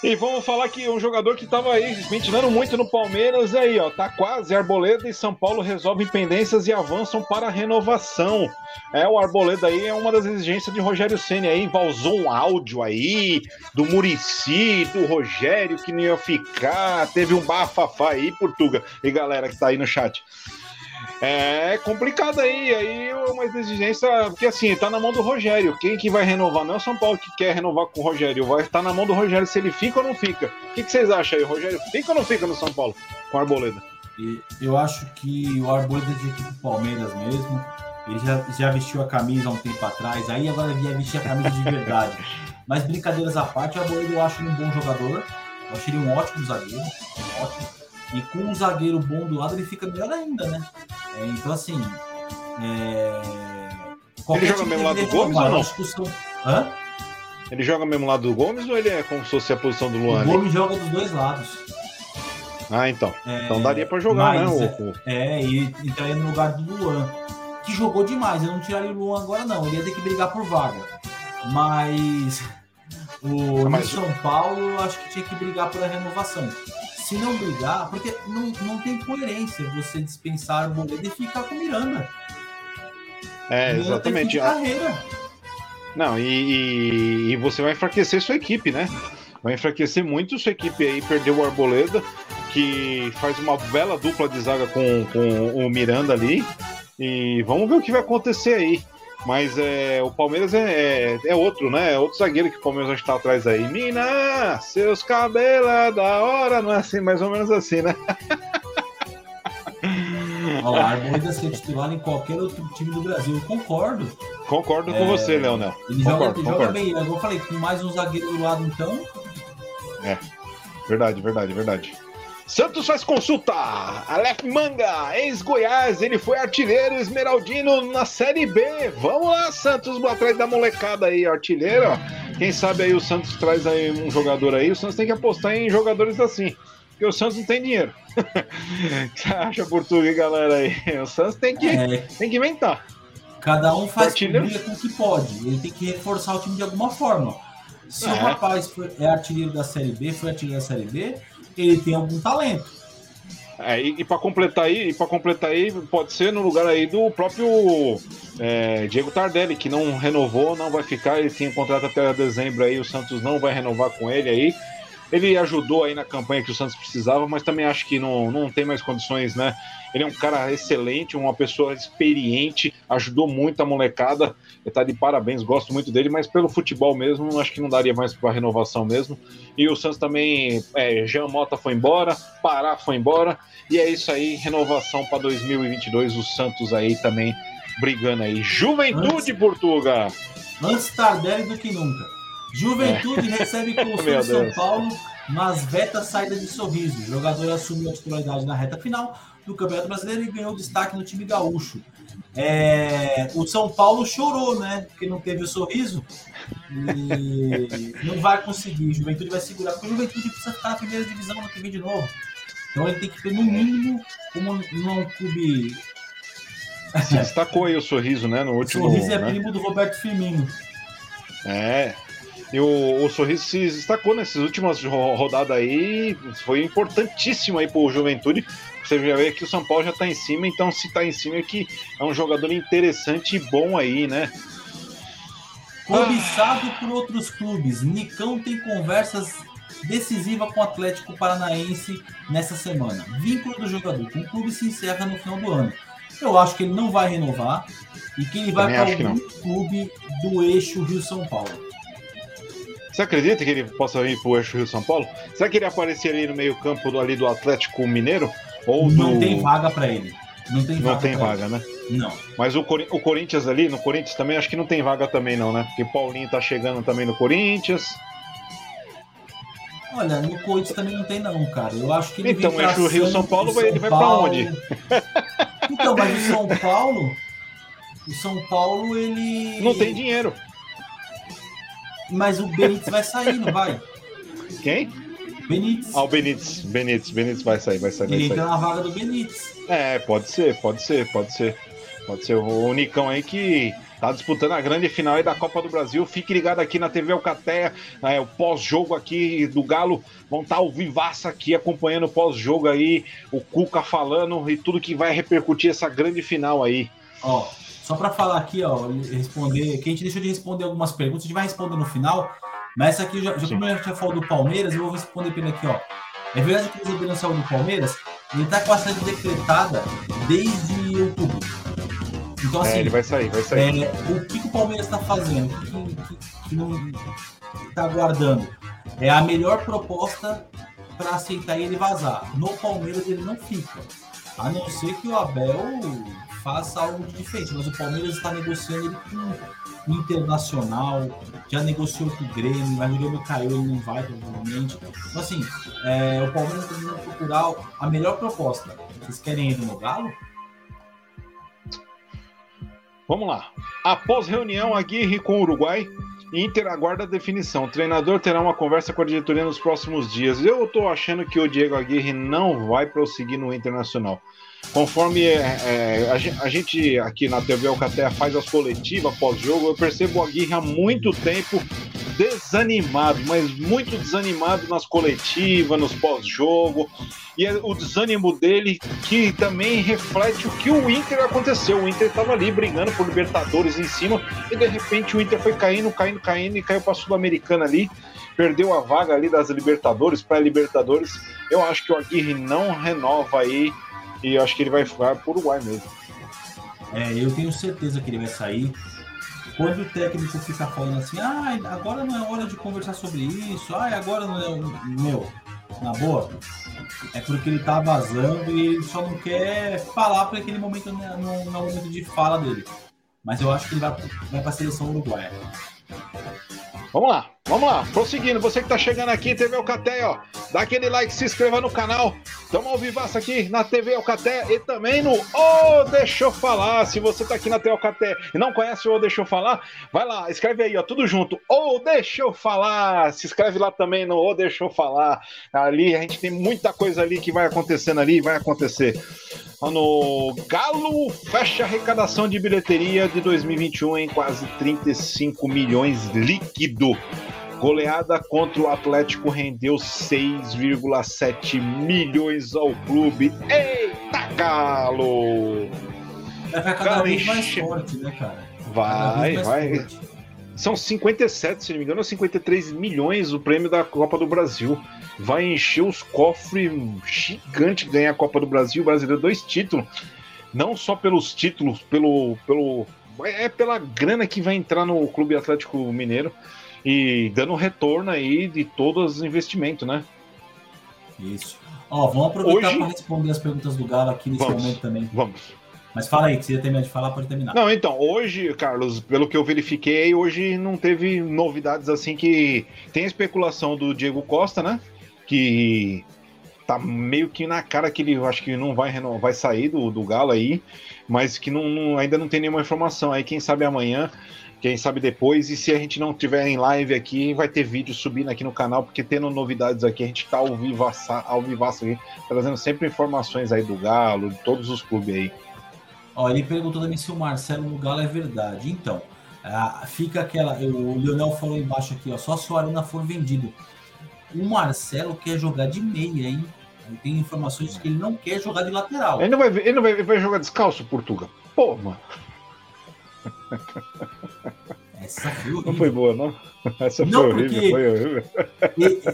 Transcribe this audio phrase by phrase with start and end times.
[0.03, 3.91] E vamos falar que um jogador que estava aí ventilando muito no Palmeiras aí, ó,
[3.91, 4.55] tá quase.
[4.55, 8.49] Arboleda e São Paulo resolvem pendências e avançam para a renovação.
[8.95, 12.83] É, o Arboleda aí é uma das exigências de Rogério Ceni aí, vazou um áudio
[12.83, 13.43] aí
[13.75, 19.51] do Murici, do Rogério que não ia ficar, teve um bafafá aí, Portuga e galera
[19.51, 20.23] que tá aí no chat.
[21.21, 25.77] É complicado aí, aí uma exigência, porque assim, tá na mão do Rogério.
[25.79, 26.65] Quem que vai renovar?
[26.65, 29.07] Não é o São Paulo que quer renovar com o Rogério, vai estar na mão
[29.07, 30.47] do Rogério se ele fica ou não fica.
[30.71, 31.45] O que, que vocês acham aí?
[31.45, 32.95] O Rogério fica ou não fica no São Paulo
[33.31, 33.83] com a Arboleda?
[34.61, 37.65] Eu acho que o Arboleda é de equipe Palmeiras mesmo.
[38.07, 41.25] Ele já, já vestiu a camisa há um tempo atrás, aí agora ia vestir a
[41.25, 42.17] camisa de verdade.
[42.67, 45.25] Mas brincadeiras à parte, o Arboleda eu acho ele um bom jogador.
[45.69, 46.81] Eu acho ele um ótimo zagueiro.
[46.81, 47.80] Um ótimo
[48.15, 50.67] e com um zagueiro bom do lado, ele fica melhor ainda, né?
[51.17, 51.81] É, então, assim.
[52.61, 53.21] É...
[54.29, 55.61] Ele joga mesmo lado do Gomes ou não?
[55.61, 56.05] Discussão...
[56.45, 56.69] Hã?
[57.51, 59.99] Ele joga mesmo lado do Gomes ou ele é como se fosse a posição do
[59.99, 60.23] Luan?
[60.23, 61.49] O Gomes joga dos dois lados.
[62.71, 63.13] Ah, então.
[63.27, 63.45] É...
[63.45, 64.77] Então daria pra jogar, Mas, né?
[64.79, 64.95] O...
[65.05, 67.09] É, e entraria no lugar do Luan.
[67.65, 68.43] Que jogou demais.
[68.43, 69.67] Eu não tiraria o Luan agora, não.
[69.67, 70.81] Ele ia ter que brigar por vaga.
[71.53, 72.43] Mas.
[73.23, 73.91] O ah, mas...
[73.91, 76.49] São Paulo, eu acho que tinha que brigar pela renovação
[77.11, 81.57] se não brigar, porque não, não tem coerência você dispensar o Arboleda e ficar com
[81.57, 82.09] Miranda.
[83.51, 84.39] É, exatamente.
[84.39, 84.97] carreira.
[85.97, 88.89] Não, e, e, e, você vai enfraquecer sua equipe, né?
[89.43, 92.01] Vai enfraquecer muito sua equipe aí, perdeu o Arboleda,
[92.53, 96.45] que faz uma bela dupla de zaga com, com o Miranda ali.
[96.97, 98.85] E vamos ver o que vai acontecer aí.
[99.27, 101.93] Mas é, o Palmeiras é, é, é, outro, né?
[101.93, 103.69] É outro zagueiro que o Palmeiras está atrás aí.
[103.69, 107.95] Mina, seus cabelos da hora, não é assim, mais ou menos assim, né?
[110.63, 114.07] Olha, Arboleda ser titular em qualquer outro time do Brasil, eu concordo.
[114.47, 115.75] Concordo com é, você, Leonel.
[115.89, 116.73] Ele concordo, joga, concordo.
[116.73, 118.99] bem, eu falei, com mais um zagueiro do lado, então.
[120.03, 120.19] É,
[120.89, 121.93] verdade, verdade, verdade.
[122.51, 123.53] Santos faz consulta.
[123.53, 128.91] Aleph Manga, ex-Goiás, ele foi artilheiro esmeraldino na Série B.
[128.97, 131.87] Vamos lá, Santos, atrás da molecada aí, artilheiro.
[132.39, 134.69] Quem sabe aí o Santos traz aí um jogador aí.
[134.69, 136.57] O Santos tem que apostar em jogadores assim.
[136.91, 137.95] Porque o Santos não tem dinheiro.
[138.19, 140.75] o que você acha, Português, galera aí?
[141.01, 141.99] O Santos tem que, é.
[142.19, 142.85] tem que inventar.
[143.41, 145.47] Cada um faz com o que pode.
[145.47, 147.33] Ele tem que reforçar o time de alguma forma.
[147.89, 148.13] Se é.
[148.13, 151.17] o rapaz foi, é artilheiro da Série B, foi artilheiro da Série B,
[151.57, 152.81] ele tem algum talento.
[153.59, 157.11] É, e, e para completar aí, para completar aí, pode ser no lugar aí do
[157.11, 158.01] próprio
[158.39, 162.81] é, Diego Tardelli, que não renovou, não vai ficar, ele tinha contrato até dezembro aí,
[162.81, 164.55] o Santos não vai renovar com ele aí.
[165.13, 168.51] Ele ajudou aí na campanha que o Santos precisava, mas também acho que não, não
[168.51, 169.55] tem mais condições, né?
[169.93, 174.37] Ele é um cara excelente, uma pessoa experiente, ajudou muito a molecada.
[174.65, 177.93] Ele tá de parabéns, gosto muito dele, mas pelo futebol mesmo, acho que não daria
[177.93, 179.19] mais para renovação mesmo.
[179.59, 183.39] E o Santos também, é, Jean Mota foi embora, Pará foi embora,
[183.69, 186.17] e é isso aí, renovação para 2022.
[186.17, 187.35] O Santos aí também
[187.81, 188.43] brigando aí.
[188.43, 190.13] Juventude, antes, Portugal!
[190.63, 192.20] Antes tarde do que nunca.
[192.53, 193.37] Juventude é.
[193.37, 194.89] recebe com São Paulo,
[195.29, 196.99] mas veta saída de sorriso.
[197.03, 201.05] O jogador assumiu a titularidade na reta final do Campeonato Brasileiro e ganhou destaque no
[201.05, 201.81] time gaúcho.
[202.37, 204.87] É, o São Paulo chorou, né?
[204.91, 206.05] Porque não teve o sorriso.
[206.71, 208.93] E não vai conseguir.
[208.93, 209.73] Juventude vai segurar.
[209.73, 212.09] Porque o Juventude precisa ficar na primeira divisão no que vem de novo.
[212.71, 214.01] Então ele tem que ter, no mínimo,
[214.33, 215.77] como um clube.
[217.05, 218.45] Se destacou aí o sorriso, né?
[218.45, 218.87] No último.
[218.87, 219.31] O sorriso é né?
[219.31, 220.47] primo do Roberto Firmino.
[221.45, 221.95] É.
[222.53, 226.17] E o, o Sorriso se destacou nessas últimas rodadas aí.
[226.45, 228.45] Foi importantíssimo aí pro Juventude
[228.91, 231.13] você já vê que o São Paulo já está em cima, então se está em
[231.13, 231.67] cima é que
[231.99, 234.33] é um jogador interessante e bom aí, né?
[235.87, 236.77] Cobiçado ah.
[236.81, 239.35] por outros clubes, Nicão tem conversas
[239.85, 243.05] decisivas com o Atlético Paranaense nessa semana.
[243.21, 245.73] Vínculo do jogador com o clube se encerra no final do ano.
[246.21, 247.67] Eu acho que ele não vai renovar
[248.19, 249.91] e que ele vai para algum clube
[250.23, 251.70] do eixo Rio-São Paulo.
[252.93, 255.07] Você acredita que ele possa ir para o eixo Rio-São Paulo?
[255.35, 258.31] Será que ele apareceria ali no meio-campo ali do Atlético Mineiro?
[258.67, 260.13] Ou não tem vaga para ele.
[260.51, 260.95] Não tem vaga.
[260.95, 261.53] Não tem vaga, ele.
[261.53, 261.63] né?
[261.91, 262.13] Não.
[262.37, 265.37] Mas o, Cor o Corinthians ali, no Corinthians também, acho que não tem vaga também,
[265.37, 265.65] não, né?
[265.69, 267.87] Porque Paulinho tá chegando também no Corinthians.
[269.95, 271.75] Olha, no Corinthians também não tem, não, cara.
[271.75, 274.53] Eu acho que ele Então, mas o Rio São Paulo vai, ele vai para onde?
[275.71, 277.17] Então, mas o São Paulo.
[278.09, 279.61] O São Paulo, ele.
[279.61, 280.33] Não tem dinheiro.
[282.11, 283.81] Mas o Benítez vai sair, não vai?
[284.63, 284.91] Quem?
[285.49, 285.95] Benítez.
[285.95, 286.61] Ah, o Benítez.
[286.61, 288.09] Benítez, Benítez vai sair, vai sair.
[288.09, 289.55] Vai Ele entra na vaga do Benítez.
[289.69, 291.57] É, pode ser, pode ser, pode ser.
[292.07, 295.69] Pode ser o Nicão aí que Tá disputando a grande final aí da Copa do
[295.69, 296.07] Brasil.
[296.07, 300.03] Fique ligado aqui na TV Alcateia, é, o pós-jogo aqui do Galo.
[300.31, 304.81] Vão estar tá ao vivaço aqui acompanhando o pós-jogo aí, o Cuca falando e tudo
[304.81, 306.91] que vai repercutir essa grande final aí.
[307.23, 307.47] Ó,
[307.91, 311.27] só para falar aqui, ó, responder, que a gente deixou de responder algumas perguntas, a
[311.27, 312.33] gente vai responder no final,
[312.77, 315.49] mas essa aqui, já, já como eu já falou do Palmeiras, eu vou responder ele
[315.49, 315.77] aqui, ó.
[316.37, 317.97] É verdade que o Cruzeiro não saiu do Palmeiras?
[318.33, 319.83] Ele tá com a saída decretada
[320.29, 321.41] desde outubro.
[322.45, 323.83] Então, é, assim, é, ele vai sair, vai sair.
[323.83, 325.53] É, o que, que, o Palmeiras está fazendo?
[325.53, 326.93] O que, que, que não
[327.71, 328.47] está aguardando?
[329.01, 330.47] É a melhor proposta
[330.97, 332.31] para aceitar ele vazar.
[332.39, 333.81] No Palmeiras ele não fica.
[334.39, 335.83] A não ser que o Abel
[336.43, 337.55] faça algo diferente.
[337.55, 338.97] Mas o Palmeiras está negociando ele
[339.87, 344.03] com o Internacional, já negociou com o Grêmio, mas o Grêmio caiu, ele não vai,
[344.03, 344.79] provavelmente.
[345.09, 345.45] Então, assim,
[345.85, 348.77] é, o Palmeiras está tentando procurar a melhor proposta.
[349.01, 350.11] Vocês querem ir no Galo?
[353.09, 353.51] Vamos lá.
[353.85, 355.89] Após reunião, Aguirre com o Uruguai,
[356.33, 357.65] Inter aguarda a definição.
[357.65, 360.45] O treinador terá uma conversa com a diretoria nos próximos dias.
[360.45, 364.23] Eu estou achando que o Diego Aguirre não vai prosseguir no Internacional.
[364.73, 370.21] Conforme é, é, a, gente aqui na TV Alcatea faz as coletivas pós-jogo, eu percebo
[370.21, 371.61] o Aguirre há muito tempo
[372.17, 376.89] desanimado, mas muito desanimado nas coletivas, nos pós-jogo.
[377.37, 381.83] E é o desânimo dele que também reflete o que o Inter aconteceu.
[381.83, 385.55] O Inter estava ali brigando por Libertadores em cima e de repente o Inter foi
[385.55, 387.91] caindo, caindo, caindo e caiu para a Sul-Americana ali.
[388.37, 391.19] Perdeu a vaga ali das Libertadores para Libertadores.
[391.51, 393.73] Eu acho que o Aguirre não renova aí
[394.23, 395.89] e eu acho que ele vai ficar pro Uruguai mesmo.
[396.93, 398.73] É, eu tenho certeza que ele vai sair.
[399.57, 403.75] Quando o técnico fica falando assim, ah, agora não é hora de conversar sobre isso,
[403.75, 404.59] ah, agora não é.
[404.87, 405.31] Meu,
[405.83, 406.31] na boa,
[407.15, 411.19] é porque ele tá vazando e ele só não quer falar para aquele momento não,
[411.19, 412.65] não é o momento de fala dele.
[413.23, 413.91] Mas eu acho que ele vai,
[414.31, 415.31] vai para a seleção uruguaia.
[416.93, 418.41] Vamos lá, vamos lá, prosseguindo.
[418.41, 420.19] Você que tá chegando aqui, TV Alcateia, ó,
[420.53, 422.17] dá aquele like, se inscreva no canal.
[422.51, 426.85] Tamo ao vivaço aqui na TV Alcateia e também no Ô Deixa eu Falar.
[426.87, 429.61] Se você tá aqui na TV Alcateia e não conhece o Ô Deixa eu Falar,
[429.93, 431.41] vai lá, escreve aí, ó, tudo junto.
[431.49, 433.13] Ô Deixa eu Falar.
[433.13, 435.21] Se inscreve lá também no Ô Deixa eu Falar.
[435.53, 439.01] Ali a gente tem muita coisa ali que vai acontecendo ali vai acontecer.
[439.63, 446.97] No Galo fecha arrecadação de bilheteria de 2021 em quase 35 milhões líquido.
[447.61, 453.31] Goleada contra o Atlético rendeu 6,7 milhões ao clube.
[453.51, 455.69] Eita, Galo!
[456.51, 458.49] Vai ficar cada vez mais forte, né, cara?
[458.73, 459.75] Vai, vai.
[459.75, 460.20] Forte.
[460.61, 464.79] São 57, se não me engano, 53 milhões o prêmio da Copa do Brasil.
[465.19, 466.71] Vai encher os cofres
[467.07, 469.87] gigante ganhar a Copa do Brasil, o brasileiro, dois títulos.
[470.53, 472.87] Não só pelos títulos, pelo, pelo.
[473.25, 476.31] É pela grana que vai entrar no Clube Atlético Mineiro
[476.85, 480.05] e dando retorno aí de todos os investimentos, né?
[481.19, 481.57] Isso.
[481.91, 482.77] Ó, vamos aproveitar Hoje...
[482.77, 485.11] para responder as perguntas do Galo aqui nesse vamos, momento também.
[485.11, 485.55] Vamos.
[485.95, 487.55] Mas fala aí, que você ia terminar de falar, pode terminar.
[487.55, 492.65] Não, então, hoje, Carlos, pelo que eu verifiquei, hoje não teve novidades assim que.
[492.93, 494.81] Tem a especulação do Diego Costa, né?
[495.27, 496.05] Que
[496.67, 500.05] tá meio que na cara que ele acho que não vai, vai sair do, do
[500.05, 500.63] Galo aí,
[501.09, 503.13] mas que não, não, ainda não tem nenhuma informação.
[503.13, 504.11] Aí, quem sabe amanhã
[504.61, 505.51] quem sabe depois.
[505.51, 508.53] E se a gente não tiver em live aqui, vai ter vídeo subindo aqui no
[508.53, 512.87] canal, porque tendo novidades aqui, a gente tá ao vivaço, ao vivaço aqui, trazendo sempre
[512.87, 515.33] informações aí do Galo, de todos os clubes aí.
[516.15, 518.71] Ó, ele perguntou também se o Marcelo no Galo é verdade.
[518.71, 519.01] Então,
[519.45, 520.55] ah, fica aquela.
[520.55, 523.53] O Leonel falou embaixo aqui, ó, só se o Arana for vendido.
[524.35, 526.45] O Marcelo quer jogar de meia, hein?
[527.03, 529.21] Tem informações de que ele não quer jogar de lateral.
[529.21, 531.31] Ele não vai, ele não vai, vai jogar descalço, Portugal.
[531.55, 531.97] Pô, mano.
[535.01, 535.73] Essa foi horrível.
[535.73, 536.35] Não foi boa, não?
[536.81, 538.25] Essa não, foi horrível, foi horrível.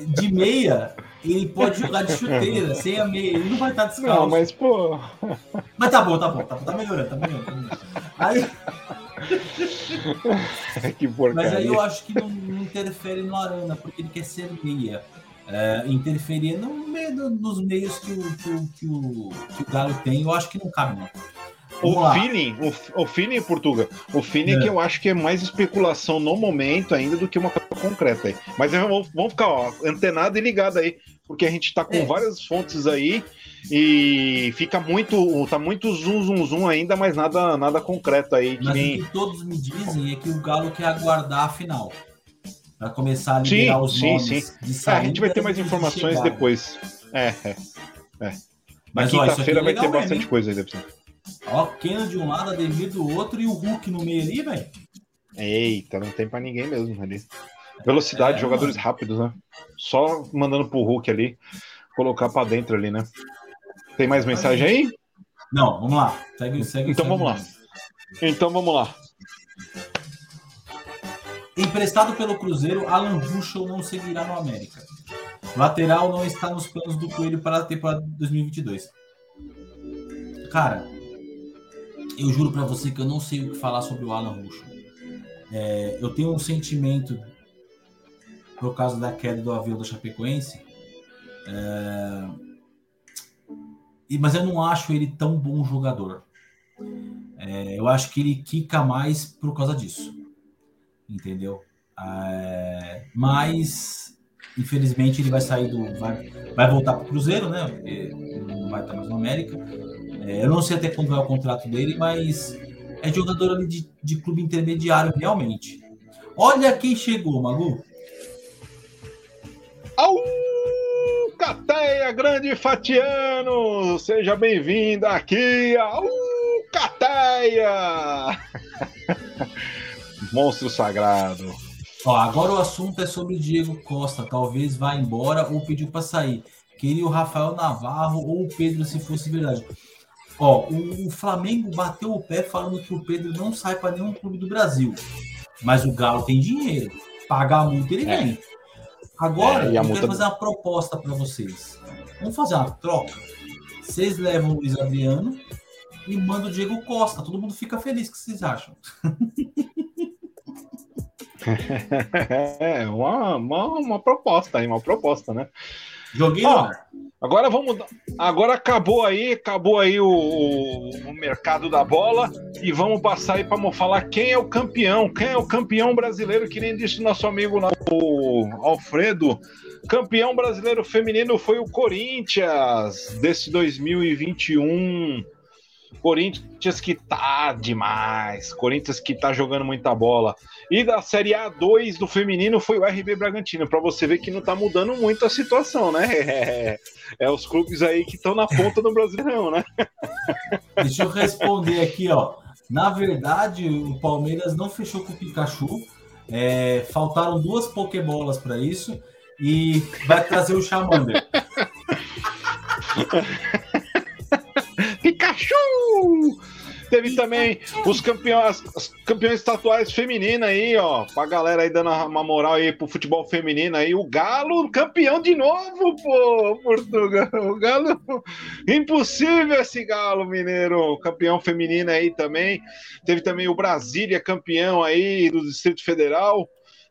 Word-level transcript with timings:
De 0.09 0.33
meia, 0.33 0.97
ele 1.35 1.49
pode 1.49 1.81
jogar 1.81 2.03
de 2.03 2.13
chuteira, 2.13 2.75
sem 2.75 3.01
a 3.01 3.07
meia, 3.07 3.37
ele 3.37 3.51
não 3.51 3.57
vai 3.57 3.71
estar 3.71 3.87
descalço. 3.87 4.21
Não, 4.21 4.29
mas, 4.29 4.53
pô. 4.53 4.99
Mas 5.77 5.91
tá 5.91 6.03
bom, 6.03 6.19
tá 6.19 6.29
bom, 6.29 6.43
tá, 6.43 6.57
tá 6.57 6.73
melhorando, 6.73 7.09
tá 7.09 7.17
melhorando. 7.17 7.79
Aí. 8.19 8.47
que 10.99 11.09
porcaria. 11.09 11.51
Mas 11.51 11.59
aí 11.59 11.67
eu 11.67 11.81
acho 11.81 12.05
que 12.05 12.15
não, 12.15 12.29
não 12.29 12.63
interfere 12.63 13.23
no 13.23 13.35
Arana, 13.35 13.77
porque 13.77 14.03
ele 14.03 14.11
quer 14.11 14.25
ser 14.25 14.51
meia. 14.63 15.03
É, 15.49 15.85
interferir 15.87 16.57
no 16.57 16.89
meio 16.89 17.31
dos 17.31 17.65
meios 17.65 18.01
que 18.01 18.11
o, 18.11 18.37
que, 18.37 18.51
o, 18.51 18.69
que, 18.69 18.87
o, 18.89 19.29
que 19.57 19.63
o 19.63 19.67
Galo 19.71 19.95
tem, 20.03 20.23
eu 20.23 20.33
acho 20.33 20.49
que 20.49 20.59
não 20.59 20.69
cabe, 20.73 20.99
não. 20.99 21.09
O 21.83 22.13
feeling, 22.13 22.57
o, 22.61 23.03
o 23.03 23.07
feeling, 23.07 23.43
Portuga, 23.43 23.89
o 24.13 24.23
feeling 24.23 24.57
é. 24.57 24.61
que 24.61 24.69
eu 24.69 24.81
acho 24.81 25.01
que 25.01 25.11
é 25.11 25.15
mais 25.15 25.43
especulação 25.43 26.19
no 26.19 26.37
momento 26.37 26.95
ainda 26.95 27.17
do 27.17 27.29
que 27.29 27.39
uma 27.39 27.51
coisa 27.51 27.69
concreta 27.89 28.29
aí. 28.29 28.37
Mas 28.59 28.73
vamos, 28.73 29.09
vamos 29.15 29.33
ficar 29.33 29.49
ó, 29.49 29.73
antenado 29.85 30.39
e 30.39 30.41
ligado 30.41 30.79
aí, 30.79 30.97
porque 31.27 31.45
a 31.45 31.51
gente 31.51 31.75
tá 31.75 31.85
com 31.85 31.97
é. 31.97 32.05
várias 32.05 32.45
fontes 32.45 32.87
aí 32.87 33.23
e 33.71 34.53
fica 34.57 34.79
muito, 34.81 35.47
tá 35.49 35.59
muito 35.59 35.93
zoom, 35.93 36.23
zoom, 36.23 36.47
zoom 36.47 36.69
ainda, 36.69 36.97
mas 36.97 37.17
nada, 37.17 37.57
nada 37.57 37.81
concreto 37.81 38.37
aí. 38.37 38.59
Mas 38.63 38.75
nem... 38.75 39.01
o 39.01 39.05
que 39.05 39.13
todos 39.13 39.45
me 39.45 39.59
dizem 39.59 40.13
é 40.13 40.17
que 40.17 40.29
o 40.29 40.41
Galo 40.41 40.71
quer 40.71 40.87
aguardar 40.87 41.45
a 41.45 41.49
final. 41.49 41.93
Para 42.79 42.91
começar 42.91 43.37
a 43.37 43.39
liberar 43.41 43.79
sim, 43.79 43.85
os 43.85 43.95
sim, 43.95 44.07
nomes 44.07 44.45
sim. 44.45 44.53
de 44.63 44.75
saída, 44.75 45.01
é, 45.01 45.03
A 45.03 45.07
gente 45.07 45.21
vai 45.21 45.31
ter 45.31 45.41
mais 45.41 45.59
informações 45.59 46.21
depois. 46.21 46.79
É, 47.13 47.35
é, 47.43 47.57
é. 48.21 48.33
Mas 48.93 49.11
quinta-feira 49.11 49.63
vai 49.63 49.75
ter 49.75 49.89
bastante 49.89 50.17
mesmo. 50.17 50.29
coisa 50.29 50.51
aí, 50.51 50.57
ser. 50.57 50.87
Ó, 51.47 51.67
Keno 51.67 52.07
de 52.07 52.19
um 52.19 52.29
lado, 52.29 52.51
Ademir 52.51 52.91
do 52.91 53.09
outro 53.17 53.41
e 53.41 53.47
o 53.47 53.53
Hulk 53.53 53.91
no 53.91 54.05
meio 54.05 54.23
ali, 54.23 54.43
velho. 54.43 54.67
Eita, 55.37 55.99
não 55.99 56.11
tem 56.11 56.29
pra 56.29 56.39
ninguém 56.39 56.67
mesmo 56.67 57.03
ali. 57.03 57.23
Velocidade, 57.85 58.39
é, 58.39 58.41
jogadores 58.41 58.77
mano. 58.77 58.85
rápidos, 58.85 59.19
né? 59.19 59.33
Só 59.77 60.25
mandando 60.33 60.69
pro 60.69 60.83
Hulk 60.83 61.11
ali, 61.11 61.39
colocar 61.95 62.29
pra 62.29 62.45
dentro 62.45 62.77
ali, 62.77 62.91
né? 62.91 63.05
Tem 63.97 64.07
mais 64.07 64.25
mensagem 64.25 64.67
aí? 64.67 64.93
Não, 65.53 65.81
vamos 65.81 65.95
lá. 65.95 66.19
Segue, 66.37 66.65
segue, 66.65 66.91
então 66.91 67.05
segue 67.05 67.17
vamos 67.17 67.27
lá. 67.27 67.47
Então 68.23 68.51
vamos 68.51 68.75
lá. 68.75 68.95
Emprestado 71.57 72.15
pelo 72.15 72.39
Cruzeiro, 72.39 72.87
Alan 72.87 73.19
Ruschel 73.19 73.67
não 73.67 73.83
seguirá 73.83 74.25
no 74.25 74.39
América. 74.39 74.83
Lateral 75.57 76.11
não 76.11 76.25
está 76.27 76.51
nos 76.51 76.67
planos 76.67 76.97
do 76.97 77.09
Coelho 77.09 77.39
para 77.41 77.59
a 77.59 77.65
temporada 77.65 78.05
2022. 78.19 78.91
Cara, 80.51 80.87
eu 82.19 82.31
juro 82.31 82.53
para 82.53 82.65
você 82.65 82.91
que 82.91 83.01
eu 83.01 83.07
não 83.07 83.21
sei 83.21 83.41
o 83.41 83.53
que 83.53 83.59
falar 83.59 83.81
sobre 83.81 84.05
o 84.05 84.13
Alan 84.13 84.43
Ruschel. 84.43 84.67
É, 85.53 85.99
eu 86.01 86.13
tenho 86.13 86.35
um 86.35 86.39
sentimento 86.39 87.19
por 88.59 88.75
causa 88.75 88.99
da 88.99 89.13
queda 89.13 89.43
do 89.43 89.53
avião 89.53 89.79
da 89.79 89.85
Chapecoense. 89.85 90.61
É, 91.49 92.29
mas 94.19 94.35
eu 94.35 94.45
não 94.45 94.63
acho 94.63 94.93
ele 94.93 95.07
tão 95.07 95.39
bom 95.39 95.65
jogador. 95.65 96.23
É, 97.39 97.79
eu 97.79 97.89
acho 97.89 98.11
que 98.11 98.21
ele 98.21 98.37
quica 98.37 98.83
mais 98.83 99.25
por 99.25 99.55
causa 99.55 99.75
disso. 99.75 100.15
Entendeu? 101.09 101.63
É, 101.99 103.07
mas, 103.15 104.19
infelizmente, 104.59 105.23
ele 105.23 105.31
vai 105.31 105.41
sair 105.41 105.69
do. 105.69 105.99
Vai, 105.99 106.29
vai 106.55 106.71
voltar 106.71 106.95
para 106.95 107.05
o 107.05 107.07
Cruzeiro, 107.07 107.49
né? 107.49 107.81
Ele 107.85 108.41
não 108.41 108.69
vai 108.69 108.83
estar 108.83 108.95
mais 108.95 109.09
no 109.09 109.17
América. 109.17 109.57
É, 110.23 110.45
eu 110.45 110.51
não 110.51 110.61
sei 110.61 110.77
até 110.77 110.91
quando 110.91 111.09
vai 111.09 111.19
o 111.19 111.27
contrato 111.27 111.69
dele, 111.69 111.97
mas 111.97 112.59
é 113.03 113.13
jogador 113.13 113.57
ali 113.57 113.67
de, 113.67 113.89
de 114.03 114.17
clube 114.17 114.43
intermediário, 114.43 115.13
realmente. 115.17 115.81
Olha 116.37 116.77
quem 116.77 116.95
chegou, 116.95 117.41
Magu. 117.41 117.83
Au! 119.97 120.23
Cateia 121.39 122.13
Grande 122.13 122.55
Fatiano! 122.55 123.99
Seja 123.99 124.37
bem-vindo 124.37 125.07
aqui 125.07 125.75
ao 125.77 126.05
Cateia! 126.71 128.39
Monstro 130.35 130.69
sagrado. 130.69 131.51
Ó, 132.05 132.15
agora 132.15 132.53
o 132.53 132.59
assunto 132.59 133.01
é 133.01 133.07
sobre 133.07 133.37
o 133.37 133.41
Diego 133.41 133.83
Costa. 133.85 134.27
Talvez 134.29 134.77
vá 134.77 134.95
embora 134.95 135.49
ou 135.49 135.65
pediu 135.65 135.87
para 135.89 136.03
sair. 136.03 136.45
Queria 136.79 137.07
o 137.07 137.11
Rafael 137.11 137.55
Navarro 137.55 138.19
ou 138.19 138.45
o 138.45 138.49
Pedro, 138.49 138.85
se 138.85 139.01
fosse 139.01 139.31
verdade. 139.31 139.65
Ó, 140.39 140.69
o, 140.69 141.07
o 141.07 141.11
Flamengo 141.11 141.75
bateu 141.75 142.13
o 142.13 142.23
pé 142.23 142.43
falando 142.43 142.83
que 142.83 142.93
o 142.93 143.03
Pedro 143.03 143.33
não 143.33 143.51
sai 143.51 143.77
para 143.77 143.93
nenhum 143.93 144.13
clube 144.13 144.37
do 144.37 144.47
Brasil. 144.47 144.95
Mas 145.63 145.87
o 145.87 145.95
Galo 145.95 146.23
tem 146.27 146.39
dinheiro. 146.39 146.93
Pagar 147.27 147.61
a 147.61 147.65
multa, 147.65 147.95
ele 147.95 148.11
é. 148.11 148.39
Agora, 149.19 149.65
é, 149.65 149.79
eu 149.79 149.83
quero 149.83 150.07
fazer 150.07 150.25
uma 150.25 150.37
proposta 150.37 150.97
para 150.97 151.15
vocês. 151.15 151.79
Vamos 152.21 152.37
fazer 152.37 152.55
uma 152.55 152.71
troca. 152.71 153.15
Vocês 153.83 154.19
levam 154.19 154.51
o 154.51 154.55
Luiz 154.55 154.79
Adriano 154.79 155.39
e 156.07 156.17
mandam 156.17 156.49
o 156.49 156.53
Diego 156.53 156.85
Costa. 156.85 157.23
Todo 157.23 157.41
mundo 157.41 157.55
fica 157.55 157.79
feliz. 157.79 158.09
O 158.09 158.13
que 158.13 158.19
vocês 158.19 158.43
acham? 158.43 158.77
é 162.61 162.87
uma, 162.87 163.37
uma, 163.37 163.67
uma 163.79 164.03
proposta 164.03 164.59
aí, 164.59 164.67
uma 164.67 164.81
proposta, 164.81 165.33
né? 165.33 165.49
Joguei 166.17 166.45
Ó, 166.45 166.71
Agora 167.21 167.49
vamos. 167.49 167.79
Agora 168.19 168.55
acabou 168.55 169.05
aí, 169.05 169.33
acabou 169.33 169.81
aí 169.81 169.99
o, 169.99 170.07
o, 170.07 171.15
mercado 171.15 171.71
da 171.71 171.83
bola 171.83 172.31
e 172.63 172.71
vamos 172.71 173.01
passar 173.01 173.37
aí 173.37 173.45
para 173.45 173.73
falar 173.73 174.03
quem 174.09 174.33
é 174.33 174.39
o 174.39 174.49
campeão, 174.49 175.13
quem 175.13 175.29
é 175.29 175.37
o 175.37 175.47
campeão 175.47 175.95
brasileiro, 175.95 176.49
que 176.49 176.61
nem 176.61 176.77
disse 176.77 177.03
nosso 177.03 177.27
amigo 177.27 177.59
o 177.91 178.67
Alfredo. 178.67 179.41
Campeão 179.89 180.37
brasileiro 180.37 180.85
feminino 180.85 181.39
foi 181.39 181.59
o 181.59 181.65
Corinthians 181.65 183.19
desse 183.21 183.51
2021. 183.51 185.25
Corinthians 186.03 186.81
que 186.81 186.95
tá 186.95 187.53
demais, 187.55 188.53
Corinthians 188.53 189.01
que 189.01 189.15
tá 189.15 189.33
jogando 189.33 189.65
muita 189.65 189.95
bola. 189.95 190.35
E 190.71 190.83
da 190.83 191.01
Série 191.01 191.31
A2 191.31 191.97
do 191.99 192.07
feminino 192.07 192.59
foi 192.59 192.79
o 192.79 192.85
RB 192.85 193.15
Bragantino, 193.15 193.69
para 193.69 193.81
você 193.81 194.07
ver 194.07 194.19
que 194.19 194.31
não 194.31 194.41
tá 194.41 194.55
mudando 194.55 194.97
muito 194.97 195.25
a 195.25 195.31
situação, 195.31 195.93
né? 195.93 196.09
É, 196.13 196.79
é 197.21 197.31
os 197.31 197.47
clubes 197.47 197.83
aí 197.83 198.05
que 198.05 198.17
estão 198.17 198.35
na 198.35 198.47
ponta 198.47 198.83
do 198.83 198.93
Brasileirão, 198.93 199.51
né? 199.51 199.65
Deixa 200.83 201.05
eu 201.05 201.09
responder 201.09 201.81
aqui, 201.81 202.11
ó. 202.11 202.35
Na 202.69 202.91
verdade, 202.91 203.69
o 203.69 204.01
Palmeiras 204.01 204.57
não 204.57 204.69
fechou 204.69 205.05
com 205.05 205.13
o 205.13 205.17
Pikachu. 205.17 205.87
É, 206.29 206.85
faltaram 206.91 207.41
duas 207.41 207.69
Pokébolas 207.69 208.37
para 208.39 208.59
isso 208.59 209.01
e 209.39 209.79
vai 210.07 210.25
trazer 210.25 210.57
o 210.57 210.63
Charmander. 210.63 211.25
Pikachu! 215.01 216.41
Teve 216.89 217.15
também 217.17 217.61
os 217.85 218.01
campeões, 218.01 218.63
as 218.77 218.89
campeões 219.05 219.41
estaduais 219.41 219.93
femininas 219.93 220.49
aí, 220.49 220.77
ó. 220.77 221.05
Pra 221.15 221.27
galera 221.27 221.63
aí 221.63 221.71
dando 221.71 221.91
uma 221.91 222.23
moral 222.23 222.55
aí 222.55 222.73
pro 222.73 222.87
futebol 222.87 223.27
feminino 223.29 223.77
aí. 223.77 223.95
O 223.95 224.05
Galo 224.05 224.71
campeão 224.71 225.21
de 225.21 225.35
novo, 225.35 225.97
pô, 226.03 226.61
Portugal. 226.63 227.29
O 227.35 227.59
Galo. 227.59 228.01
Impossível 228.69 229.61
esse 229.61 229.85
Galo 229.85 230.25
mineiro. 230.25 230.99
Campeão 230.99 231.41
feminino 231.41 231.91
aí 231.91 232.15
também. 232.15 232.61
Teve 233.05 233.21
também 233.21 233.49
o 233.49 233.55
Brasília 233.55 234.21
campeão 234.21 234.83
aí 234.83 235.31
do 235.31 235.41
Distrito 235.41 235.85
Federal. 235.85 236.49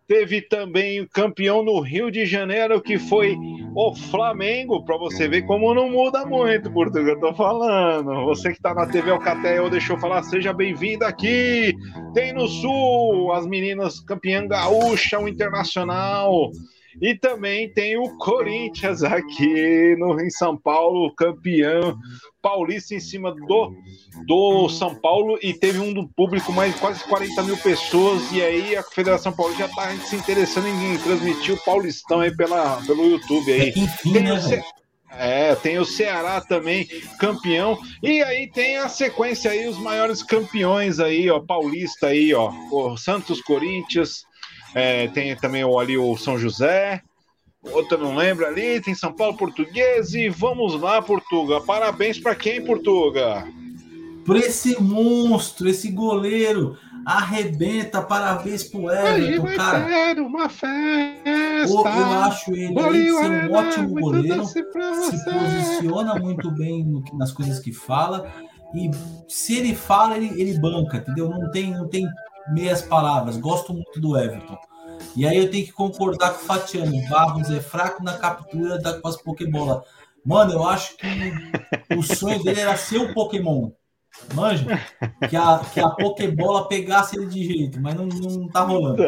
Teve 0.08 0.40
também 0.42 1.02
o 1.02 1.10
campeão 1.10 1.64
no 1.64 1.80
Rio 1.80 2.12
de 2.12 2.28
Janeiro, 2.28 2.80
que 2.80 3.00
foi 3.00 3.36
o 3.76 3.96
Flamengo, 3.96 4.86
para 4.86 4.98
você 4.98 5.28
ver 5.28 5.42
como 5.48 5.74
não 5.74 5.90
muda 5.90 6.24
muito, 6.24 6.72
Portugal, 6.72 7.16
eu 7.16 7.20
tô 7.20 7.34
falando. 7.34 8.24
Você 8.26 8.54
que 8.54 8.62
tá 8.62 8.72
na 8.74 8.86
TV 8.86 9.10
Alcatel, 9.10 9.68
deixou 9.68 9.98
falar, 9.98 10.22
seja 10.22 10.54
bem-vindo 10.54 11.04
aqui. 11.04 11.74
Tem 12.14 12.32
no 12.34 12.48
Sul 12.48 13.32
as 13.34 13.48
meninas 13.48 14.00
campeã 14.00 14.48
gaúcha, 14.48 15.20
o 15.20 15.28
Internacional. 15.28 16.52
E 17.02 17.16
também 17.16 17.70
tem 17.70 17.98
o 17.98 18.18
Corinthians 18.18 19.04
aqui 19.04 19.96
no, 19.98 20.20
em 20.20 20.30
São 20.30 20.56
Paulo, 20.56 21.14
campeão 21.16 21.98
paulista 22.42 22.94
em 22.94 23.00
cima 23.00 23.34
do, 23.34 23.76
do 24.28 24.70
São 24.70 24.94
Paulo. 24.94 25.38
E 25.42 25.54
teve 25.54 25.80
um 25.80 25.92
do 25.92 26.08
público 26.08 26.54
mais 26.54 26.76
quase 26.80 27.04
40 27.06 27.44
mil 27.44 27.58
pessoas. 27.58 28.32
E 28.32 28.42
aí 28.42 28.76
a 28.76 28.84
Federação 28.84 29.34
Paulista 29.34 29.64
já 29.64 29.70
está 29.70 30.06
se 30.06 30.16
interessando 30.16 30.68
em 30.68 30.98
transmitir 31.00 31.56
o 31.56 31.64
Paulistão 31.64 32.20
aí 32.20 32.36
pela, 32.36 32.82
pelo 32.86 33.10
YouTube 33.10 33.52
aí. 33.52 33.74
Enfim, 33.76 34.14
tem 34.14 34.24
né, 34.24 34.34
o 34.34 34.76
é, 35.18 35.56
tem 35.56 35.80
o 35.80 35.86
Ceará 35.86 36.42
também, 36.42 36.88
campeão. 37.20 37.80
E 38.04 38.22
aí 38.22 38.50
tem 38.52 38.78
a 38.78 38.90
sequência 38.90 39.52
aí, 39.52 39.68
os 39.68 39.78
maiores 39.78 40.22
campeões 40.22 41.00
aí, 41.00 41.30
ó, 41.30 41.40
paulista 41.40 42.08
aí, 42.08 42.34
ó. 42.34 42.52
O 42.72 42.98
Santos, 42.98 43.42
Corinthians, 43.42 44.26
é, 44.76 45.08
tem 45.08 45.34
também 45.38 45.64
o, 45.64 45.80
ali 45.80 45.98
o 45.98 46.18
São 46.18 46.38
José, 46.38 47.02
outro 47.64 47.98
não 47.98 48.14
lembro 48.14 48.46
ali, 48.46 48.82
tem 48.82 48.94
São 48.94 49.14
Paulo 49.14 49.38
Português 49.38 50.14
e 50.14 50.28
vamos 50.28 50.80
lá, 50.80 51.02
Portuga. 51.02 51.62
Parabéns 51.62 52.20
para 52.20 52.36
quem, 52.36 52.64
Portuga? 52.64 53.48
Por 54.26 54.36
esse 54.36 54.82
monstro, 54.82 55.70
esse 55.70 55.90
goleiro. 55.90 56.78
Arrebenta, 57.06 58.02
parabéns 58.02 58.64
pro 58.64 58.90
Everton, 58.90 59.46
cara. 59.56 60.22
Uma 60.24 60.50
festa. 60.50 61.30
Eu, 61.30 61.70
eu 61.70 61.86
acho 61.86 62.52
ele 62.52 63.14
ser 63.14 63.30
um 63.30 63.54
ótimo 63.54 63.90
goleiro, 64.02 64.44
se 64.44 64.64
posiciona 64.64 66.16
muito 66.16 66.50
bem 66.52 66.84
no, 66.84 67.04
nas 67.14 67.32
coisas 67.32 67.60
que 67.60 67.72
fala. 67.72 68.34
E 68.74 68.90
se 69.28 69.56
ele 69.56 69.76
fala, 69.76 70.18
ele, 70.18 70.42
ele 70.42 70.60
banca, 70.60 70.98
entendeu? 70.98 71.30
Não 71.30 71.52
tem, 71.52 71.72
não 71.72 71.88
tem 71.88 72.08
meias 72.50 72.82
palavras. 72.82 73.38
Gosto 73.38 73.74
muito 73.74 74.00
do 74.00 74.18
Everton. 74.18 74.58
E 75.16 75.26
aí 75.28 75.38
eu 75.38 75.50
tenho 75.50 75.66
que 75.66 75.72
concordar 75.72 76.32
com 76.32 76.44
o 76.44 76.46
Fatiano. 76.46 77.10
Barros 77.10 77.50
é 77.50 77.60
fraco 77.60 78.04
na 78.04 78.18
captura 78.18 78.78
da, 78.80 79.00
com 79.00 79.08
as 79.08 79.22
Pokébola. 79.22 79.84
Mano, 80.26 80.54
eu 80.54 80.68
acho 80.68 80.98
que 80.98 81.08
o 81.96 82.02
sonho 82.02 82.44
dele 82.44 82.62
era 82.62 82.76
ser 82.76 82.98
o 82.98 83.14
Pokémon. 83.14 83.72
Manja? 84.34 84.80
Que 85.30 85.36
a, 85.36 85.60
que 85.74 85.80
a 85.80 85.90
Pokébola 85.90 86.68
pegasse 86.68 87.18
ele 87.18 87.28
de 87.28 87.44
jeito, 87.44 87.82
mas 87.82 87.96
não, 87.96 88.06
não 88.08 88.48
tá 88.48 88.62
rolando. 88.62 89.04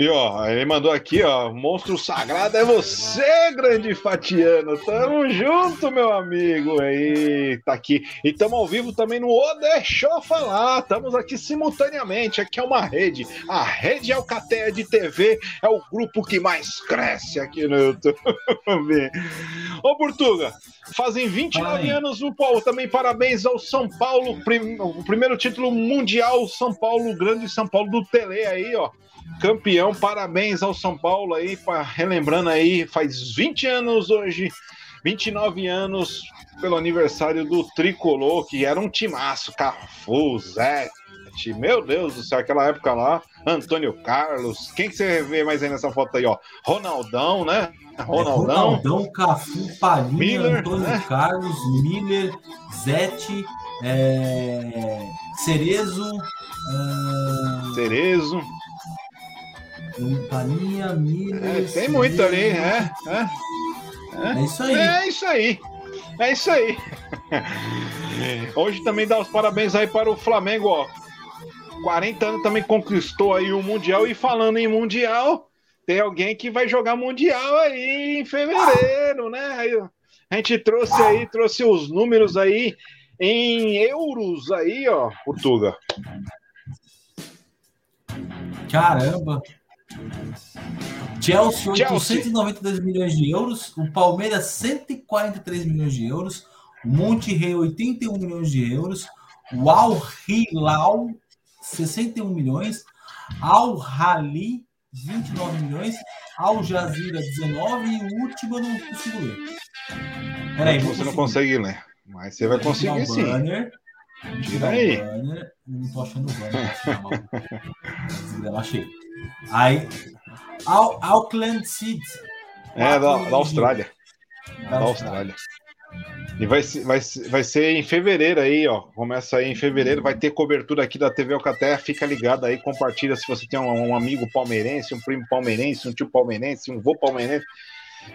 É. 0.00 0.04
E 0.04 0.08
ó, 0.08 0.46
ele 0.46 0.64
mandou 0.64 0.90
aqui, 0.90 1.22
ó, 1.22 1.52
monstro 1.52 1.98
sagrado 1.98 2.56
é 2.56 2.64
você, 2.64 3.52
grande 3.52 3.94
Fatiano. 3.94 4.78
Tamo 4.78 5.28
junto, 5.28 5.90
meu 5.90 6.10
amigo. 6.10 6.80
Aí, 6.80 7.60
tá 7.66 7.74
aqui. 7.74 8.02
E 8.24 8.32
tamo 8.32 8.56
ao 8.56 8.66
vivo 8.66 8.94
também 8.94 9.20
no 9.20 9.28
O 9.28 9.54
Deixou 9.56 10.22
Falar. 10.22 10.78
Estamos 10.78 11.14
aqui 11.14 11.36
simultaneamente. 11.36 12.40
Aqui 12.40 12.58
é 12.58 12.62
uma 12.62 12.80
rede. 12.80 13.26
A 13.46 13.62
rede 13.62 14.10
Alcateia 14.10 14.72
de 14.72 14.84
TV 14.84 15.38
é 15.62 15.68
o 15.68 15.82
grupo 15.92 16.22
que 16.22 16.40
mais 16.40 16.80
cresce 16.80 17.38
aqui 17.38 17.68
no 17.68 17.78
YouTube. 17.78 18.16
Ô, 19.82 19.96
Portuga, 19.96 20.54
fazem 20.94 21.28
29 21.28 21.90
Ai. 21.90 21.90
anos 21.90 22.22
o 22.22 22.34
Paulo. 22.34 22.62
Também 22.62 22.88
parabéns 22.88 23.44
ao 23.44 23.58
São 23.58 23.86
Paulo, 23.86 24.42
prim, 24.44 24.76
o 24.80 25.04
primeiro 25.04 25.36
título 25.36 25.70
mundial 25.70 26.48
São 26.48 26.72
Paulo, 26.72 27.14
grande 27.16 27.50
São 27.50 27.68
Paulo 27.68 27.90
do 27.90 28.04
Tele 28.06 28.46
aí, 28.46 28.74
ó. 28.74 28.90
Campeão, 29.40 29.94
parabéns 29.94 30.62
ao 30.62 30.74
São 30.74 30.96
Paulo 30.96 31.34
aí, 31.34 31.56
pra, 31.56 31.82
relembrando 31.82 32.50
aí, 32.50 32.86
faz 32.86 33.34
20 33.34 33.66
anos 33.66 34.10
hoje, 34.10 34.50
29 35.04 35.66
anos 35.66 36.22
pelo 36.60 36.76
aniversário 36.76 37.44
do 37.44 37.64
Tricolor, 37.74 38.46
que 38.46 38.64
era 38.64 38.78
um 38.78 38.88
timaço, 38.88 39.52
Cafu, 39.56 40.38
Zé, 40.38 40.90
meu 41.56 41.84
Deus 41.84 42.14
do 42.14 42.22
céu, 42.22 42.38
aquela 42.38 42.66
época 42.66 42.92
lá, 42.92 43.22
Antônio 43.46 43.94
Carlos, 44.02 44.70
quem 44.72 44.90
que 44.90 44.96
você 44.96 45.22
vê 45.22 45.42
mais 45.42 45.62
aí 45.62 45.70
nessa 45.70 45.90
foto 45.90 46.16
aí, 46.16 46.26
ó? 46.26 46.36
Ronaldão, 46.66 47.44
né? 47.44 47.72
Ronaldão. 47.98 48.54
É, 48.54 48.58
Ronaldão, 48.58 49.12
Cafu, 49.12 49.78
Palhinha, 49.78 50.12
Miller, 50.12 50.58
Antônio 50.58 50.80
né? 50.80 51.04
Carlos, 51.08 51.56
Miller, 51.82 52.34
Zete, 52.84 53.44
é... 53.82 55.02
Cerezo. 55.44 56.04
Uh... 56.04 57.74
Cerezo. 57.74 58.42
Miller. 60.98 61.44
É, 61.44 61.62
tem 61.62 61.88
muito 61.88 62.22
ali, 62.22 62.36
é, 62.36 62.90
é. 63.06 63.26
É, 64.12 64.38
é 64.38 64.44
isso 64.44 64.62
aí. 64.62 64.74
É 64.74 65.08
isso 65.08 65.26
aí. 65.26 65.60
É 66.18 66.32
isso 66.32 66.50
aí. 66.50 66.76
Hoje 68.54 68.82
também 68.84 69.06
dá 69.06 69.18
os 69.18 69.28
parabéns 69.28 69.74
aí 69.74 69.86
para 69.86 70.10
o 70.10 70.16
Flamengo, 70.16 70.68
ó. 70.68 70.86
40 71.82 72.26
anos 72.26 72.42
também 72.42 72.62
conquistou 72.62 73.34
aí 73.34 73.52
o 73.52 73.62
Mundial. 73.62 74.06
E 74.06 74.14
falando 74.14 74.58
em 74.58 74.68
Mundial, 74.68 75.48
tem 75.86 76.00
alguém 76.00 76.36
que 76.36 76.50
vai 76.50 76.68
jogar 76.68 76.96
Mundial 76.96 77.58
aí 77.58 78.20
em 78.20 78.24
fevereiro, 78.24 79.30
né? 79.30 79.90
A 80.30 80.36
gente 80.36 80.58
trouxe 80.58 81.00
aí, 81.02 81.26
trouxe 81.28 81.64
os 81.64 81.90
números 81.90 82.36
aí 82.36 82.76
em 83.18 83.76
euros 83.78 84.50
aí, 84.52 84.88
ó, 84.88 85.10
Portuga. 85.24 85.76
Caramba! 88.70 89.42
Chelsea, 91.20 91.74
Chelsea, 91.74 91.92
892 91.92 92.80
milhões 92.80 93.16
de 93.16 93.30
euros. 93.30 93.76
O 93.76 93.90
Palmeiras, 93.92 94.46
143 94.46 95.66
milhões 95.66 95.92
de 95.92 96.06
euros. 96.06 96.46
O 96.84 96.88
Monte 96.88 97.34
Rei, 97.34 97.54
81 97.54 98.18
milhões 98.18 98.50
de 98.50 98.72
euros. 98.72 99.06
O 99.52 99.68
Al 99.68 100.00
Hilal, 100.28 101.10
61 101.60 102.28
milhões. 102.28 102.84
Al 103.40 103.76
Rali, 103.76 104.64
29 104.92 105.62
milhões. 105.62 105.96
Al 106.38 106.62
Jazeera, 106.62 107.18
19. 107.20 107.88
E 107.88 107.98
o 107.98 108.22
último 108.22 108.58
eu 108.58 108.62
não 108.62 108.78
consigo 108.78 109.18
ler. 109.18 109.36
Peraí, 110.56 110.78
você 110.78 111.04
não 111.04 111.14
consegue 111.14 111.58
ler. 111.58 111.84
Mas 112.06 112.36
você 112.36 112.46
vai 112.46 112.58
conseguir 112.58 113.06
sim. 113.06 113.24
Banner. 113.24 113.70
Tira 114.42 114.68
aí. 114.70 114.96
Banner. 114.98 115.52
Não 115.66 115.92
tô 115.92 116.02
achando 116.02 116.30
o 116.30 116.34
banner. 116.34 116.74
Achei. 118.58 118.86
Aí, 119.50 119.88
Auckland 120.66 121.66
City. 121.66 122.00
É, 122.76 122.98
da, 122.98 123.16
da 123.16 123.36
Austrália. 123.36 123.90
Da, 124.68 124.78
Austrália. 124.78 125.34
E 126.38 126.46
vai, 126.46 126.62
vai, 126.62 127.00
vai 127.28 127.44
ser 127.44 127.70
em 127.72 127.82
fevereiro 127.82 128.40
aí, 128.40 128.66
ó. 128.66 128.80
Começa 128.94 129.38
aí 129.38 129.50
em 129.50 129.54
fevereiro, 129.54 130.02
vai 130.02 130.14
ter 130.14 130.30
cobertura 130.30 130.84
aqui 130.84 130.98
da 130.98 131.10
TV 131.10 131.34
Alcaterra. 131.34 131.78
Fica 131.78 132.06
ligado 132.06 132.46
aí, 132.46 132.58
compartilha 132.58 133.16
se 133.16 133.26
você 133.26 133.46
tem 133.46 133.58
um, 133.58 133.88
um, 133.88 133.96
amigo 133.96 134.30
palmeirense, 134.32 134.94
um 134.94 135.00
primo 135.00 135.26
palmeirense, 135.28 135.88
um 135.88 135.92
tio 135.92 136.08
palmeirense, 136.08 136.70
um 136.70 136.80
vô 136.80 136.96
palmeirense. 136.96 137.44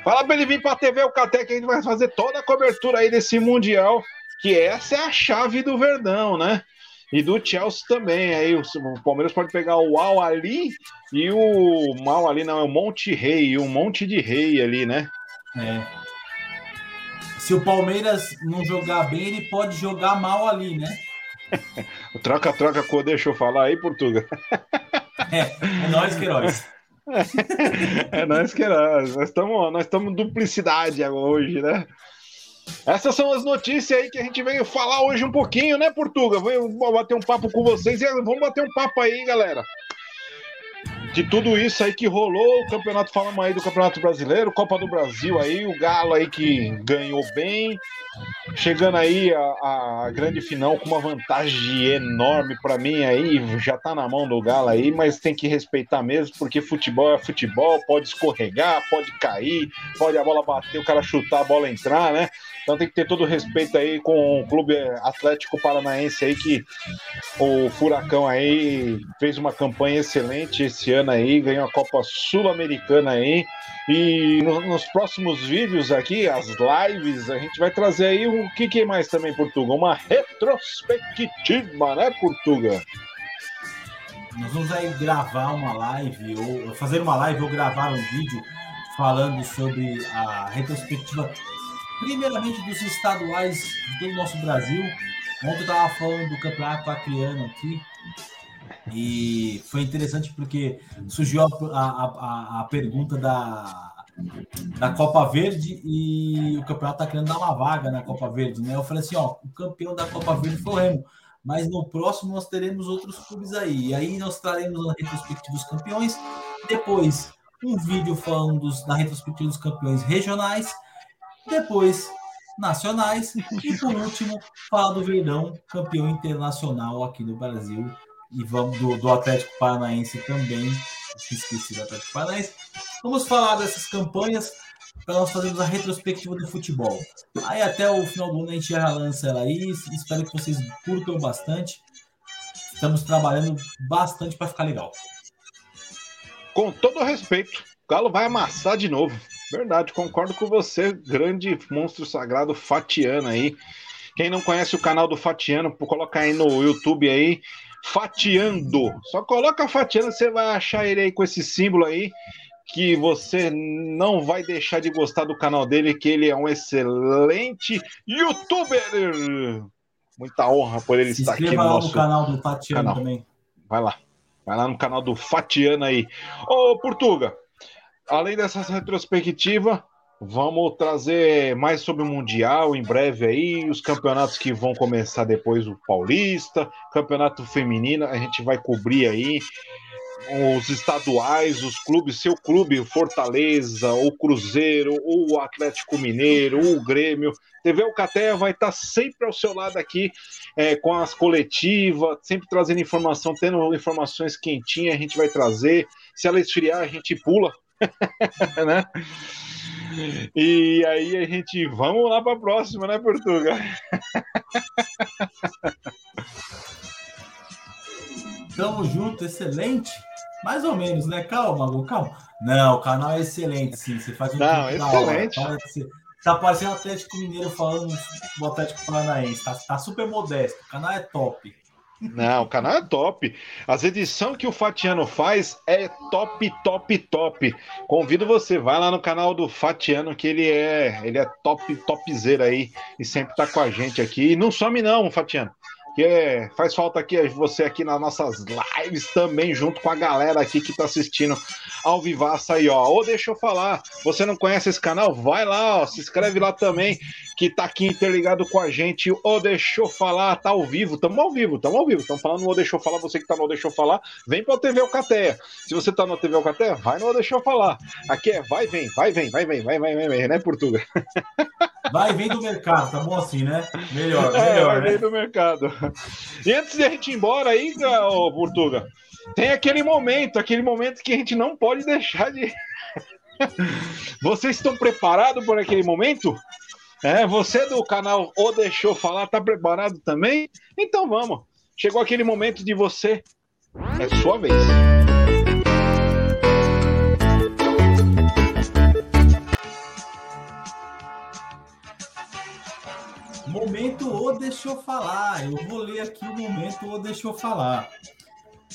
Fala 0.03 0.23
pra 0.23 0.35
ele 0.35 0.45
vir 0.45 0.61
pra 0.61 0.75
TV 0.75 1.01
Alcaterra 1.01 1.45
que 1.45 1.53
a 1.53 1.55
gente 1.57 1.67
vai 1.67 1.83
fazer 1.83 2.07
toda 2.09 2.39
a 2.39 2.43
cobertura 2.43 2.99
aí 2.99 3.11
desse 3.11 3.39
Mundial, 3.39 4.03
que 4.41 4.57
essa 4.57 4.95
é 4.95 4.99
a 4.99 5.11
chave 5.11 5.61
do 5.61 5.77
Verdão, 5.77 6.37
né? 6.37 6.63
E 7.15 7.23
do 7.23 7.39
Chelsea 7.41 7.87
também. 7.87 8.35
Aí 8.35 8.55
o, 8.55 8.61
Palmeiras 9.01 9.31
pode 9.31 9.49
pegar 9.49 9.77
o 9.77 9.97
Al 9.97 10.21
ali 10.21 10.67
e 11.13 11.31
o 11.31 11.95
Mal 12.03 12.29
ali, 12.29 12.43
não, 12.43 12.59
é 12.59 12.63
o 12.63 12.67
Monte 12.67 13.15
Rei, 13.15 13.57
um 13.57 13.69
monte 13.69 14.05
de 14.05 14.19
rei 14.19 14.61
ali, 14.61 14.85
né? 14.85 15.09
É. 15.55 15.81
Se 17.39 17.53
o 17.53 17.63
Palmeiras 17.63 18.35
não 18.43 18.65
jogar 18.65 19.03
bem, 19.03 19.27
ele 19.27 19.41
pode 19.43 19.77
jogar 19.77 20.19
mal 20.19 20.49
ali, 20.49 20.77
né? 20.77 20.89
o 22.13 22.19
troca-troca 22.19 22.83
cor 22.83 23.01
deixa 23.01 23.29
eu 23.29 23.35
falar 23.35 23.67
aí, 23.67 23.77
Portuga. 23.77 24.27
é, 25.31 25.85
é 25.85 25.87
nós, 25.87 26.17
Queiroz. 26.17 26.67
é 28.11 28.25
nós, 28.25 28.53
Queiroz. 28.53 29.15
Nós 29.15 29.29
estamos 29.29 29.71
nós 29.71 29.87
duplicidade 30.13 31.01
hoje, 31.05 31.61
né? 31.61 31.87
Essas 32.85 33.15
são 33.15 33.33
as 33.33 33.43
notícias 33.43 33.99
aí 33.99 34.09
que 34.09 34.17
a 34.17 34.23
gente 34.23 34.41
veio 34.43 34.63
falar 34.63 35.03
hoje 35.05 35.23
um 35.23 35.31
pouquinho, 35.31 35.77
né, 35.77 35.91
Portuga? 35.91 36.39
Vou 36.39 36.93
bater 36.93 37.15
um 37.15 37.19
papo 37.19 37.51
com 37.51 37.63
vocês 37.63 38.01
e 38.01 38.05
vamos 38.05 38.39
bater 38.39 38.63
um 38.63 38.73
papo 38.73 39.01
aí, 39.01 39.23
galera 39.25 39.63
de 41.15 41.23
tudo 41.23 41.57
isso 41.57 41.81
aí 41.81 41.93
que 41.93 42.07
rolou, 42.07 42.59
o 42.59 42.67
campeonato, 42.67 43.09
falamos 43.13 43.43
aí 43.43 43.53
do 43.53 43.61
Campeonato 43.61 44.01
Brasileiro, 44.01 44.51
Copa 44.51 44.77
do 44.77 44.85
Brasil 44.85 45.39
aí, 45.39 45.65
o 45.65 45.79
Galo 45.79 46.13
aí 46.13 46.29
que 46.29 46.71
ganhou 46.83 47.21
bem, 47.33 47.79
chegando 48.53 48.97
aí 48.97 49.33
a, 49.33 49.39
a 49.39 50.11
grande 50.13 50.41
final 50.41 50.77
com 50.77 50.89
uma 50.89 50.99
vantagem 50.99 51.85
enorme 51.85 52.57
para 52.61 52.77
mim 52.77 53.05
aí, 53.05 53.41
já 53.59 53.77
tá 53.77 53.95
na 53.95 54.09
mão 54.09 54.27
do 54.27 54.41
Galo 54.41 54.67
aí, 54.67 54.91
mas 54.91 55.17
tem 55.17 55.33
que 55.33 55.47
respeitar 55.47 56.03
mesmo, 56.03 56.35
porque 56.37 56.59
futebol 56.59 57.15
é 57.15 57.17
futebol, 57.17 57.81
pode 57.87 58.09
escorregar, 58.09 58.83
pode 58.89 59.09
cair, 59.17 59.69
pode 59.97 60.17
a 60.17 60.23
bola 60.23 60.43
bater, 60.43 60.79
o 60.79 60.85
cara 60.85 61.01
chutar, 61.01 61.39
a 61.39 61.45
bola 61.45 61.69
entrar, 61.69 62.11
né? 62.11 62.27
Então 62.65 62.79
tem 62.79 62.87
que 62.87 62.95
ter 62.95 63.05
todo 63.05 63.23
o 63.23 63.27
respeito 63.27 63.77
aí 63.77 64.01
com 64.01 64.41
o 64.41 64.47
Clube 64.47 64.75
Atlético 65.03 65.61
Paranaense 65.61 66.25
aí, 66.25 66.35
que 66.35 66.65
o 67.39 67.69
Furacão 67.69 68.27
aí 68.27 68.99
fez 69.19 69.37
uma 69.37 69.53
campanha 69.53 69.99
excelente 69.99 70.63
esse 70.63 70.91
ano 70.91 71.11
aí, 71.11 71.39
ganhou 71.39 71.67
a 71.67 71.71
Copa 71.71 72.01
Sul-Americana 72.03 73.11
aí. 73.11 73.45
E 73.87 74.41
no, 74.41 74.61
nos 74.61 74.83
próximos 74.85 75.45
vídeos 75.45 75.91
aqui, 75.91 76.27
as 76.27 76.47
lives, 76.47 77.29
a 77.29 77.37
gente 77.37 77.59
vai 77.59 77.69
trazer 77.69 78.07
aí 78.07 78.25
o 78.25 78.49
que, 78.55 78.67
que 78.67 78.83
mais 78.83 79.07
também, 79.07 79.31
Portuga? 79.35 79.71
Uma 79.71 79.93
retrospectiva, 79.93 81.95
né, 81.95 82.09
Portuga? 82.19 82.81
Nós 84.39 84.51
vamos 84.51 84.71
aí 84.71 84.89
gravar 84.95 85.53
uma 85.53 85.73
live, 85.73 86.35
ou 86.35 86.73
fazer 86.73 86.99
uma 86.99 87.15
live 87.15 87.43
ou 87.43 87.49
gravar 87.49 87.91
um 87.91 87.95
vídeo 87.95 88.41
falando 88.97 89.43
sobre 89.43 90.03
a 90.07 90.49
retrospectiva 90.49 91.31
primeiramente 91.99 92.61
dos 92.63 92.81
estaduais 92.81 93.63
do 93.99 94.13
nosso 94.13 94.37
Brasil. 94.37 94.83
Ontem 95.43 95.57
eu 95.57 95.61
estava 95.61 95.89
falando 95.95 96.29
do 96.29 96.39
campeonato 96.39 96.89
acreano 96.89 97.45
aqui. 97.45 97.81
E 98.91 99.63
foi 99.65 99.81
interessante 99.81 100.33
porque 100.33 100.79
surgiu 101.07 101.41
a, 101.41 101.45
a, 101.45 102.61
a, 102.61 102.67
pergunta 102.69 103.17
da, 103.17 103.93
da 104.77 104.91
Copa 104.91 105.25
Verde 105.25 105.81
e 105.83 106.57
o 106.57 106.65
campeonato 106.65 107.03
está 107.03 107.11
querendo 107.11 107.27
dar 107.27 107.37
uma 107.37 107.55
vaga 107.55 107.89
na 107.89 108.03
Copa 108.03 108.29
Verde, 108.29 108.61
né? 108.61 108.75
Eu 108.75 108.83
falei 108.83 109.01
assim, 109.01 109.15
ó, 109.15 109.37
o 109.43 109.49
campeão 109.49 109.95
da 109.95 110.05
Copa 110.07 110.35
Verde 110.35 110.61
foi 110.61 110.73
o 110.73 110.75
Remo, 110.75 111.05
mas 111.43 111.67
no 111.67 111.85
próximo 111.85 112.33
nós 112.33 112.47
teremos 112.47 112.87
outros 112.87 113.17
clubes 113.27 113.53
aí. 113.53 113.87
E 113.87 113.95
aí 113.95 114.17
nós 114.17 114.39
traremos 114.39 114.87
a 114.87 114.93
retrospectiva 114.97 115.57
dos 115.57 115.65
campeões, 115.65 116.17
depois 116.67 117.33
um 117.63 117.77
vídeo 117.77 118.15
falando 118.15 118.59
dos, 118.59 118.85
da 118.85 118.95
retrospectiva 118.95 119.49
dos 119.49 119.57
campeões 119.57 120.03
regionais 120.03 120.71
depois 121.47 122.09
nacionais 122.57 123.35
e 123.35 123.43
por 123.79 123.95
último 123.95 124.39
falar 124.69 124.93
do 124.93 125.03
Verdão, 125.03 125.53
campeão 125.67 126.09
internacional 126.09 127.03
aqui 127.03 127.23
no 127.23 127.37
Brasil 127.37 127.89
e 128.31 128.43
vamos 128.43 128.77
do, 128.79 128.97
do 128.97 129.11
Atlético 129.11 129.51
Paranaense 129.59 130.17
também, 130.19 130.71
esqueci 131.15 131.73
do 131.75 131.83
Atlético 131.83 132.13
Paranaense. 132.13 132.53
Vamos 133.03 133.27
falar 133.27 133.55
dessas 133.55 133.87
campanhas 133.87 134.51
para 135.05 135.15
nós 135.15 135.31
fazermos 135.31 135.59
a 135.59 135.65
retrospectiva 135.65 136.35
do 136.35 136.47
futebol. 136.47 136.99
Aí 137.45 137.61
até 137.61 137.89
o 137.89 138.05
final 138.05 138.31
do 138.31 138.39
ano 138.41 138.49
a 138.49 138.53
gente 138.53 138.69
já 138.69 138.87
lança 138.89 139.27
ela 139.27 139.41
aí, 139.41 139.69
espero 139.91 140.25
que 140.25 140.37
vocês 140.37 140.57
curtam 140.83 141.17
bastante. 141.19 141.81
Estamos 142.73 143.03
trabalhando 143.03 143.55
bastante 143.87 144.35
para 144.35 144.47
ficar 144.47 144.63
legal. 144.63 144.91
Com 146.53 146.71
todo 146.71 147.03
respeito, 147.03 147.63
o 147.83 147.93
Galo 147.93 148.09
vai 148.09 148.25
amassar 148.25 148.77
de 148.77 148.89
novo. 148.89 149.17
Verdade, 149.57 149.93
concordo 149.93 150.33
com 150.33 150.47
você, 150.47 150.93
grande 150.93 151.57
monstro 151.71 152.05
sagrado 152.05 152.53
Fatiano 152.53 153.27
aí. 153.27 153.55
Quem 154.15 154.29
não 154.29 154.41
conhece 154.41 154.75
o 154.75 154.81
canal 154.81 155.07
do 155.07 155.17
Fatiano, 155.17 155.75
coloca 155.75 156.19
aí 156.19 156.33
no 156.33 156.63
YouTube 156.63 157.09
aí, 157.09 157.41
Fatiando. 157.83 158.93
Só 159.11 159.21
coloca 159.21 159.67
Fatiano, 159.67 160.11
você 160.11 160.31
vai 160.31 160.55
achar 160.55 160.85
ele 160.85 161.01
aí 161.01 161.11
com 161.11 161.23
esse 161.23 161.43
símbolo 161.43 161.85
aí, 161.85 162.11
que 162.73 162.95
você 162.95 163.49
não 163.51 164.23
vai 164.23 164.41
deixar 164.43 164.79
de 164.79 164.89
gostar 164.89 165.25
do 165.25 165.37
canal 165.37 165.65
dele, 165.65 165.93
que 165.93 166.09
ele 166.09 166.29
é 166.29 166.35
um 166.35 166.47
excelente 166.47 167.81
youtuber. 168.07 168.81
Muita 170.17 170.49
honra 170.49 170.81
por 170.81 170.97
ele 170.97 171.13
Se 171.13 171.21
estar 171.21 171.33
aqui 171.33 171.51
no 171.51 171.55
nosso 171.55 171.89
no 171.89 171.93
canal 171.93 172.25
do 172.25 172.41
Fatiano 172.41 172.83
canal. 172.83 172.95
também. 172.95 173.25
Vai 173.67 173.81
lá. 173.81 173.97
Vai 174.45 174.57
lá 174.57 174.67
no 174.67 174.77
canal 174.77 175.01
do 175.01 175.15
Fatiano 175.15 175.83
aí. 175.83 176.07
Ô, 176.47 176.77
Portuga, 176.79 177.35
além 178.09 178.35
dessa 178.35 178.61
retrospectiva, 178.61 179.83
Vamos 180.21 180.77
trazer 180.77 181.57
mais 181.57 181.81
sobre 181.81 182.01
o 182.01 182.05
Mundial 182.05 182.73
em 182.73 182.81
breve 182.81 183.27
aí, 183.27 183.69
os 183.69 183.81
campeonatos 183.81 184.37
que 184.37 184.53
vão 184.53 184.73
começar 184.73 185.25
depois 185.25 185.67
o 185.67 185.77
Paulista, 185.85 186.71
campeonato 186.93 187.45
feminino, 187.45 188.05
a 188.05 188.17
gente 188.17 188.41
vai 188.41 188.57
cobrir 188.57 189.09
aí 189.09 189.39
os 190.57 190.69
estaduais, 190.69 191.63
os 191.63 191.77
clubes, 191.79 192.21
seu 192.21 192.33
clube, 192.33 192.83
Fortaleza, 192.85 193.93
o 193.93 194.11
Cruzeiro, 194.17 194.95
o 195.03 195.37
Atlético 195.37 195.97
Mineiro, 195.97 196.59
o 196.59 196.83
Grêmio. 196.83 197.33
TV 197.61 197.83
Alcateia 197.83 198.35
vai 198.35 198.51
estar 198.51 198.71
sempre 198.71 199.25
ao 199.25 199.33
seu 199.33 199.53
lado 199.53 199.77
aqui 199.77 200.11
é, 200.57 200.75
com 200.75 200.93
as 200.93 201.13
coletivas, 201.13 202.17
sempre 202.23 202.47
trazendo 202.49 202.79
informação, 202.79 203.33
tendo 203.39 203.73
informações 203.75 204.37
quentinhas, 204.37 204.95
a 204.95 204.97
gente 204.97 205.17
vai 205.17 205.27
trazer. 205.27 205.85
Se 206.15 206.27
ela 206.27 206.39
esfriar, 206.39 206.79
a 206.79 206.87
gente 206.87 207.15
pula, 207.15 207.51
né? 208.65 208.85
E 210.35 210.85
aí 210.85 211.17
a 211.17 211.25
gente 211.25 211.65
vamos 211.67 212.09
lá 212.09 212.21
para 212.21 212.33
a 212.33 212.39
próxima, 212.39 212.87
né, 212.87 212.99
Portugal? 212.99 213.57
Tamo 218.55 218.85
junto, 218.85 219.25
excelente. 219.25 219.91
Mais 220.43 220.63
ou 220.63 220.75
menos, 220.75 221.05
né? 221.07 221.23
Calma, 221.23 221.69
Gu, 221.69 221.85
calma. 221.85 222.17
Não, 222.41 222.75
o 222.75 222.81
canal 222.81 223.11
é 223.11 223.21
excelente, 223.21 223.77
sim. 223.77 223.99
Você 223.99 224.13
faz 224.13 224.33
um 224.33 224.37
Não, 224.37 224.69
excelente. 224.69 225.39
Tá 226.23 226.35
parecendo 226.35 226.71
Atlético 226.71 227.17
Mineiro 227.17 227.49
falando 227.51 227.95
do 228.39 228.45
Atlético 228.45 228.85
Paranaense. 228.85 229.43
Tá, 229.43 229.53
tá 229.53 229.77
super 229.77 230.07
modesto. 230.07 230.59
O 230.63 230.69
canal 230.69 230.91
é 230.91 230.99
top. 230.99 231.55
Não, 232.13 232.43
o 232.43 232.47
canal 232.47 232.73
é 232.73 232.81
top. 232.81 233.33
As 233.67 233.83
edições 233.83 234.37
que 234.37 234.47
o 234.47 234.51
Fatiano 234.51 235.05
faz 235.05 235.57
é 235.67 235.87
top, 236.11 236.51
top, 236.63 236.97
top. 236.97 237.55
Convido 237.87 238.25
você, 238.25 238.57
vai 238.57 238.79
lá 238.79 238.91
no 238.91 238.99
canal 238.99 239.33
do 239.33 239.47
Fatiano, 239.47 240.15
que 240.15 240.27
ele 240.27 240.49
é, 240.49 241.01
ele 241.03 241.17
é 241.17 241.25
top, 241.43 241.75
topzera 241.87 242.45
aí 242.45 242.71
e 242.99 243.05
sempre 243.05 243.35
tá 243.35 243.47
com 243.47 243.59
a 243.59 243.69
gente 243.69 244.01
aqui. 244.01 244.31
E 244.31 244.35
não 244.35 244.51
some 244.51 244.81
não, 244.81 245.09
Fatiano 245.11 245.51
que 245.95 246.03
é, 246.03 246.49
faz 246.57 246.75
falta 246.75 246.99
aqui 246.99 247.25
você 247.29 247.63
aqui 247.63 247.85
nas 247.85 247.99
nossas 247.99 248.43
lives 248.43 249.07
também, 249.13 249.55
junto 249.55 249.79
com 249.79 249.89
a 249.89 249.95
galera 249.95 250.41
aqui 250.41 250.59
que 250.59 250.75
tá 250.75 250.83
assistindo 250.83 251.37
ao 251.85 252.01
vivaço 252.01 252.51
aí, 252.51 252.67
ó. 252.67 252.85
Ou 252.87 253.05
deixa 253.05 253.31
eu 253.31 253.35
falar, 253.35 253.81
você 254.03 254.25
não 254.25 254.35
conhece 254.35 254.67
esse 254.67 254.81
canal? 254.81 255.13
Vai 255.13 255.45
lá, 255.45 255.77
ó, 255.77 255.85
se 255.85 256.01
inscreve 256.01 256.39
lá 256.39 256.51
também, 256.51 256.99
que 257.37 257.49
tá 257.49 257.63
aqui 257.63 257.85
interligado 257.85 258.45
com 258.49 258.59
a 258.59 258.69
gente. 258.69 259.13
Ou 259.23 259.39
deixa 259.39 259.81
eu 259.81 259.87
falar, 259.87 260.35
tá 260.35 260.49
ao 260.49 260.65
vivo, 260.65 260.97
tamo 260.97 261.21
ao 261.21 261.31
vivo, 261.31 261.59
tamo 261.59 261.77
ao 261.77 261.85
vivo. 261.85 262.05
Tamo 262.05 262.19
falando 262.19 262.45
Ou 262.45 262.55
deixa 262.55 262.75
eu 262.75 262.79
falar, 262.79 262.97
você 262.97 263.19
que 263.19 263.25
tá 263.25 263.35
no 263.35 263.43
Ou 263.43 263.47
deixa 263.47 263.67
eu 263.67 263.71
falar, 263.71 264.01
vem 264.27 264.43
pra 264.43 264.57
TV 264.57 264.81
Alcateia. 264.81 265.37
Se 265.65 265.73
você 265.73 265.91
tá 265.91 266.05
no 266.05 266.17
TV 266.17 266.35
Alcateia, 266.35 266.75
vai 266.75 266.99
no 266.99 267.05
Ou 267.05 267.13
deixa 267.13 267.35
eu 267.35 267.41
falar. 267.41 267.77
Aqui 268.09 268.31
é 268.31 268.41
vai, 268.41 268.67
vem, 268.67 268.89
vai, 268.95 269.11
vem, 269.11 269.29
vai, 269.29 269.45
vem, 269.45 269.61
vai, 269.61 269.79
vai, 269.79 269.95
vem, 269.95 270.09
vem, 270.09 270.27
né, 270.27 270.39
Portuga? 270.39 270.83
Vai, 271.91 272.13
vem 272.13 272.27
do 272.27 272.41
mercado, 272.41 272.91
tá 272.91 272.99
bom 272.99 273.15
assim, 273.15 273.43
né? 273.43 273.67
Melhor, 273.91 274.31
melhor. 274.31 274.35
É, 274.35 274.65
vai, 274.65 274.81
né? 274.81 274.89
vem 274.89 274.97
do 274.97 275.11
mercado. 275.11 275.71
E 276.45 276.53
antes 276.53 276.75
de 276.75 276.83
a 276.83 276.89
gente 276.89 277.11
ir 277.11 277.15
embora 277.15 277.51
aí, 277.51 277.73
ô, 278.09 278.31
Portuga, 278.31 278.87
tem 279.35 279.49
aquele 279.49 279.83
momento, 279.83 280.37
aquele 280.37 280.61
momento 280.61 281.01
que 281.01 281.13
a 281.13 281.17
gente 281.17 281.35
não 281.35 281.55
pode 281.55 281.85
deixar 281.85 282.31
de. 282.31 282.53
Vocês 284.21 284.57
estão 284.57 284.77
preparados 284.77 285.45
por 285.45 285.59
aquele 285.59 285.83
momento? 285.83 286.35
É, 287.03 287.27
você 287.27 287.67
do 287.67 287.83
canal 287.83 288.31
O 288.35 288.51
Deixou 288.51 288.95
Falar, 288.95 289.27
tá 289.27 289.39
preparado 289.39 289.99
também? 289.99 290.49
Então 290.77 291.07
vamos. 291.07 291.41
Chegou 291.77 292.01
aquele 292.01 292.23
momento 292.23 292.63
de 292.63 292.73
você. 292.73 293.21
É 293.99 294.21
sua 294.21 294.39
vez. 294.39 294.53
Momento 303.55 304.11
ou 304.11 304.37
deixou 304.37 304.83
falar. 304.83 305.45
Eu 305.45 305.55
vou 305.69 305.79
ler 305.79 306.01
aqui 306.01 306.25
o 306.25 306.37
momento 306.37 306.85
ou 306.87 306.99
deixou 306.99 307.33
falar. 307.33 307.89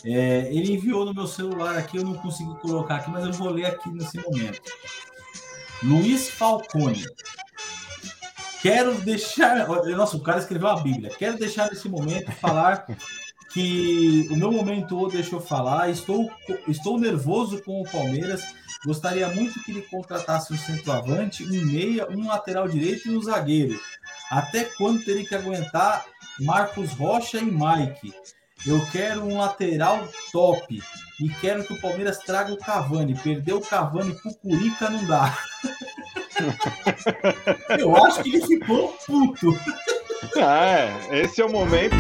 É, 0.03 0.49
ele 0.51 0.73
enviou 0.73 1.05
no 1.05 1.13
meu 1.13 1.27
celular 1.27 1.77
aqui, 1.77 1.99
eu 1.99 2.05
não 2.05 2.15
consegui 2.15 2.55
colocar 2.61 2.97
aqui, 2.97 3.11
mas 3.11 3.27
eu 3.27 3.33
vou 3.35 3.51
ler 3.51 3.67
aqui 3.67 3.91
nesse 3.91 4.17
momento. 4.19 4.73
Luiz 5.83 6.31
Falcone. 6.31 7.05
Quero 8.63 8.95
deixar. 9.03 9.69
Nossa, 9.69 10.17
o 10.17 10.23
cara 10.23 10.39
escreveu 10.39 10.69
a 10.69 10.81
Bíblia. 10.81 11.11
Quero 11.11 11.37
deixar 11.37 11.69
nesse 11.69 11.87
momento 11.87 12.33
falar 12.33 12.87
que 13.53 14.29
o 14.31 14.37
meu 14.37 14.51
momento 14.51 14.97
ou 14.97 15.11
deixou 15.11 15.41
falar. 15.41 15.91
Estou, 15.91 16.31
estou 16.67 16.99
nervoso 16.99 17.63
com 17.63 17.83
o 17.83 17.91
Palmeiras. 17.91 18.43
Gostaria 18.87 19.29
muito 19.29 19.63
que 19.63 19.73
ele 19.73 19.83
contratasse 19.83 20.55
um 20.55 20.57
centroavante, 20.57 21.45
um 21.45 21.67
meia, 21.67 22.09
um 22.11 22.27
lateral 22.27 22.67
direito 22.67 23.09
e 23.09 23.17
um 23.17 23.21
zagueiro. 23.21 23.79
Até 24.31 24.65
quando 24.65 25.05
teria 25.05 25.27
que 25.27 25.35
aguentar 25.35 26.07
Marcos 26.39 26.93
Rocha 26.93 27.39
e 27.39 27.45
Mike? 27.45 28.15
Eu 28.65 28.81
quero 28.93 29.25
um 29.25 29.39
lateral 29.39 30.07
top 30.31 30.81
e 31.21 31.29
quero 31.41 31.65
que 31.65 31.73
o 31.73 31.81
Palmeiras 31.81 32.19
traga 32.19 32.53
o 32.53 32.57
Cavani. 32.57 33.19
Perdeu 33.19 33.57
o 33.57 33.61
Cavani 33.61 34.15
pro 34.15 34.33
Curica 34.37 34.89
não 34.89 35.05
dá. 35.05 35.37
Eu 37.77 37.97
acho 38.05 38.23
que 38.23 38.37
ele 38.37 38.47
ficou 38.47 38.97
puto. 39.05 39.49
É, 40.37 41.23
esse 41.23 41.43
é 41.43 41.45
o 41.45 41.51
momento. 41.51 41.97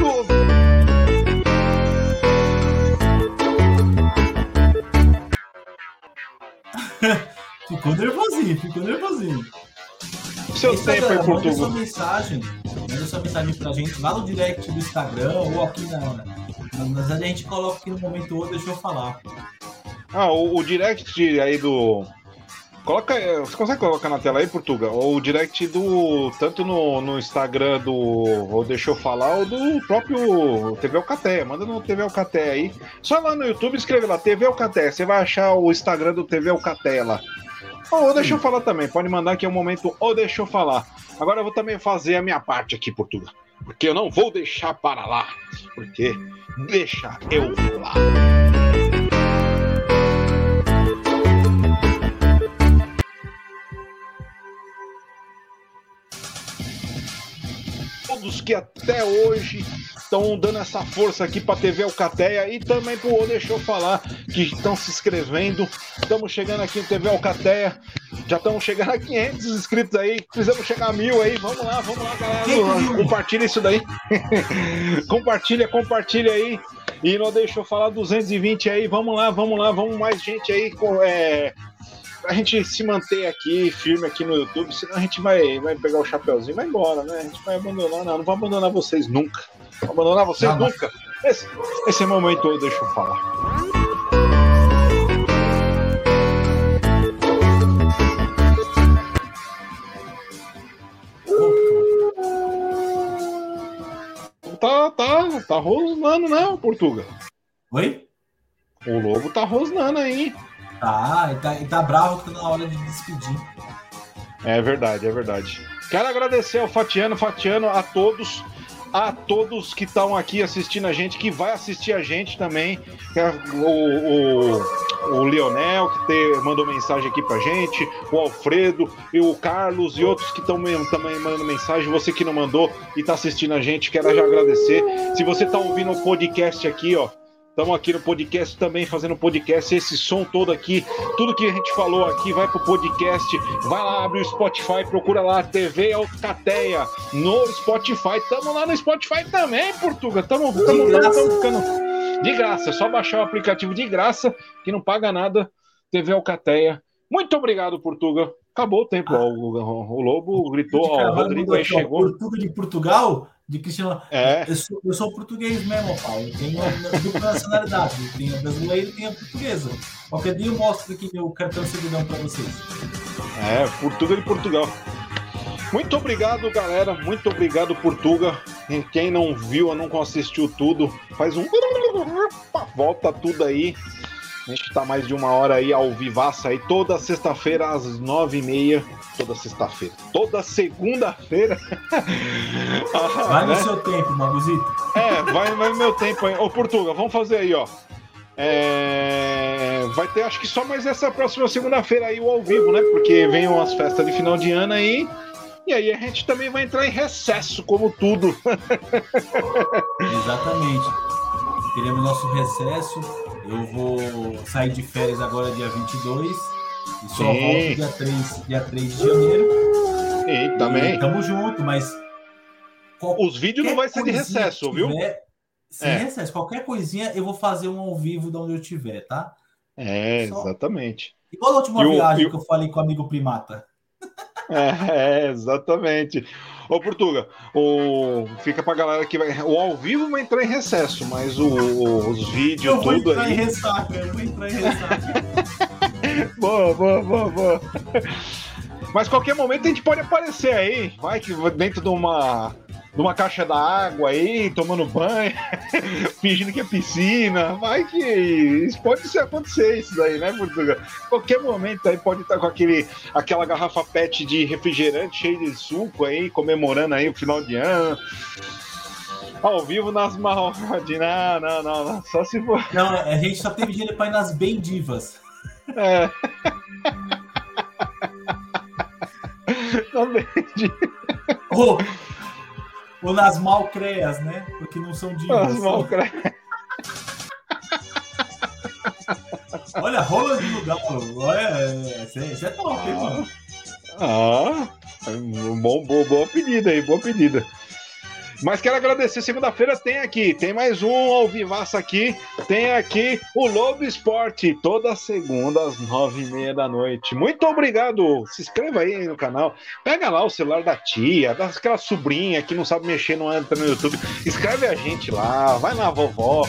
ficou 7.66 7.96
nervosinho, 7.96 8.60
ficou 8.60 8.84
nervosinho. 8.84 9.44
Seu 10.60 10.76
tempo 10.76 11.06
aí, 11.06 11.16
Manda 11.16 11.24
Portugal. 11.24 11.56
sua 11.56 11.70
mensagem, 11.70 12.40
manda 12.76 13.06
sua 13.06 13.20
mensagem 13.20 13.54
pra 13.54 13.72
gente 13.72 13.98
lá 13.98 14.12
no 14.12 14.26
direct 14.26 14.70
do 14.70 14.78
Instagram 14.78 15.32
ou 15.32 15.62
aqui 15.62 15.86
na. 15.86 16.22
mas 16.86 17.10
a 17.10 17.16
gente 17.16 17.44
coloca 17.44 17.78
aqui 17.78 17.88
no 17.88 17.98
momento 17.98 18.36
outro, 18.36 18.50
deixa 18.50 18.68
eu 18.68 18.76
falar. 18.76 19.20
Ah, 20.12 20.30
o, 20.30 20.58
o 20.58 20.62
direct 20.62 21.40
aí 21.40 21.56
do. 21.56 22.04
Coloca, 22.84 23.14
você 23.40 23.56
consegue 23.56 23.80
colocar 23.80 24.10
na 24.10 24.18
tela 24.18 24.40
aí, 24.40 24.46
Portuga? 24.46 24.90
Ou 24.90 25.16
o 25.16 25.20
direct 25.20 25.66
do. 25.68 26.30
Tanto 26.38 26.62
no, 26.62 27.00
no 27.00 27.18
Instagram 27.18 27.78
do. 27.78 27.94
Ou 27.94 28.62
deixa 28.62 28.90
eu 28.90 28.96
falar, 28.96 29.36
ou 29.36 29.46
do 29.46 29.80
próprio 29.86 30.76
TV 30.76 30.98
Alcateia. 30.98 31.42
Manda 31.42 31.64
no 31.64 31.80
TV 31.80 32.02
Alcateia 32.02 32.52
aí. 32.52 32.72
Só 33.00 33.18
lá 33.18 33.34
no 33.34 33.46
YouTube 33.46 33.78
escreve 33.78 34.04
lá, 34.04 34.18
TV 34.18 34.44
Alcateia. 34.44 34.92
Você 34.92 35.06
vai 35.06 35.22
achar 35.22 35.54
o 35.54 35.70
Instagram 35.70 36.12
do 36.12 36.24
TV 36.24 36.50
Alcateia 36.50 37.02
lá. 37.02 37.18
Ou 37.90 38.14
deixa 38.14 38.34
eu 38.34 38.38
falar 38.38 38.60
também, 38.60 38.88
pode 38.88 39.08
mandar 39.08 39.36
que 39.36 39.44
é 39.44 39.48
o 39.48 39.52
momento 39.52 39.96
ou 39.98 40.14
deixa 40.14 40.42
eu 40.42 40.46
falar. 40.46 40.86
Agora 41.18 41.40
eu 41.40 41.44
vou 41.44 41.52
também 41.52 41.78
fazer 41.78 42.16
a 42.16 42.22
minha 42.22 42.40
parte 42.40 42.74
aqui, 42.74 42.92
Portuga. 42.92 43.30
Porque 43.64 43.88
eu 43.88 43.94
não 43.94 44.10
vou 44.10 44.30
deixar 44.30 44.74
para 44.74 45.06
lá. 45.06 45.28
Porque 45.74 46.14
deixa 46.68 47.18
eu 47.30 47.54
falar. 47.56 48.39
Todos 58.20 58.42
que 58.42 58.52
até 58.52 59.02
hoje 59.02 59.64
estão 59.96 60.38
dando 60.38 60.58
essa 60.58 60.84
força 60.84 61.24
aqui 61.24 61.40
para 61.40 61.58
TV 61.58 61.82
Alcateia 61.82 62.52
e 62.52 62.60
também 62.60 62.98
para 62.98 63.08
o 63.08 63.26
Deixa 63.26 63.50
eu 63.50 63.58
falar 63.58 64.02
que 64.30 64.42
estão 64.42 64.76
se 64.76 64.90
inscrevendo. 64.90 65.66
Estamos 66.02 66.30
chegando 66.30 66.62
aqui 66.62 66.80
em 66.80 66.84
TV 66.84 67.08
Alcateia. 67.08 67.80
Já 68.26 68.36
estamos 68.36 68.62
chegando 68.62 68.90
a 68.90 68.98
500 68.98 69.46
inscritos 69.46 69.98
aí. 69.98 70.20
Precisamos 70.20 70.66
chegar 70.66 70.90
a 70.90 70.92
mil 70.92 71.22
aí. 71.22 71.38
Vamos 71.38 71.64
lá, 71.64 71.80
vamos 71.80 72.04
lá, 72.04 72.14
galera. 72.16 72.94
Compartilha 72.94 73.44
isso 73.46 73.60
daí. 73.60 73.80
compartilha, 75.08 75.66
compartilha 75.66 76.32
aí. 76.32 76.60
E 77.02 77.16
não 77.16 77.32
deixa 77.32 77.60
eu 77.60 77.64
falar 77.64 77.88
220 77.88 78.68
aí. 78.68 78.86
Vamos 78.86 79.16
lá, 79.16 79.30
vamos 79.30 79.58
lá, 79.58 79.72
vamos 79.72 79.96
mais 79.96 80.22
gente 80.22 80.52
aí. 80.52 80.70
É, 81.04 81.54
a 82.24 82.32
gente 82.34 82.64
se 82.64 82.82
manter 82.84 83.26
aqui, 83.26 83.70
firme 83.70 84.06
aqui 84.06 84.24
no 84.24 84.34
YouTube, 84.34 84.74
senão 84.74 84.96
a 84.96 85.00
gente 85.00 85.20
vai, 85.20 85.58
vai 85.60 85.74
pegar 85.74 85.98
o 85.98 86.04
chapeuzinho 86.04 86.52
e 86.52 86.56
vai 86.56 86.66
embora, 86.66 87.02
né? 87.02 87.18
A 87.18 87.22
gente 87.22 87.42
vai 87.44 87.56
abandonar, 87.56 88.04
não, 88.04 88.18
não 88.18 88.24
vou 88.24 88.34
abandonar 88.34 88.70
vocês 88.70 89.06
nunca. 89.08 89.42
Vou 89.82 89.92
abandonar 89.92 90.26
vocês 90.26 90.50
Não, 90.50 90.58
não. 90.58 90.66
nunca. 90.68 90.90
Esse, 91.24 91.46
esse 91.86 92.06
momento 92.06 92.46
eu 92.48 92.58
deixo 92.60 92.76
eu 92.82 92.88
falar. 92.92 93.20
Tá, 104.60 104.90
tá, 104.90 105.40
tá 105.48 105.58
rosnando, 105.58 106.28
né, 106.28 106.58
Portuga? 106.60 107.04
Oi? 107.72 108.06
O 108.86 108.98
lobo 108.98 109.30
tá 109.30 109.44
rosnando 109.44 109.98
aí. 109.98 110.34
Tá, 110.80 111.30
e 111.32 111.34
tá, 111.36 111.54
e 111.60 111.66
tá 111.66 111.82
bravo 111.82 112.18
que 112.18 112.30
tá 112.30 112.40
na 112.40 112.48
hora 112.48 112.66
de 112.66 112.76
despedir. 112.76 113.36
É 114.44 114.60
verdade, 114.62 115.06
é 115.06 115.12
verdade. 115.12 115.60
Quero 115.90 116.08
agradecer 116.08 116.60
ao 116.60 116.68
Fatiano, 116.68 117.16
Fatiano, 117.16 117.68
a 117.68 117.82
todos. 117.82 118.42
a 118.92 119.12
todos 119.12 119.72
que 119.74 119.84
estão 119.84 120.16
aqui 120.16 120.42
assistindo 120.42 120.86
a 120.86 120.92
gente, 120.92 121.18
que 121.18 121.30
vai 121.30 121.52
assistir 121.52 121.92
a 121.92 122.02
gente 122.02 122.36
também. 122.38 122.78
É 123.14 123.30
o, 123.54 124.56
o, 124.56 125.18
o 125.18 125.22
Leonel, 125.24 125.88
que 125.90 126.06
te, 126.06 126.40
mandou 126.42 126.66
mensagem 126.66 127.08
aqui 127.08 127.22
pra 127.22 127.38
gente, 127.38 127.88
o 128.10 128.18
Alfredo 128.18 128.90
e 129.12 129.20
o 129.20 129.34
Carlos 129.34 129.98
e 129.98 130.04
outros 130.04 130.30
que 130.32 130.40
estão 130.40 130.56
também 130.90 131.18
mandando 131.20 131.44
mensagem. 131.44 131.90
Você 131.90 132.12
que 132.12 132.24
não 132.24 132.32
mandou 132.32 132.70
e 132.96 133.02
tá 133.02 133.14
assistindo 133.14 133.54
a 133.54 133.60
gente, 133.60 133.90
quero 133.90 134.14
já 134.14 134.24
agradecer. 134.24 134.82
Se 135.14 135.22
você 135.24 135.46
tá 135.46 135.58
ouvindo 135.58 135.92
o 135.92 136.02
podcast 136.02 136.66
aqui, 136.66 136.96
ó, 136.96 137.08
Estamos 137.50 137.74
aqui 137.74 137.92
no 137.92 138.00
podcast 138.00 138.56
também 138.56 138.86
fazendo 138.86 139.16
podcast. 139.16 139.74
Esse 139.74 139.98
som 139.98 140.24
todo 140.24 140.52
aqui, 140.52 140.84
tudo 141.16 141.34
que 141.34 141.46
a 141.46 141.52
gente 141.52 141.74
falou 141.74 142.04
aqui 142.04 142.32
vai 142.32 142.46
pro 142.46 142.64
podcast. 142.64 143.36
Vai 143.64 143.82
lá, 143.82 144.04
abre 144.04 144.20
o 144.20 144.24
Spotify, 144.24 144.88
procura 144.88 145.20
lá 145.20 145.42
TV 145.42 145.92
Alcateia 145.92 146.86
no 147.12 147.44
Spotify. 147.48 148.18
Estamos 148.18 148.54
lá 148.54 148.66
no 148.66 148.76
Spotify 148.76 149.28
também, 149.30 149.74
Portuga. 149.74 150.20
Estamos 150.20 150.54
ficando 150.54 152.22
de 152.22 152.36
graça. 152.36 152.70
É 152.70 152.72
só 152.72 152.88
baixar 152.88 153.18
o 153.18 153.24
aplicativo 153.24 153.74
de 153.74 153.86
graça 153.88 154.34
que 154.64 154.70
não 154.70 154.80
paga 154.80 155.10
nada. 155.10 155.50
TV 155.90 156.12
Alcateia. 156.12 156.80
Muito 157.10 157.36
obrigado, 157.36 157.80
Portuga. 157.80 158.32
Acabou 158.54 158.82
o 158.82 158.86
tempo. 158.86 159.12
Ah. 159.12 159.24
O, 159.24 159.56
o, 159.56 159.96
o, 159.96 160.00
Lobo 160.00 160.50
gritou, 160.50 160.82
ó, 160.82 161.10
o 161.10 161.14
Rodrigo 161.14 161.52
aí 161.52 161.64
chegou. 161.64 162.02
Portuga 162.02 162.38
de 162.38 162.48
Portugal? 162.48 163.28
De 163.50 163.58
Cristiano. 163.58 164.00
É. 164.12 164.44
Eu, 164.48 164.54
sou, 164.54 164.80
eu 164.84 164.94
sou 164.94 165.12
português 165.12 165.66
mesmo, 165.66 165.98
pai. 166.00 166.28
Eu 166.28 166.38
tenho 166.38 167.02
dupla 167.02 167.32
nacionalidade. 167.32 167.94
Eu 168.00 168.12
tenho 168.16 168.36
a 168.36 168.40
brasileira 168.42 168.88
e 168.88 168.92
tenho 168.92 169.10
a 169.10 169.12
portuguesa. 169.12 169.70
Qualquer 170.08 170.34
dia 170.36 170.46
eu 170.46 170.56
mostro 170.56 170.94
aqui 170.94 171.10
meu 171.12 171.28
cartão 171.30 171.64
de 171.64 171.68
seguidão 171.70 172.04
para 172.04 172.16
vocês. 172.18 172.48
É, 173.38 173.66
Portugal 173.80 174.18
e 174.18 174.22
Portugal. 174.22 174.68
Muito 175.72 175.96
obrigado, 175.96 176.48
galera. 176.52 176.94
Muito 176.94 177.28
obrigado, 177.28 177.74
Portuga. 177.74 178.40
Quem 178.92 179.10
não 179.10 179.34
viu 179.34 179.66
ou 179.66 179.74
não 179.74 180.00
assistiu 180.00 180.48
tudo, 180.48 180.88
faz 181.16 181.36
um. 181.36 181.44
Volta 182.76 183.12
tudo 183.12 183.42
aí. 183.42 183.74
A 184.50 184.54
gente 184.56 184.74
tá 184.74 184.84
mais 184.84 185.06
de 185.06 185.14
uma 185.14 185.30
hora 185.30 185.54
aí 185.54 185.72
ao 185.72 185.92
vivaço 185.92 186.48
aí, 186.48 186.58
toda 186.58 186.98
sexta-feira 186.98 187.70
às 187.70 188.00
nove 188.00 188.38
e 188.38 188.42
meia 188.42 188.84
toda 189.16 189.34
sexta-feira. 189.34 189.94
Toda 190.12 190.42
segunda-feira. 190.42 191.58
vai 193.28 193.46
no 193.46 193.52
né? 193.52 193.62
seu 193.62 193.76
tempo, 193.78 194.10
Maguzito. 194.12 194.64
É, 194.94 195.22
vai, 195.32 195.54
vai 195.54 195.68
no 195.70 195.76
meu 195.76 195.92
tempo 195.92 196.26
aí. 196.26 196.34
Ô, 196.36 196.48
Portugal, 196.48 196.94
vamos 196.94 197.12
fazer 197.12 197.38
aí, 197.38 197.54
ó. 197.54 197.66
É... 198.36 199.86
Vai 199.94 200.08
ter, 200.08 200.22
acho 200.22 200.40
que 200.40 200.46
só 200.46 200.64
mais 200.64 200.86
essa 200.86 201.10
próxima 201.10 201.46
segunda-feira 201.48 202.06
aí 202.06 202.20
o 202.20 202.30
ao 202.30 202.42
vivo, 202.42 202.72
né? 202.72 202.80
Porque 202.92 203.28
vem 203.28 203.46
umas 203.46 203.74
festas 203.74 204.06
de 204.06 204.12
final 204.12 204.36
de 204.36 204.50
ano 204.52 204.72
aí. 204.72 205.06
E 205.66 205.74
aí 205.74 205.92
a 205.92 205.98
gente 205.98 206.24
também 206.26 206.48
vai 206.48 206.62
entrar 206.62 206.86
em 206.86 206.90
recesso, 206.90 207.62
como 207.62 207.90
tudo. 207.90 208.34
Exatamente. 210.00 210.86
Teremos 211.74 212.02
nosso 212.02 212.26
recesso. 212.32 213.29
Eu 213.44 213.64
vou 213.66 214.46
sair 214.46 214.72
de 214.72 214.82
férias 214.82 215.20
agora, 215.20 215.50
dia 215.52 215.68
22 215.68 216.36
e 217.04 217.08
só 217.08 217.16
Sim. 217.16 217.40
volta 217.40 217.74
dia 217.74 217.88
3, 217.88 218.46
dia 218.46 218.60
3 218.60 218.96
de 218.96 219.06
janeiro. 219.06 219.48
Sim, 220.24 220.58
também. 220.58 220.94
E 220.94 220.98
tamo 220.98 221.22
junto, 221.22 221.62
mas. 221.62 221.90
Os 223.18 223.36
vídeos 223.36 223.66
não 223.66 223.76
vai 223.76 223.88
ser 223.88 224.04
de 224.04 224.10
recesso, 224.10 224.70
viu? 224.72 224.90
sem 225.70 225.88
é. 225.88 225.96
recesso. 225.98 226.32
Qualquer 226.32 226.64
coisinha 226.64 227.12
eu 227.14 227.24
vou 227.24 227.34
fazer 227.34 227.68
um 227.68 227.78
ao 227.78 227.96
vivo 227.96 228.30
de 228.30 228.36
onde 228.36 228.52
eu 228.52 228.60
estiver, 228.60 229.06
tá? 229.06 229.34
É, 229.76 230.26
só... 230.28 230.40
exatamente. 230.40 231.14
Igual 231.32 231.54
a 231.54 231.56
última 231.58 231.84
e 231.84 231.90
viagem 231.90 232.26
o, 232.26 232.30
que 232.30 232.36
eu 232.36 232.40
falei 232.40 232.68
com 232.68 232.80
o 232.80 232.82
amigo 232.82 233.08
Primata. 233.08 233.64
É, 234.52 235.28
exatamente. 235.28 236.26
Ô, 236.70 236.80
Portuga, 236.80 237.26
o... 237.52 238.28
fica 238.44 238.62
pra 238.62 238.74
galera 238.74 239.04
que 239.04 239.18
vai. 239.18 239.42
O 239.42 239.58
ao 239.58 239.76
vivo 239.76 240.08
vai 240.08 240.20
entrar 240.20 240.44
em 240.44 240.46
recesso, 240.46 241.04
mas 241.04 241.36
o... 241.36 241.48
os 241.48 242.28
vídeos, 242.28 242.76
eu 242.76 242.80
tudo 242.80 243.10
entrar 243.10 243.24
aí. 243.24 243.32
Em 243.32 243.36
ressaca, 243.36 243.94
eu 243.96 244.12
vou 244.12 244.22
entrar 244.22 244.48
em 244.48 244.54
ressaca. 244.54 245.24
boa, 246.38 246.72
boa, 246.72 247.02
boa, 247.02 247.30
boa. 247.30 247.60
Mas 248.94 249.08
qualquer 249.08 249.34
momento 249.34 249.64
a 249.64 249.68
gente 249.68 249.82
pode 249.82 250.00
aparecer 250.00 250.54
aí. 250.54 250.92
Vai 251.00 251.18
que 251.18 251.34
dentro 251.50 251.80
de 251.80 251.88
uma, 251.88 252.54
de 252.94 253.00
uma 253.00 253.14
caixa 253.14 253.44
d'água 253.44 254.10
aí, 254.10 254.50
tomando 254.50 254.84
banho, 254.84 255.32
fingindo 256.20 256.52
que 256.52 256.60
é 256.60 256.64
piscina. 256.64 257.54
Vai 257.54 257.84
que 257.84 257.98
isso 257.98 258.80
pode 258.82 259.06
ser 259.08 259.20
acontecer 259.20 259.78
isso 259.78 259.94
daí, 259.96 260.18
né, 260.18 260.32
Portugal? 260.32 260.76
Qualquer 261.08 261.40
momento 261.40 261.88
aí 261.88 261.96
pode 261.96 262.22
estar 262.22 262.38
com 262.38 262.46
aquele, 262.46 262.86
aquela 263.14 263.44
garrafa 263.44 263.84
PET 263.84 264.24
de 264.24 264.44
refrigerante 264.44 265.18
cheio 265.18 265.38
de 265.38 265.54
suco 265.54 266.04
aí, 266.04 266.28
comemorando 266.30 266.94
aí 266.94 267.08
o 267.08 267.14
final 267.14 267.42
de 267.42 267.54
ano. 267.56 267.96
Ao 269.42 269.64
vivo 269.64 269.90
nas 269.90 270.16
mal. 270.16 270.52
Não, 270.52 271.40
não, 271.40 271.62
não, 271.62 271.84
não. 271.84 272.02
Só 272.04 272.24
se 272.24 272.42
for. 272.44 272.62
Não, 272.74 272.90
a 272.90 273.16
gente 273.16 273.36
só 273.36 273.50
teve 273.50 273.72
dinheiro 273.72 273.96
para 273.96 274.06
ir 274.06 274.12
nas 274.12 274.32
bem 274.36 274.60
divas. 274.60 275.18
É. 275.76 276.10
Também. 279.92 280.26
Ou, 281.50 281.78
ou 283.02 283.12
nas 283.12 283.38
malcreas, 283.38 284.20
né? 284.24 284.44
Porque 284.58 284.78
não 284.78 284.92
são 284.94 285.14
divas. 285.14 285.54
Nas 285.54 285.58
malcreas. 285.58 286.10
Olha, 289.74 290.00
rola 290.00 290.40
no 290.40 290.64
galo. 290.64 291.20
Olha, 291.22 291.66
isso 292.04 292.46
é 292.46 292.50
top, 292.50 292.88
hein, 292.88 292.94
mano? 292.94 293.26
Ah, 293.98 294.68
bom, 295.60 295.84
boa, 295.84 296.04
boa 296.06 296.26
pedida 296.26 296.70
aí, 296.70 296.82
boa 296.82 296.98
pedida. 296.98 297.44
Mas 298.42 298.60
quero 298.60 298.76
agradecer. 298.76 299.20
Segunda-feira 299.20 299.76
tem 299.76 299.98
aqui, 299.98 300.32
tem 300.32 300.52
mais 300.52 300.82
um 300.82 300.90
ao 300.90 301.28
vivaço 301.28 301.76
aqui. 301.76 302.16
Tem 302.48 302.72
aqui 302.72 303.20
o 303.36 303.46
Lobo 303.46 303.84
Esporte, 303.84 304.56
toda 304.62 304.96
segunda 304.96 305.62
às 305.62 305.78
nove 305.78 306.22
e 306.22 306.26
meia 306.26 306.54
da 306.54 306.66
noite. 306.66 307.14
Muito 307.14 307.46
obrigado. 307.46 308.24
Se 308.28 308.42
inscreva 308.42 308.80
aí 308.80 309.06
no 309.06 309.16
canal. 309.16 309.54
Pega 309.84 310.08
lá 310.08 310.24
o 310.24 310.30
celular 310.30 310.62
da 310.62 310.76
tia, 310.76 311.34
daquela 311.34 311.76
sobrinha 311.76 312.42
que 312.42 312.54
não 312.54 312.64
sabe 312.64 312.86
mexer, 312.86 313.16
não 313.16 313.32
entra 313.32 313.58
no 313.58 313.66
YouTube. 313.66 313.98
Escreve 314.24 314.66
a 314.66 314.74
gente 314.74 315.10
lá, 315.10 315.58
vai 315.58 315.74
na 315.74 315.90
vovó. 315.90 316.46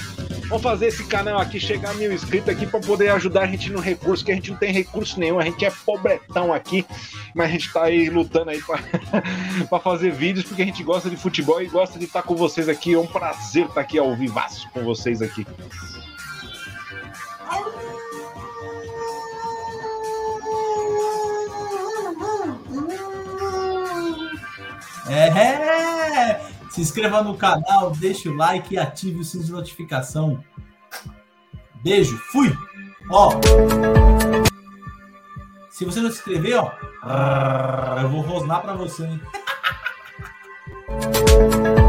Vamos 0.52 0.64
fazer 0.64 0.88
esse 0.88 1.06
canal 1.06 1.40
aqui 1.40 1.62
chegar 1.62 1.92
a 1.92 1.94
mil 1.94 2.12
inscritos 2.12 2.50
aqui 2.50 2.68
para 2.68 2.82
poder 2.82 3.08
ajudar 3.12 3.44
a 3.44 3.48
gente 3.48 3.72
no 3.72 3.80
recurso, 3.80 4.26
que 4.26 4.34
a 4.34 4.36
gente 4.36 4.52
não 4.52 4.58
tem 4.58 4.74
recurso 4.74 5.18
nenhum, 5.18 5.40
a 5.40 5.46
gente 5.46 5.64
é 5.64 5.72
pobretão 5.86 6.54
aqui, 6.54 6.86
mas 7.34 7.48
a 7.48 7.52
gente 7.54 7.72
tá 7.72 7.84
aí 7.84 8.10
lutando 8.10 8.50
aí 8.50 8.62
para 8.62 9.80
fazer 9.80 10.12
vídeos, 10.12 10.46
porque 10.46 10.62
a 10.62 10.66
gente 10.66 10.84
gosta 10.84 11.10
de 11.10 11.16
futebol 11.16 11.62
e 11.62 11.68
gosta 11.68 11.81
de 11.90 12.06
estar 12.06 12.24
com 12.24 12.36
vocês 12.36 12.70
aqui. 12.70 12.94
É 12.94 13.00
um 13.00 13.08
prazer 13.08 13.66
estar 13.66 13.82
aqui 13.82 13.98
ao 13.98 14.16
vivaço 14.16 14.70
com 14.72 14.84
vocês 14.84 15.22
aqui. 15.22 15.46
É, 25.10 26.40
se 26.70 26.82
inscreva 26.82 27.22
no 27.22 27.36
canal, 27.36 27.92
deixe 27.92 28.30
o 28.30 28.36
like 28.36 28.74
e 28.74 28.78
ative 28.78 29.20
o 29.20 29.24
sininho 29.24 29.48
de 29.48 29.52
notificação. 29.52 30.44
Beijo, 31.84 32.18
fui! 32.32 32.56
Ó, 33.10 33.32
se 35.70 35.84
você 35.84 36.00
não 36.00 36.10
se 36.10 36.18
inscreveu, 36.18 36.72
ó, 37.04 38.00
eu 38.02 38.10
vou 38.10 38.22
rosnar 38.22 38.62
para 38.62 38.74
você, 38.74 39.04
hein? 39.06 39.20
Thank 41.00 41.78
you. 41.78 41.81